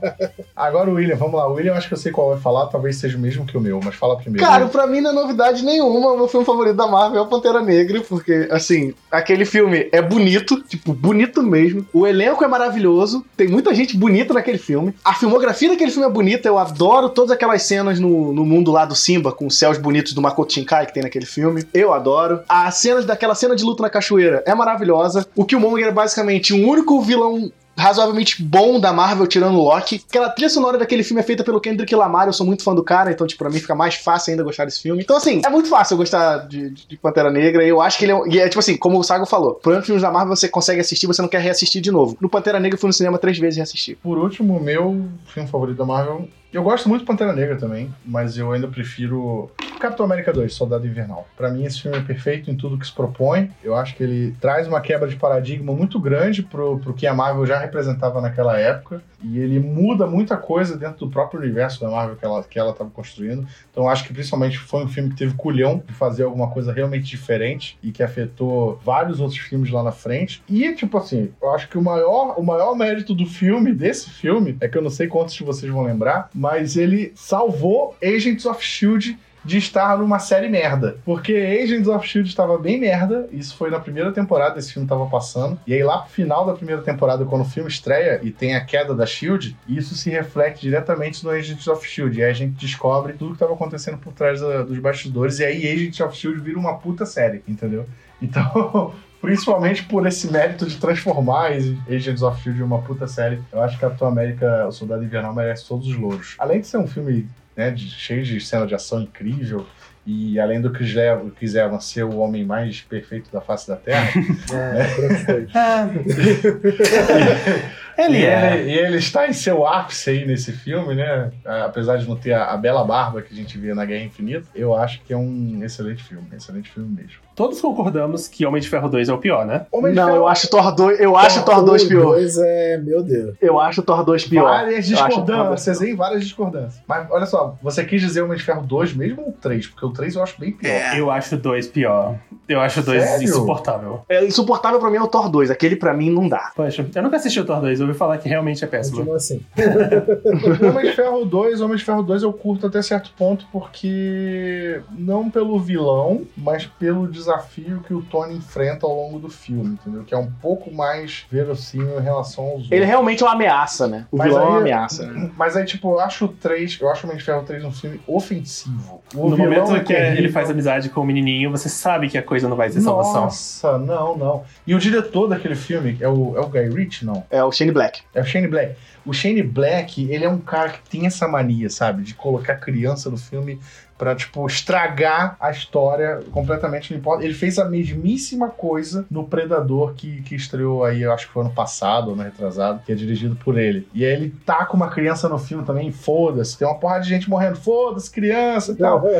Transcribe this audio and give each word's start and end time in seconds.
Agora 0.56 0.88
o 0.88 0.94
William, 0.94 1.16
vamos 1.16 1.34
lá. 1.34 1.46
O 1.46 1.54
William, 1.54 1.74
acho 1.74 1.88
que 1.88 1.94
eu 1.94 1.98
sei 1.98 2.10
qual 2.10 2.30
vai 2.30 2.40
falar, 2.40 2.68
talvez 2.68 2.96
seja 2.96 3.18
o 3.18 3.20
mesmo 3.20 3.44
que 3.44 3.54
o 3.54 3.60
meu, 3.60 3.78
mas 3.84 3.94
fala 3.94 4.16
primeiro. 4.16 4.45
Cara, 4.46 4.66
pra 4.66 4.86
mim 4.86 5.00
não 5.00 5.10
é 5.10 5.14
novidade 5.14 5.64
nenhuma. 5.64 6.12
O 6.12 6.16
meu 6.16 6.28
filme 6.28 6.46
favorito 6.46 6.76
da 6.76 6.86
Marvel 6.86 7.18
é 7.18 7.22
o 7.22 7.26
Pantera 7.26 7.60
Negra, 7.60 8.00
porque, 8.00 8.48
assim, 8.50 8.94
aquele 9.10 9.44
filme 9.44 9.88
é 9.92 10.00
bonito, 10.00 10.62
tipo, 10.62 10.92
bonito 10.92 11.42
mesmo. 11.42 11.86
O 11.92 12.06
elenco 12.06 12.44
é 12.44 12.48
maravilhoso, 12.48 13.24
tem 13.36 13.48
muita 13.48 13.74
gente 13.74 13.96
bonita 13.96 14.32
naquele 14.32 14.58
filme. 14.58 14.94
A 15.04 15.14
filmografia 15.14 15.68
daquele 15.68 15.90
filme 15.90 16.06
é 16.06 16.10
bonita, 16.10 16.48
eu 16.48 16.58
adoro 16.58 17.08
todas 17.08 17.30
aquelas 17.30 17.62
cenas 17.62 17.98
no, 17.98 18.32
no 18.32 18.44
mundo 18.44 18.70
lá 18.70 18.84
do 18.84 18.94
Simba, 18.94 19.32
com 19.32 19.46
os 19.46 19.58
céus 19.58 19.78
bonitos 19.78 20.12
do 20.12 20.22
Makoto 20.22 20.52
Shinkai 20.52 20.86
que 20.86 20.94
tem 20.94 21.02
naquele 21.02 21.26
filme. 21.26 21.64
Eu 21.74 21.92
adoro. 21.92 22.40
As 22.48 22.76
cenas 22.76 23.04
daquela 23.04 23.34
cena 23.34 23.56
de 23.56 23.64
luta 23.64 23.82
na 23.82 23.90
cachoeira 23.90 24.42
é 24.46 24.54
maravilhosa. 24.54 25.26
O 25.34 25.44
Killmonger 25.44 25.88
é 25.88 25.92
basicamente 25.92 26.52
o 26.52 26.68
único 26.68 27.00
vilão 27.00 27.50
razoavelmente 27.76 28.42
bom 28.42 28.80
da 28.80 28.92
Marvel, 28.92 29.26
tirando 29.26 29.56
o 29.58 29.62
Loki. 29.64 30.02
Aquela 30.08 30.30
trilha 30.30 30.48
sonora 30.48 30.78
daquele 30.78 31.02
filme 31.02 31.20
é 31.20 31.24
feita 31.24 31.44
pelo 31.44 31.60
Kendrick 31.60 31.94
Lamar, 31.94 32.26
eu 32.26 32.32
sou 32.32 32.46
muito 32.46 32.62
fã 32.62 32.74
do 32.74 32.82
cara, 32.82 33.10
então, 33.12 33.26
tipo, 33.26 33.38
pra 33.38 33.50
mim 33.50 33.58
fica 33.60 33.74
mais 33.74 33.94
fácil 33.96 34.30
ainda 34.32 34.42
gostar 34.42 34.64
desse 34.64 34.80
filme. 34.80 35.02
Então, 35.02 35.16
assim, 35.16 35.42
é 35.44 35.48
muito 35.50 35.68
fácil 35.68 35.94
eu 35.94 35.98
gostar 35.98 36.38
de, 36.48 36.70
de- 36.70 36.96
Pantera 36.96 37.30
Negra, 37.30 37.64
e 37.64 37.68
eu 37.68 37.80
acho 37.80 37.98
que 37.98 38.04
ele 38.06 38.12
é, 38.12 38.20
e 38.28 38.38
é, 38.40 38.48
tipo 38.48 38.58
assim, 38.58 38.76
como 38.76 38.98
o 38.98 39.02
Sago 39.02 39.26
falou, 39.26 39.54
por 39.54 39.80
filmes 39.82 40.02
da 40.02 40.10
Marvel 40.10 40.34
você 40.34 40.48
consegue 40.48 40.80
assistir, 40.80 41.06
você 41.06 41.20
não 41.20 41.28
quer 41.28 41.40
reassistir 41.40 41.80
de 41.82 41.90
novo. 41.90 42.16
No 42.20 42.28
Pantera 42.28 42.58
Negra 42.58 42.76
eu 42.76 42.80
fui 42.80 42.88
no 42.88 42.92
cinema 42.94 43.18
três 43.18 43.38
vezes 43.38 43.56
e 43.56 43.58
reassisti. 43.58 43.94
Por 44.02 44.16
último, 44.18 44.58
meu 44.58 45.06
filme 45.26 45.48
favorito 45.48 45.76
da 45.76 45.84
Marvel. 45.84 46.28
Eu 46.56 46.62
gosto 46.62 46.88
muito 46.88 47.02
do 47.02 47.06
Pantera 47.06 47.34
Negra 47.34 47.56
também, 47.56 47.94
mas 48.02 48.38
eu 48.38 48.50
ainda 48.50 48.66
prefiro 48.66 49.50
Capitão 49.78 50.06
América 50.06 50.32
2, 50.32 50.54
Soldado 50.54 50.86
Invernal. 50.86 51.28
Pra 51.36 51.50
mim, 51.50 51.64
esse 51.64 51.82
filme 51.82 51.98
é 51.98 52.00
perfeito 52.00 52.50
em 52.50 52.56
tudo 52.56 52.78
que 52.78 52.86
se 52.86 52.92
propõe. 52.94 53.50
Eu 53.62 53.74
acho 53.74 53.94
que 53.94 54.02
ele 54.02 54.34
traz 54.40 54.66
uma 54.66 54.80
quebra 54.80 55.06
de 55.06 55.16
paradigma 55.16 55.74
muito 55.74 56.00
grande 56.00 56.42
pro, 56.42 56.78
pro 56.78 56.94
que 56.94 57.06
a 57.06 57.12
Marvel 57.12 57.44
já 57.44 57.58
representava 57.58 58.22
naquela 58.22 58.58
época. 58.58 59.02
E 59.22 59.38
ele 59.38 59.60
muda 59.60 60.06
muita 60.06 60.36
coisa 60.36 60.76
dentro 60.76 61.06
do 61.06 61.10
próprio 61.10 61.40
universo 61.40 61.80
da 61.80 61.90
Marvel 61.90 62.16
que 62.16 62.24
ela 62.24 62.42
que 62.42 62.58
ela 62.58 62.70
estava 62.70 62.88
construindo. 62.90 63.46
Então, 63.70 63.84
eu 63.84 63.88
acho 63.90 64.04
que 64.04 64.14
principalmente 64.14 64.58
foi 64.58 64.84
um 64.84 64.88
filme 64.88 65.10
que 65.10 65.16
teve 65.16 65.34
culhão 65.34 65.82
de 65.86 65.92
fazer 65.92 66.22
alguma 66.22 66.48
coisa 66.48 66.72
realmente 66.72 67.04
diferente 67.04 67.78
e 67.82 67.90
que 67.92 68.02
afetou 68.02 68.80
vários 68.82 69.20
outros 69.20 69.40
filmes 69.40 69.70
lá 69.70 69.82
na 69.82 69.92
frente. 69.92 70.42
E, 70.48 70.72
tipo 70.74 70.96
assim, 70.96 71.30
eu 71.42 71.50
acho 71.50 71.68
que 71.68 71.76
o 71.76 71.82
maior, 71.82 72.38
o 72.38 72.42
maior 72.42 72.74
mérito 72.74 73.14
do 73.14 73.26
filme, 73.26 73.74
desse 73.74 74.08
filme, 74.08 74.56
é 74.60 74.68
que 74.68 74.78
eu 74.78 74.82
não 74.82 74.90
sei 74.90 75.06
quantos 75.06 75.34
de 75.34 75.44
vocês 75.44 75.70
vão 75.70 75.82
lembrar, 75.82 76.30
ele 76.76 77.12
salvou 77.14 77.96
Agents 78.02 78.44
of 78.46 78.62
Shield 78.64 79.18
de 79.44 79.58
estar 79.58 79.96
numa 79.96 80.18
série 80.18 80.48
merda. 80.48 80.98
Porque 81.04 81.32
Agents 81.32 81.86
of 81.86 82.04
Shield 82.04 82.28
estava 82.28 82.58
bem 82.58 82.80
merda, 82.80 83.28
isso 83.30 83.56
foi 83.56 83.70
na 83.70 83.78
primeira 83.78 84.10
temporada, 84.10 84.58
esse 84.58 84.72
filme 84.72 84.86
estava 84.86 85.06
passando. 85.06 85.56
E 85.64 85.72
aí 85.72 85.84
lá 85.84 85.98
pro 85.98 86.10
final 86.10 86.44
da 86.44 86.52
primeira 86.52 86.82
temporada, 86.82 87.24
quando 87.24 87.42
o 87.42 87.48
filme 87.48 87.68
estreia 87.70 88.18
e 88.24 88.32
tem 88.32 88.56
a 88.56 88.64
queda 88.64 88.92
da 88.92 89.06
Shield, 89.06 89.56
isso 89.68 89.94
se 89.94 90.10
reflete 90.10 90.62
diretamente 90.62 91.22
no 91.24 91.30
Agents 91.30 91.68
of 91.68 91.86
Shield. 91.88 92.18
E 92.18 92.24
aí 92.24 92.30
a 92.30 92.34
gente 92.34 92.54
descobre 92.58 93.12
tudo 93.12 93.28
que 93.30 93.36
estava 93.36 93.54
acontecendo 93.54 93.98
por 93.98 94.12
trás 94.12 94.40
da- 94.40 94.62
dos 94.64 94.78
bastidores. 94.80 95.38
E 95.38 95.44
aí 95.44 95.64
Agents 95.72 96.00
of 96.00 96.16
Shield 96.16 96.40
vira 96.40 96.58
uma 96.58 96.74
puta 96.78 97.06
série, 97.06 97.40
entendeu? 97.46 97.86
Então, 98.20 98.92
principalmente 99.26 99.82
por 99.82 100.06
esse 100.06 100.30
mérito 100.30 100.64
de 100.66 100.76
transformar 100.76 101.50
Agents 101.88 102.22
of 102.22 102.40
Shield 102.40 102.60
em 102.60 102.62
uma 102.62 102.80
puta 102.80 103.08
série, 103.08 103.40
eu 103.52 103.60
acho 103.60 103.74
que 103.74 103.80
Capitão 103.80 104.06
América, 104.06 104.66
o 104.68 104.72
Soldado 104.72 105.02
Invernal, 105.02 105.34
merece 105.34 105.66
todos 105.66 105.88
os 105.88 105.96
louros. 105.96 106.36
Além 106.38 106.60
de 106.60 106.68
ser 106.68 106.76
um 106.78 106.86
filme 106.86 107.28
né, 107.56 107.72
de- 107.72 107.90
cheio 107.90 108.22
de 108.22 108.40
cena 108.40 108.64
de 108.66 108.74
ação 108.74 109.02
incrível, 109.02 109.66
e 110.06 110.38
além 110.38 110.60
do 110.60 110.70
Chris 110.70 110.94
Evans, 110.94 111.32
Chris 111.36 111.56
Evans 111.56 111.84
ser 111.86 112.04
o 112.04 112.18
homem 112.18 112.44
mais 112.44 112.80
perfeito 112.82 113.28
da 113.32 113.40
face 113.40 113.66
da 113.66 113.74
Terra, 113.74 114.08
É, 114.54 114.94
coisas. 114.94 115.50
Ele 117.98 118.18
e, 118.18 118.24
é. 118.26 118.56
ele, 118.58 118.70
e 118.70 118.78
ele 118.78 118.96
está 118.98 119.28
em 119.28 119.32
seu 119.32 119.66
ápice 119.66 120.10
aí 120.10 120.26
nesse 120.26 120.52
filme, 120.52 120.94
né? 120.94 121.30
Apesar 121.64 121.96
de 121.96 122.08
não 122.08 122.16
ter 122.16 122.32
a, 122.32 122.52
a 122.52 122.56
bela 122.56 122.84
barba 122.84 123.22
que 123.22 123.32
a 123.32 123.36
gente 123.36 123.56
vê 123.58 123.72
na 123.74 123.84
Guerra 123.84 124.04
Infinita, 124.04 124.46
eu 124.54 124.74
acho 124.74 125.00
que 125.02 125.12
é 125.12 125.16
um 125.16 125.60
excelente 125.64 126.02
filme, 126.04 126.26
excelente 126.36 126.70
filme 126.70 126.88
mesmo. 126.94 127.26
Todos 127.34 127.60
concordamos 127.60 128.28
que 128.28 128.46
Homem 128.46 128.62
de 128.62 128.68
Ferro 128.68 128.88
2 128.88 129.10
é 129.10 129.12
o 129.12 129.18
pior, 129.18 129.44
né? 129.44 129.66
Homem 129.70 129.92
de 129.92 129.96
não, 129.98 130.06
Ferro- 130.06 130.16
eu 130.18 130.26
acho 130.28 130.48
Thor 130.48 130.74
2, 130.74 131.00
eu 131.00 131.16
acho 131.16 131.44
Thor 131.44 131.62
2 131.64 131.82
O 131.82 131.88
pior. 131.88 132.02
dois 132.04 132.38
é, 132.38 132.78
meu 132.78 133.02
Deus. 133.02 133.36
Eu 133.42 133.60
acho 133.60 133.82
Thor 133.82 134.02
2 134.04 134.24
pior. 134.26 134.44
Várias 134.44 134.88
Thor 134.88 134.96
2 134.96 135.06
discordâncias, 135.08 135.78
pior. 135.78 135.88
hein? 135.88 135.96
Várias 135.96 136.24
discordâncias. 136.24 136.82
Mas 136.88 137.06
olha 137.10 137.26
só, 137.26 137.58
você 137.62 137.84
quis 137.84 138.00
dizer 138.00 138.22
Homem 138.22 138.38
de 138.38 138.42
Ferro 138.42 138.62
2 138.62 138.94
mesmo 138.94 139.22
ou 139.26 139.32
3? 139.32 139.66
Porque 139.66 139.84
o 139.84 139.90
3 139.90 140.14
eu 140.14 140.22
acho 140.22 140.40
bem 140.40 140.52
pior. 140.52 140.70
É. 140.70 140.98
Eu 140.98 141.10
acho 141.10 141.34
o 141.34 141.38
2 141.38 141.66
pior. 141.68 142.14
Eu 142.48 142.60
acho 142.60 142.80
o 142.80 142.82
2 142.82 143.02
Sério? 143.02 143.24
insuportável. 143.24 144.00
É 144.08 144.24
insuportável 144.24 144.78
pra 144.80 144.88
mim 144.90 144.96
é 144.96 145.02
o 145.02 145.08
Thor 145.08 145.28
2, 145.28 145.50
aquele 145.50 145.76
pra 145.76 145.92
mim 145.92 146.08
não 146.10 146.26
dá. 146.28 146.52
Poxa, 146.56 146.86
eu 146.94 147.02
nunca 147.02 147.16
assisti 147.16 147.38
o 147.38 147.44
Thor 147.44 147.60
2. 147.60 147.80
Ouvi 147.88 147.98
falar 147.98 148.18
que 148.18 148.28
realmente 148.28 148.62
é 148.64 148.66
péssimo. 148.66 148.96
Continua 148.98 149.16
assim. 149.16 149.40
Homem 150.68 150.84
de 150.86 150.92
Ferro 150.92 151.24
2, 151.24 151.60
Homem 151.60 151.76
de 151.76 151.84
Ferro 151.84 152.02
2 152.02 152.22
eu 152.22 152.32
curto 152.32 152.66
até 152.66 152.80
certo 152.82 153.10
ponto 153.16 153.46
porque 153.52 154.80
não 154.96 155.30
pelo 155.30 155.58
vilão, 155.58 156.22
mas 156.36 156.66
pelo 156.66 157.06
desafio 157.08 157.80
que 157.86 157.94
o 157.94 158.02
Tony 158.02 158.36
enfrenta 158.36 158.86
ao 158.86 158.94
longo 158.94 159.18
do 159.18 159.28
filme, 159.28 159.78
entendeu? 159.80 160.04
Que 160.04 160.14
é 160.14 160.18
um 160.18 160.30
pouco 160.42 160.72
mais 160.72 161.24
verossímil 161.30 161.98
em 161.98 162.02
relação 162.02 162.44
aos 162.44 162.52
outros. 162.54 162.72
Ele 162.72 162.84
é 162.84 162.86
realmente 162.86 163.22
uma 163.22 163.32
ameaça, 163.32 163.86
né? 163.86 164.06
O 164.10 164.16
Mas 164.16 164.28
vilão 164.28 164.42
é 164.42 164.46
uma 164.48 164.54
aí- 164.56 164.60
ameaça. 164.62 165.06
né? 165.06 165.30
Mas 165.36 165.56
aí, 165.56 165.64
tipo, 165.64 165.90
eu 165.92 166.00
acho 166.00 166.24
o 166.26 166.28
3, 166.28 166.78
eu 166.80 166.88
acho 166.90 167.04
o 167.06 167.08
Homem 167.08 167.18
de 167.18 167.24
Ferro 167.24 167.42
3 167.44 167.64
um 167.64 167.72
filme 167.72 168.00
ofensivo. 168.06 169.02
O 169.14 169.28
No 169.28 169.36
momento 169.36 169.74
é 169.74 169.80
que 169.80 169.92
ele 169.92 170.28
faz 170.30 170.50
amizade 170.50 170.88
com 170.88 171.00
o 171.00 171.04
menininho, 171.04 171.50
você 171.50 171.68
sabe 171.68 172.08
que 172.08 172.18
a 172.18 172.22
coisa 172.22 172.48
não 172.48 172.56
vai 172.56 172.70
ter 172.70 172.80
salvação. 172.80 173.22
Nossa, 173.24 173.78
não, 173.78 174.16
não. 174.16 174.42
E 174.66 174.74
o 174.74 174.78
diretor 174.78 175.28
daquele 175.28 175.54
filme 175.54 175.96
é 176.00 176.08
o, 176.08 176.36
é 176.36 176.40
o 176.40 176.48
Guy 176.48 176.68
Ritchie, 176.68 177.04
não? 177.06 177.24
É 177.30 177.42
o 177.42 177.50
Shane 177.52 177.72
Black. 177.76 178.00
É 178.14 178.22
o 178.22 178.24
Shane 178.24 178.48
Black. 178.48 178.74
O 179.04 179.12
Shane 179.12 179.42
Black, 179.42 180.10
ele 180.10 180.24
é 180.24 180.28
um 180.28 180.38
cara 180.38 180.70
que 180.70 180.88
tem 180.88 181.06
essa 181.06 181.28
mania, 181.28 181.68
sabe? 181.68 182.02
De 182.02 182.14
colocar 182.14 182.56
criança 182.56 183.10
no 183.10 183.18
filme 183.18 183.60
pra, 183.98 184.14
tipo, 184.14 184.46
estragar 184.46 185.36
a 185.40 185.50
história 185.50 186.20
completamente. 186.32 186.92
Não 186.92 186.98
importa. 186.98 187.24
Ele 187.24 187.34
fez 187.34 187.58
a 187.58 187.64
mesmíssima 187.64 188.48
coisa 188.48 189.06
no 189.10 189.24
Predador 189.24 189.94
que, 189.94 190.22
que 190.22 190.34
estreou 190.34 190.84
aí, 190.84 191.02
eu 191.02 191.12
acho 191.12 191.26
que 191.26 191.32
foi 191.32 191.42
ano 191.42 191.52
passado 191.52 192.10
ou 192.10 192.16
no 192.16 192.22
retrasado, 192.22 192.80
que 192.84 192.92
é 192.92 192.94
dirigido 192.94 193.36
por 193.36 193.58
ele. 193.58 193.86
E 193.94 194.04
aí 194.04 194.12
ele 194.12 194.34
tá 194.44 194.64
com 194.66 194.76
uma 194.76 194.88
criança 194.88 195.28
no 195.28 195.38
filme 195.38 195.64
também, 195.64 195.90
foda-se. 195.92 196.58
Tem 196.58 196.66
uma 196.66 196.78
porrada 196.78 197.02
de 197.02 197.08
gente 197.08 197.28
morrendo, 197.28 197.56
foda-se, 197.56 198.10
criança 198.10 198.72
e 198.72 198.76
tal. 198.76 199.02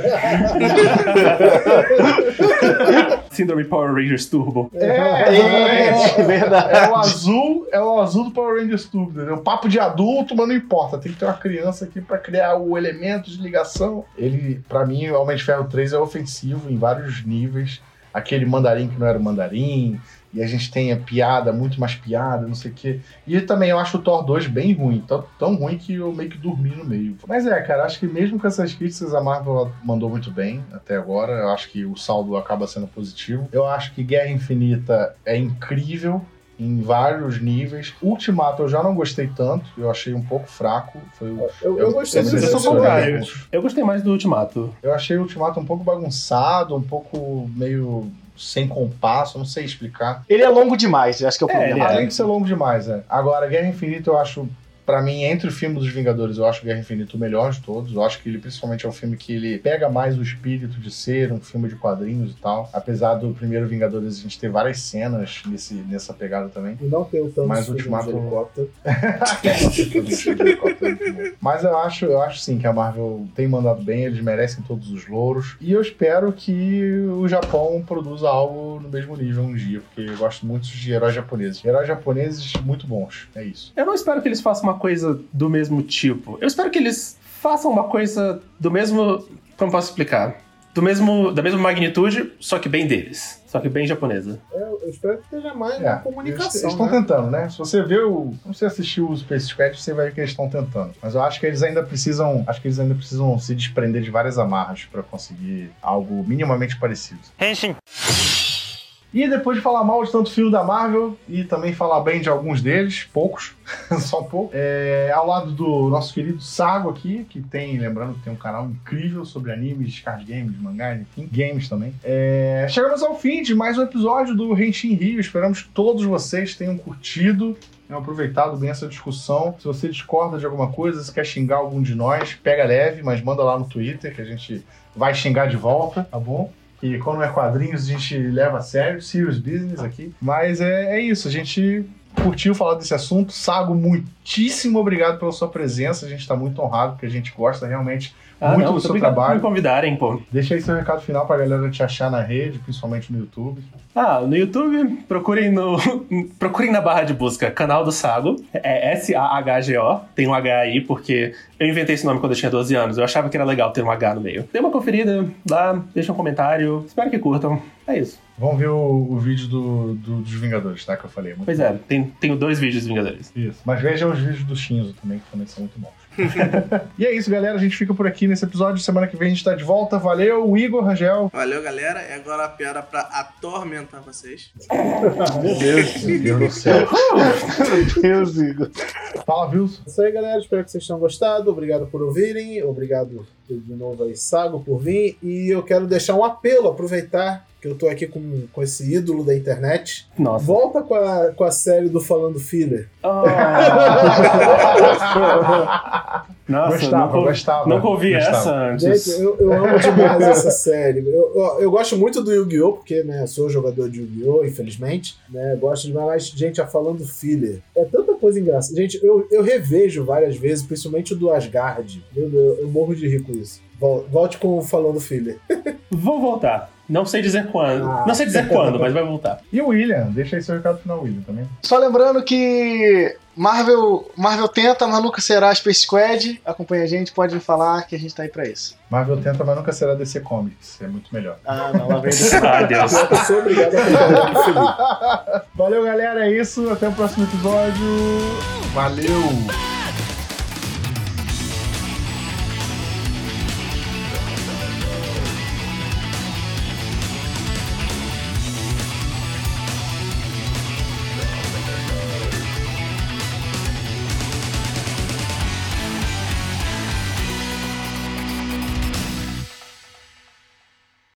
Síndrome 3.30 3.64
Power 3.64 3.92
Rangers 3.92 4.26
Turbo. 4.26 4.70
É, 4.74 5.34
exatamente. 5.34 6.20
É, 6.20 6.24
verdade. 6.24 6.74
É 6.76 6.88
o 6.90 6.96
azul, 6.96 7.68
é 7.70 7.80
o 7.80 8.00
azul 8.00 8.24
do 8.24 8.30
Power 8.30 8.62
Rangers 8.62 8.86
Turbo, 8.86 9.10
entendeu? 9.10 9.38
Papo 9.38 9.68
de 9.68 9.78
adulto, 9.78 10.34
mas 10.34 10.48
não 10.48 10.54
importa. 10.54 10.98
Tem 10.98 11.12
que 11.12 11.18
ter 11.18 11.26
uma 11.26 11.34
criança 11.34 11.84
aqui 11.84 12.00
pra 12.00 12.18
criar 12.18 12.56
o 12.56 12.78
elemento 12.78 13.30
de 13.30 13.40
ligação. 13.40 14.04
Ele, 14.16 14.62
pra 14.68 14.86
mim, 14.86 15.08
o 15.08 15.20
Homem 15.20 15.36
de 15.36 15.44
Ferro 15.44 15.64
3 15.64 15.92
é 15.92 15.98
ofensivo 15.98 16.70
em 16.70 16.76
vários 16.76 17.24
níveis. 17.24 17.80
Aquele 18.12 18.46
mandarim 18.46 18.88
que 18.88 18.98
não 18.98 19.06
era 19.06 19.18
o 19.18 19.22
mandarim. 19.22 20.00
E 20.32 20.42
a 20.42 20.46
gente 20.46 20.70
tem 20.70 20.92
a 20.92 20.98
piada, 20.98 21.50
muito 21.50 21.80
mais 21.80 21.94
piada, 21.94 22.46
não 22.46 22.54
sei 22.54 22.70
o 22.70 22.74
quê. 22.74 23.00
E 23.26 23.40
também 23.40 23.70
eu 23.70 23.78
acho 23.78 23.96
o 23.96 24.02
Thor 24.02 24.22
2 24.22 24.46
bem 24.48 24.74
ruim. 24.74 25.02
Tão, 25.06 25.24
tão 25.38 25.54
ruim 25.54 25.78
que 25.78 25.94
eu 25.94 26.12
meio 26.12 26.28
que 26.28 26.36
dormi 26.36 26.70
no 26.70 26.84
meio. 26.84 27.16
Mas 27.26 27.46
é, 27.46 27.58
cara, 27.62 27.84
acho 27.84 27.98
que 27.98 28.06
mesmo 28.06 28.38
com 28.38 28.46
essas 28.46 28.74
críticas, 28.74 29.14
a 29.14 29.20
Marvel 29.22 29.72
mandou 29.82 30.10
muito 30.10 30.30
bem 30.30 30.62
até 30.72 30.96
agora. 30.96 31.32
Eu 31.32 31.48
acho 31.50 31.70
que 31.70 31.86
o 31.86 31.96
saldo 31.96 32.36
acaba 32.36 32.66
sendo 32.66 32.86
positivo. 32.86 33.48
Eu 33.50 33.66
acho 33.66 33.94
que 33.94 34.02
Guerra 34.02 34.28
Infinita 34.30 35.16
é 35.24 35.36
incrível 35.36 36.22
em 36.58 36.80
vários 36.80 37.40
níveis. 37.40 37.94
Ultimato 38.02 38.62
eu 38.62 38.68
já 38.68 38.82
não 38.82 38.94
gostei 38.94 39.26
tanto, 39.34 39.66
eu 39.76 39.90
achei 39.90 40.14
um 40.14 40.22
pouco 40.22 40.46
fraco. 40.48 40.98
Foi 41.18 41.30
o- 41.30 41.48
Eu, 41.62 41.78
eu 41.78 41.92
gostei 41.92 42.22
eu 42.22 42.24
são 42.26 42.34
decepcionei. 42.34 42.78
contrários. 42.80 43.48
Eu 43.52 43.62
gostei 43.62 43.84
mais 43.84 44.02
do 44.02 44.10
Ultimato. 44.12 44.74
Eu 44.82 44.94
achei 44.94 45.16
o 45.16 45.20
Ultimato 45.22 45.60
um 45.60 45.64
pouco 45.66 45.84
bagunçado, 45.84 46.74
um 46.74 46.82
pouco 46.82 47.48
meio 47.54 48.10
sem 48.36 48.68
compasso, 48.68 49.38
não 49.38 49.44
sei 49.46 49.64
explicar. 49.64 50.22
Ele 50.28 50.42
é 50.42 50.48
longo 50.48 50.76
demais, 50.76 51.22
acho 51.22 51.38
que 51.38 51.44
é 51.44 51.46
o 51.46 51.50
É, 51.50 51.52
problema. 51.54 51.76
ele 51.78 51.84
é. 51.84 51.94
Além 51.96 52.08
de 52.08 52.14
ser 52.14 52.22
longo 52.24 52.46
demais, 52.46 52.88
é. 52.88 53.02
Agora, 53.08 53.46
Guerra 53.46 53.68
Infinita 53.68 54.10
eu 54.10 54.18
acho. 54.18 54.46
Pra 54.86 55.02
mim, 55.02 55.24
entre 55.24 55.48
o 55.48 55.52
filme 55.52 55.74
dos 55.78 55.88
Vingadores, 55.88 56.38
eu 56.38 56.46
acho 56.46 56.64
Guerra 56.64 56.78
Infinita 56.78 57.16
o 57.16 57.20
melhor 57.20 57.50
de 57.50 57.60
todos. 57.60 57.92
Eu 57.92 58.02
acho 58.04 58.22
que 58.22 58.28
ele, 58.28 58.38
principalmente, 58.38 58.86
é 58.86 58.88
um 58.88 58.92
filme 58.92 59.16
que 59.16 59.34
ele 59.34 59.58
pega 59.58 59.88
mais 59.88 60.16
o 60.16 60.22
espírito 60.22 60.78
de 60.80 60.90
ser 60.92 61.32
um 61.32 61.40
filme 61.40 61.68
de 61.68 61.74
quadrinhos 61.74 62.30
e 62.30 62.34
tal. 62.36 62.70
Apesar 62.72 63.14
do 63.16 63.34
primeiro 63.34 63.66
Vingadores 63.66 64.18
a 64.18 64.22
gente 64.22 64.38
ter 64.38 64.48
várias 64.48 64.78
cenas 64.80 65.42
nesse, 65.46 65.74
nessa 65.74 66.14
pegada 66.14 66.48
também. 66.48 66.78
E 66.80 66.84
não 66.84 67.02
tem 67.04 67.20
o 67.20 67.28
Thanos 67.30 67.48
Mas 67.48 67.68
o 67.68 67.72
fugindo 67.72 67.82
de 67.82 67.88
Ultimato- 67.88 68.10
helicóptero. 68.16 68.70
Mas 71.40 71.64
eu 71.64 71.76
acho, 71.78 72.04
eu 72.06 72.20
acho 72.22 72.38
sim 72.40 72.58
que 72.58 72.66
a 72.66 72.72
Marvel 72.72 73.26
tem 73.34 73.46
mandado 73.48 73.82
bem, 73.82 74.04
eles 74.04 74.20
merecem 74.20 74.62
todos 74.66 74.90
os 74.90 75.06
louros. 75.08 75.56
E 75.60 75.72
eu 75.72 75.80
espero 75.80 76.32
que 76.32 76.92
o 77.18 77.26
Japão 77.28 77.82
produza 77.86 78.28
algo 78.28 78.80
no 78.80 78.88
mesmo 78.88 79.16
nível 79.16 79.42
um 79.42 79.54
dia, 79.54 79.80
porque 79.80 80.10
eu 80.10 80.16
gosto 80.16 80.46
muito 80.46 80.66
de 80.68 80.92
heróis 80.92 81.14
japoneses. 81.14 81.64
Heróis 81.64 81.86
japoneses 81.88 82.52
muito 82.64 82.86
bons, 82.86 83.28
é 83.34 83.44
isso. 83.44 83.72
Eu 83.76 83.86
não 83.86 83.94
espero 83.94 84.20
que 84.22 84.28
eles 84.28 84.40
façam 84.40 84.64
uma 84.64 84.75
coisa 84.76 85.20
do 85.32 85.48
mesmo 85.50 85.82
tipo. 85.82 86.38
Eu 86.40 86.46
espero 86.46 86.70
que 86.70 86.78
eles 86.78 87.18
façam 87.40 87.70
uma 87.70 87.84
coisa 87.84 88.40
do 88.60 88.70
mesmo. 88.70 89.26
Como 89.56 89.72
posso 89.72 89.88
explicar? 89.90 90.36
Do 90.74 90.82
mesmo, 90.82 91.32
da 91.32 91.40
mesma 91.42 91.58
magnitude, 91.58 92.34
só 92.38 92.58
que 92.58 92.68
bem 92.68 92.86
deles. 92.86 93.42
Só 93.46 93.58
que 93.60 93.66
bem 93.66 93.86
japonesa. 93.86 94.38
Eu, 94.52 94.78
eu 94.82 94.90
espero 94.90 95.16
que 95.16 95.22
esteja 95.24 95.54
mais 95.54 95.76
É, 95.76 95.84
na 95.84 95.90
eles 95.92 96.02
comunicação. 96.02 96.68
estão 96.68 96.84
né? 96.84 96.92
tentando, 96.92 97.30
né? 97.30 97.48
Se 97.48 97.56
você 97.56 97.82
vê 97.82 97.98
o. 98.00 98.34
Se 98.42 98.48
você 98.48 98.66
assistiu 98.66 99.08
o 99.08 99.16
Space 99.16 99.46
Squad, 99.46 99.80
você 99.80 99.94
vai 99.94 100.06
ver 100.06 100.14
que 100.14 100.20
eles 100.20 100.30
estão 100.32 100.50
tentando. 100.50 100.92
Mas 101.00 101.14
eu 101.14 101.22
acho 101.22 101.40
que 101.40 101.46
eles 101.46 101.62
ainda 101.62 101.82
precisam. 101.82 102.44
Acho 102.46 102.60
que 102.60 102.68
eles 102.68 102.78
ainda 102.78 102.94
precisam 102.94 103.38
se 103.38 103.54
desprender 103.54 104.02
de 104.02 104.10
várias 104.10 104.36
amarras 104.38 104.86
pra 104.92 105.02
conseguir 105.02 105.70
algo 105.80 106.22
minimamente 106.28 106.78
parecido. 106.78 107.20
E 109.14 109.28
depois 109.28 109.56
de 109.56 109.62
falar 109.62 109.82
mal 109.84 110.04
de 110.04 110.10
tanto 110.12 110.30
filme 110.30 110.50
da 110.50 110.62
Marvel 110.62 111.16
e 111.28 111.44
também 111.44 111.72
falar 111.72 112.00
bem 112.00 112.20
de 112.20 112.28
alguns 112.28 112.60
deles, 112.60 113.08
poucos, 113.12 113.54
só 114.00 114.20
um 114.20 114.24
pouco, 114.24 114.50
é, 114.52 115.10
ao 115.14 115.26
lado 115.26 115.52
do 115.52 115.88
nosso 115.88 116.12
querido 116.12 116.40
Sago 116.40 116.90
aqui, 116.90 117.24
que 117.30 117.40
tem, 117.40 117.78
lembrando 117.78 118.14
que 118.14 118.20
tem 118.20 118.32
um 118.32 118.36
canal 118.36 118.66
incrível 118.66 119.24
sobre 119.24 119.52
animes, 119.52 120.00
card 120.00 120.24
games, 120.24 120.58
mangá, 120.60 120.94
enfim, 120.94 121.28
games 121.32 121.68
também. 121.68 121.94
É, 122.04 122.66
chegamos 122.68 123.02
ao 123.02 123.18
fim 123.18 123.42
de 123.42 123.54
mais 123.54 123.78
um 123.78 123.82
episódio 123.82 124.34
do 124.34 124.52
Renshin 124.52 124.94
Rio. 124.94 125.20
Esperamos 125.20 125.62
que 125.62 125.68
todos 125.70 126.04
vocês 126.04 126.54
tenham 126.54 126.76
curtido. 126.76 127.56
Tenham 127.86 128.00
aproveitado 128.00 128.56
bem 128.56 128.68
essa 128.68 128.88
discussão. 128.88 129.54
Se 129.58 129.64
você 129.64 129.88
discorda 129.88 130.38
de 130.38 130.44
alguma 130.44 130.72
coisa, 130.72 131.02
se 131.02 131.12
quer 131.12 131.24
xingar 131.24 131.56
algum 131.56 131.80
de 131.80 131.94
nós, 131.94 132.34
pega 132.34 132.64
leve, 132.64 133.02
mas 133.02 133.22
manda 133.22 133.42
lá 133.42 133.58
no 133.58 133.66
Twitter 133.66 134.14
que 134.14 134.20
a 134.20 134.24
gente 134.24 134.64
vai 134.94 135.14
xingar 135.14 135.46
de 135.46 135.56
volta, 135.56 136.04
tá 136.10 136.18
bom? 136.18 136.52
Que 136.80 136.98
quando 136.98 137.22
é 137.22 137.28
quadrinhos 137.28 137.84
a 137.84 137.86
gente 137.86 138.16
leva 138.18 138.58
a 138.58 138.62
sério, 138.62 139.00
serious 139.00 139.38
business 139.38 139.80
aqui. 139.80 140.12
Mas 140.20 140.60
é, 140.60 140.96
é 140.96 141.00
isso, 141.00 141.28
a 141.28 141.30
gente 141.30 141.84
curtiu 142.22 142.54
falar 142.54 142.74
desse 142.74 142.92
assunto. 142.94 143.32
Sago, 143.32 143.74
muitíssimo 143.74 144.78
obrigado 144.78 145.18
pela 145.18 145.32
sua 145.32 145.48
presença. 145.48 146.06
A 146.06 146.08
gente 146.08 146.20
está 146.20 146.34
muito 146.36 146.60
honrado, 146.62 146.92
porque 146.92 147.06
a 147.06 147.10
gente 147.10 147.32
gosta 147.36 147.66
realmente 147.66 148.14
Ah, 148.40 148.52
muito 148.52 148.66
não, 148.66 148.74
do 148.74 148.80
seu 148.80 148.90
obrigado 148.90 149.10
por 149.14 149.20
trabalho. 149.20 149.40
me 149.40 149.42
convidarem, 149.46 149.96
pô. 149.96 150.20
Deixa 150.30 150.54
aí 150.54 150.60
seu 150.60 150.74
recado 150.76 151.00
final 151.02 151.26
pra 151.26 151.36
galera 151.36 151.70
te 151.70 151.82
achar 151.82 152.10
na 152.10 152.20
rede, 152.20 152.58
principalmente 152.58 153.12
no 153.12 153.18
YouTube. 153.20 153.62
Ah, 153.94 154.20
no 154.20 154.36
YouTube, 154.36 154.98
procurem 155.08 155.50
no. 155.50 155.76
procurem 156.38 156.70
na 156.70 156.80
barra 156.82 157.02
de 157.04 157.14
busca 157.14 157.50
canal 157.50 157.82
do 157.82 157.90
Sago. 157.92 158.36
É 158.52 158.92
S-A-H-G-O. 158.92 160.00
Tem 160.14 160.26
um 160.26 160.34
H 160.34 160.54
aí, 160.60 160.80
porque 160.82 161.34
eu 161.58 161.66
inventei 161.66 161.94
esse 161.94 162.04
nome 162.04 162.20
quando 162.20 162.32
eu 162.32 162.38
tinha 162.38 162.50
12 162.50 162.74
anos. 162.74 162.98
Eu 162.98 163.04
achava 163.04 163.28
que 163.30 163.36
era 163.36 163.44
legal 163.46 163.70
ter 163.72 163.82
um 163.82 163.90
H 163.90 164.14
no 164.16 164.20
meio. 164.20 164.46
Dê 164.52 164.58
uma 164.58 164.70
conferida 164.70 165.26
lá, 165.48 165.82
deixa 165.94 166.12
um 166.12 166.16
comentário. 166.16 166.84
Espero 166.86 167.10
que 167.10 167.18
curtam. 167.18 167.60
É 167.86 167.98
isso. 167.98 168.18
Vamos 168.38 168.58
ver 168.58 168.68
o, 168.68 168.76
o 169.12 169.18
vídeo 169.18 169.46
do, 169.48 169.94
do- 169.94 170.20
dos 170.20 170.32
Vingadores, 170.32 170.84
tá? 170.84 170.96
Que 170.96 171.06
eu 171.06 171.10
falei. 171.10 171.32
Muito 171.32 171.46
Pois 171.46 171.58
é, 171.60 171.72
tem, 171.88 172.04
tenho 172.20 172.36
dois 172.36 172.58
vídeos 172.58 172.82
dos 172.82 172.88
Vingadores. 172.88 173.32
Isso. 173.34 173.60
Mas 173.64 173.80
vejam 173.80 174.10
os 174.12 174.18
vídeos 174.18 174.44
do 174.44 174.54
Shinzo 174.56 174.92
também, 175.00 175.18
que 175.20 175.30
também 175.30 175.46
são 175.46 175.60
muito 175.62 175.78
bons. 175.78 175.92
e 176.98 177.06
é 177.06 177.14
isso, 177.14 177.30
galera. 177.30 177.54
A 177.54 177.58
gente 177.60 177.76
fica 177.76 177.94
por 177.94 178.06
aqui 178.06 178.26
nesse 178.26 178.44
episódio. 178.44 178.82
Semana 178.82 179.06
que 179.06 179.16
vem 179.16 179.26
a 179.26 179.30
gente 179.30 179.44
tá 179.44 179.54
de 179.54 179.62
volta. 179.64 179.98
Valeu, 179.98 180.56
Igor 180.56 180.82
Rangel. 180.84 181.30
Valeu, 181.32 181.62
galera. 181.62 182.02
E 182.08 182.12
agora 182.14 182.44
a 182.44 182.48
piada 182.48 182.82
pra 182.82 183.00
atormentar 183.02 184.00
vocês. 184.02 184.50
Meu 185.42 185.58
Deus, 185.58 186.02
meu 186.04 186.20
Deus 186.22 186.38
do 186.40 186.50
céu. 186.50 186.88
Meu 187.70 188.02
Deus, 188.02 188.36
Igor. 188.38 188.70
Fala, 189.26 189.50
Wilson. 189.50 189.82
É 189.86 189.90
isso 189.90 190.02
aí, 190.02 190.12
galera. 190.12 190.38
Espero 190.40 190.64
que 190.64 190.70
vocês 190.70 190.86
tenham 190.86 190.98
gostado. 191.00 191.50
Obrigado 191.50 191.86
por 191.86 192.02
ouvirem. 192.02 192.62
Obrigado 192.62 193.26
de 193.48 193.74
novo 193.74 194.04
aí, 194.04 194.16
Sago, 194.16 194.60
por 194.60 194.78
vir. 194.78 195.18
E 195.22 195.48
eu 195.48 195.62
quero 195.62 195.86
deixar 195.86 196.14
um 196.14 196.24
apelo, 196.24 196.68
aproveitar 196.68 197.46
que 197.60 197.68
eu 197.68 197.74
tô 197.74 197.88
aqui 197.88 198.06
com, 198.06 198.44
com 198.52 198.62
esse 198.62 198.94
ídolo 198.94 199.24
da 199.24 199.34
internet. 199.36 200.06
Nossa. 200.18 200.44
Volta 200.44 200.82
com 200.82 200.94
a, 200.94 201.32
com 201.32 201.44
a 201.44 201.50
série 201.50 201.88
do 201.88 202.00
Falando 202.00 202.38
Filler. 202.38 202.88
Ah. 203.02 203.86
Nossa, 206.48 206.78
gostava, 206.78 207.16
nunca, 207.16 207.28
gostava. 207.28 207.68
nunca 207.68 207.88
ouvi 207.88 208.12
Gostava. 208.12 208.36
essa 208.36 208.54
antes. 208.54 209.04
Gente, 209.04 209.20
eu, 209.20 209.36
eu 209.40 209.52
amo 209.52 209.78
demais 209.80 210.22
essa 210.22 210.52
série. 210.52 211.00
Eu, 211.00 211.32
eu, 211.34 211.60
eu 211.62 211.70
gosto 211.70 211.96
muito 211.96 212.22
do 212.22 212.32
Yu-Gi-Oh! 212.32 212.74
Porque, 212.74 213.02
né, 213.02 213.26
sou 213.26 213.50
jogador 213.50 213.90
de 213.90 214.00
Yu-Gi-Oh! 214.00 214.44
Infelizmente. 214.44 215.16
Né, 215.28 215.56
gosto 215.60 215.88
demais, 215.88 216.06
mas, 216.06 216.26
gente, 216.26 216.60
a 216.60 216.66
Falando 216.66 217.04
Filler. 217.04 217.58
É 217.74 217.84
tanta 217.84 218.14
coisa 218.14 218.38
engraçada. 218.38 218.76
Gente, 218.76 219.04
eu, 219.04 219.26
eu 219.28 219.42
revejo 219.42 220.04
várias 220.04 220.36
vezes, 220.36 220.64
principalmente 220.64 221.14
o 221.14 221.16
do 221.16 221.32
Asgard. 221.32 222.00
Meu 222.14 222.28
Deus, 222.28 222.58
eu 222.60 222.68
morro 222.68 222.94
de 222.94 223.08
rir 223.08 223.22
com 223.22 223.32
isso. 223.36 223.60
Volte 223.78 224.38
com 224.38 224.58
o 224.58 224.62
Falando 224.62 225.00
Filler. 225.00 225.38
Vou 225.90 226.20
voltar. 226.20 226.70
Não 226.88 227.04
sei 227.04 227.20
dizer 227.20 227.48
quando. 227.48 227.84
Ah. 227.90 228.04
Não 228.06 228.14
sei 228.14 228.26
dizer 228.26 228.48
quando, 228.48 228.78
mas 228.78 228.92
vai 228.92 229.02
voltar. 229.02 229.40
E 229.52 229.60
o 229.60 229.68
William? 229.68 230.08
Deixa 230.10 230.36
aí 230.36 230.42
seu 230.42 230.54
recado 230.56 230.78
final, 230.78 231.02
William, 231.02 231.22
também. 231.22 231.44
Só 231.62 231.78
lembrando 231.78 232.22
que 232.22 233.16
Marvel, 233.36 234.08
Marvel 234.16 234.48
tenta, 234.48 234.86
mas 234.86 235.02
nunca 235.02 235.20
será 235.20 235.52
Space 235.54 235.80
Squad. 235.80 236.40
Acompanha 236.44 236.84
a 236.84 236.86
gente, 236.86 237.12
pode 237.12 237.34
me 237.34 237.40
falar 237.40 237.82
que 237.86 237.96
a 237.96 237.98
gente 237.98 238.14
tá 238.14 238.22
aí 238.22 238.28
pra 238.28 238.46
isso. 238.46 238.76
Marvel 238.88 239.20
tenta, 239.20 239.44
mas 239.44 239.56
nunca 239.56 239.72
será 239.72 239.94
DC 239.94 240.20
Comics. 240.20 240.80
É 240.80 240.86
muito 240.86 241.12
melhor. 241.12 241.38
Ah, 241.44 241.72
não, 241.74 241.88
lá 241.88 241.98
vem 241.98 242.12
Ah, 242.42 242.62
Deus. 242.62 242.92
Eu 242.92 243.16
sou 243.24 243.38
obrigado 243.40 243.74
a. 243.76 245.42
Valeu, 245.56 245.84
galera. 245.84 246.26
É 246.26 246.32
isso. 246.32 246.70
Até 246.70 246.88
o 246.88 246.92
próximo 246.92 247.24
episódio. 247.24 247.84
Valeu! 248.72 249.75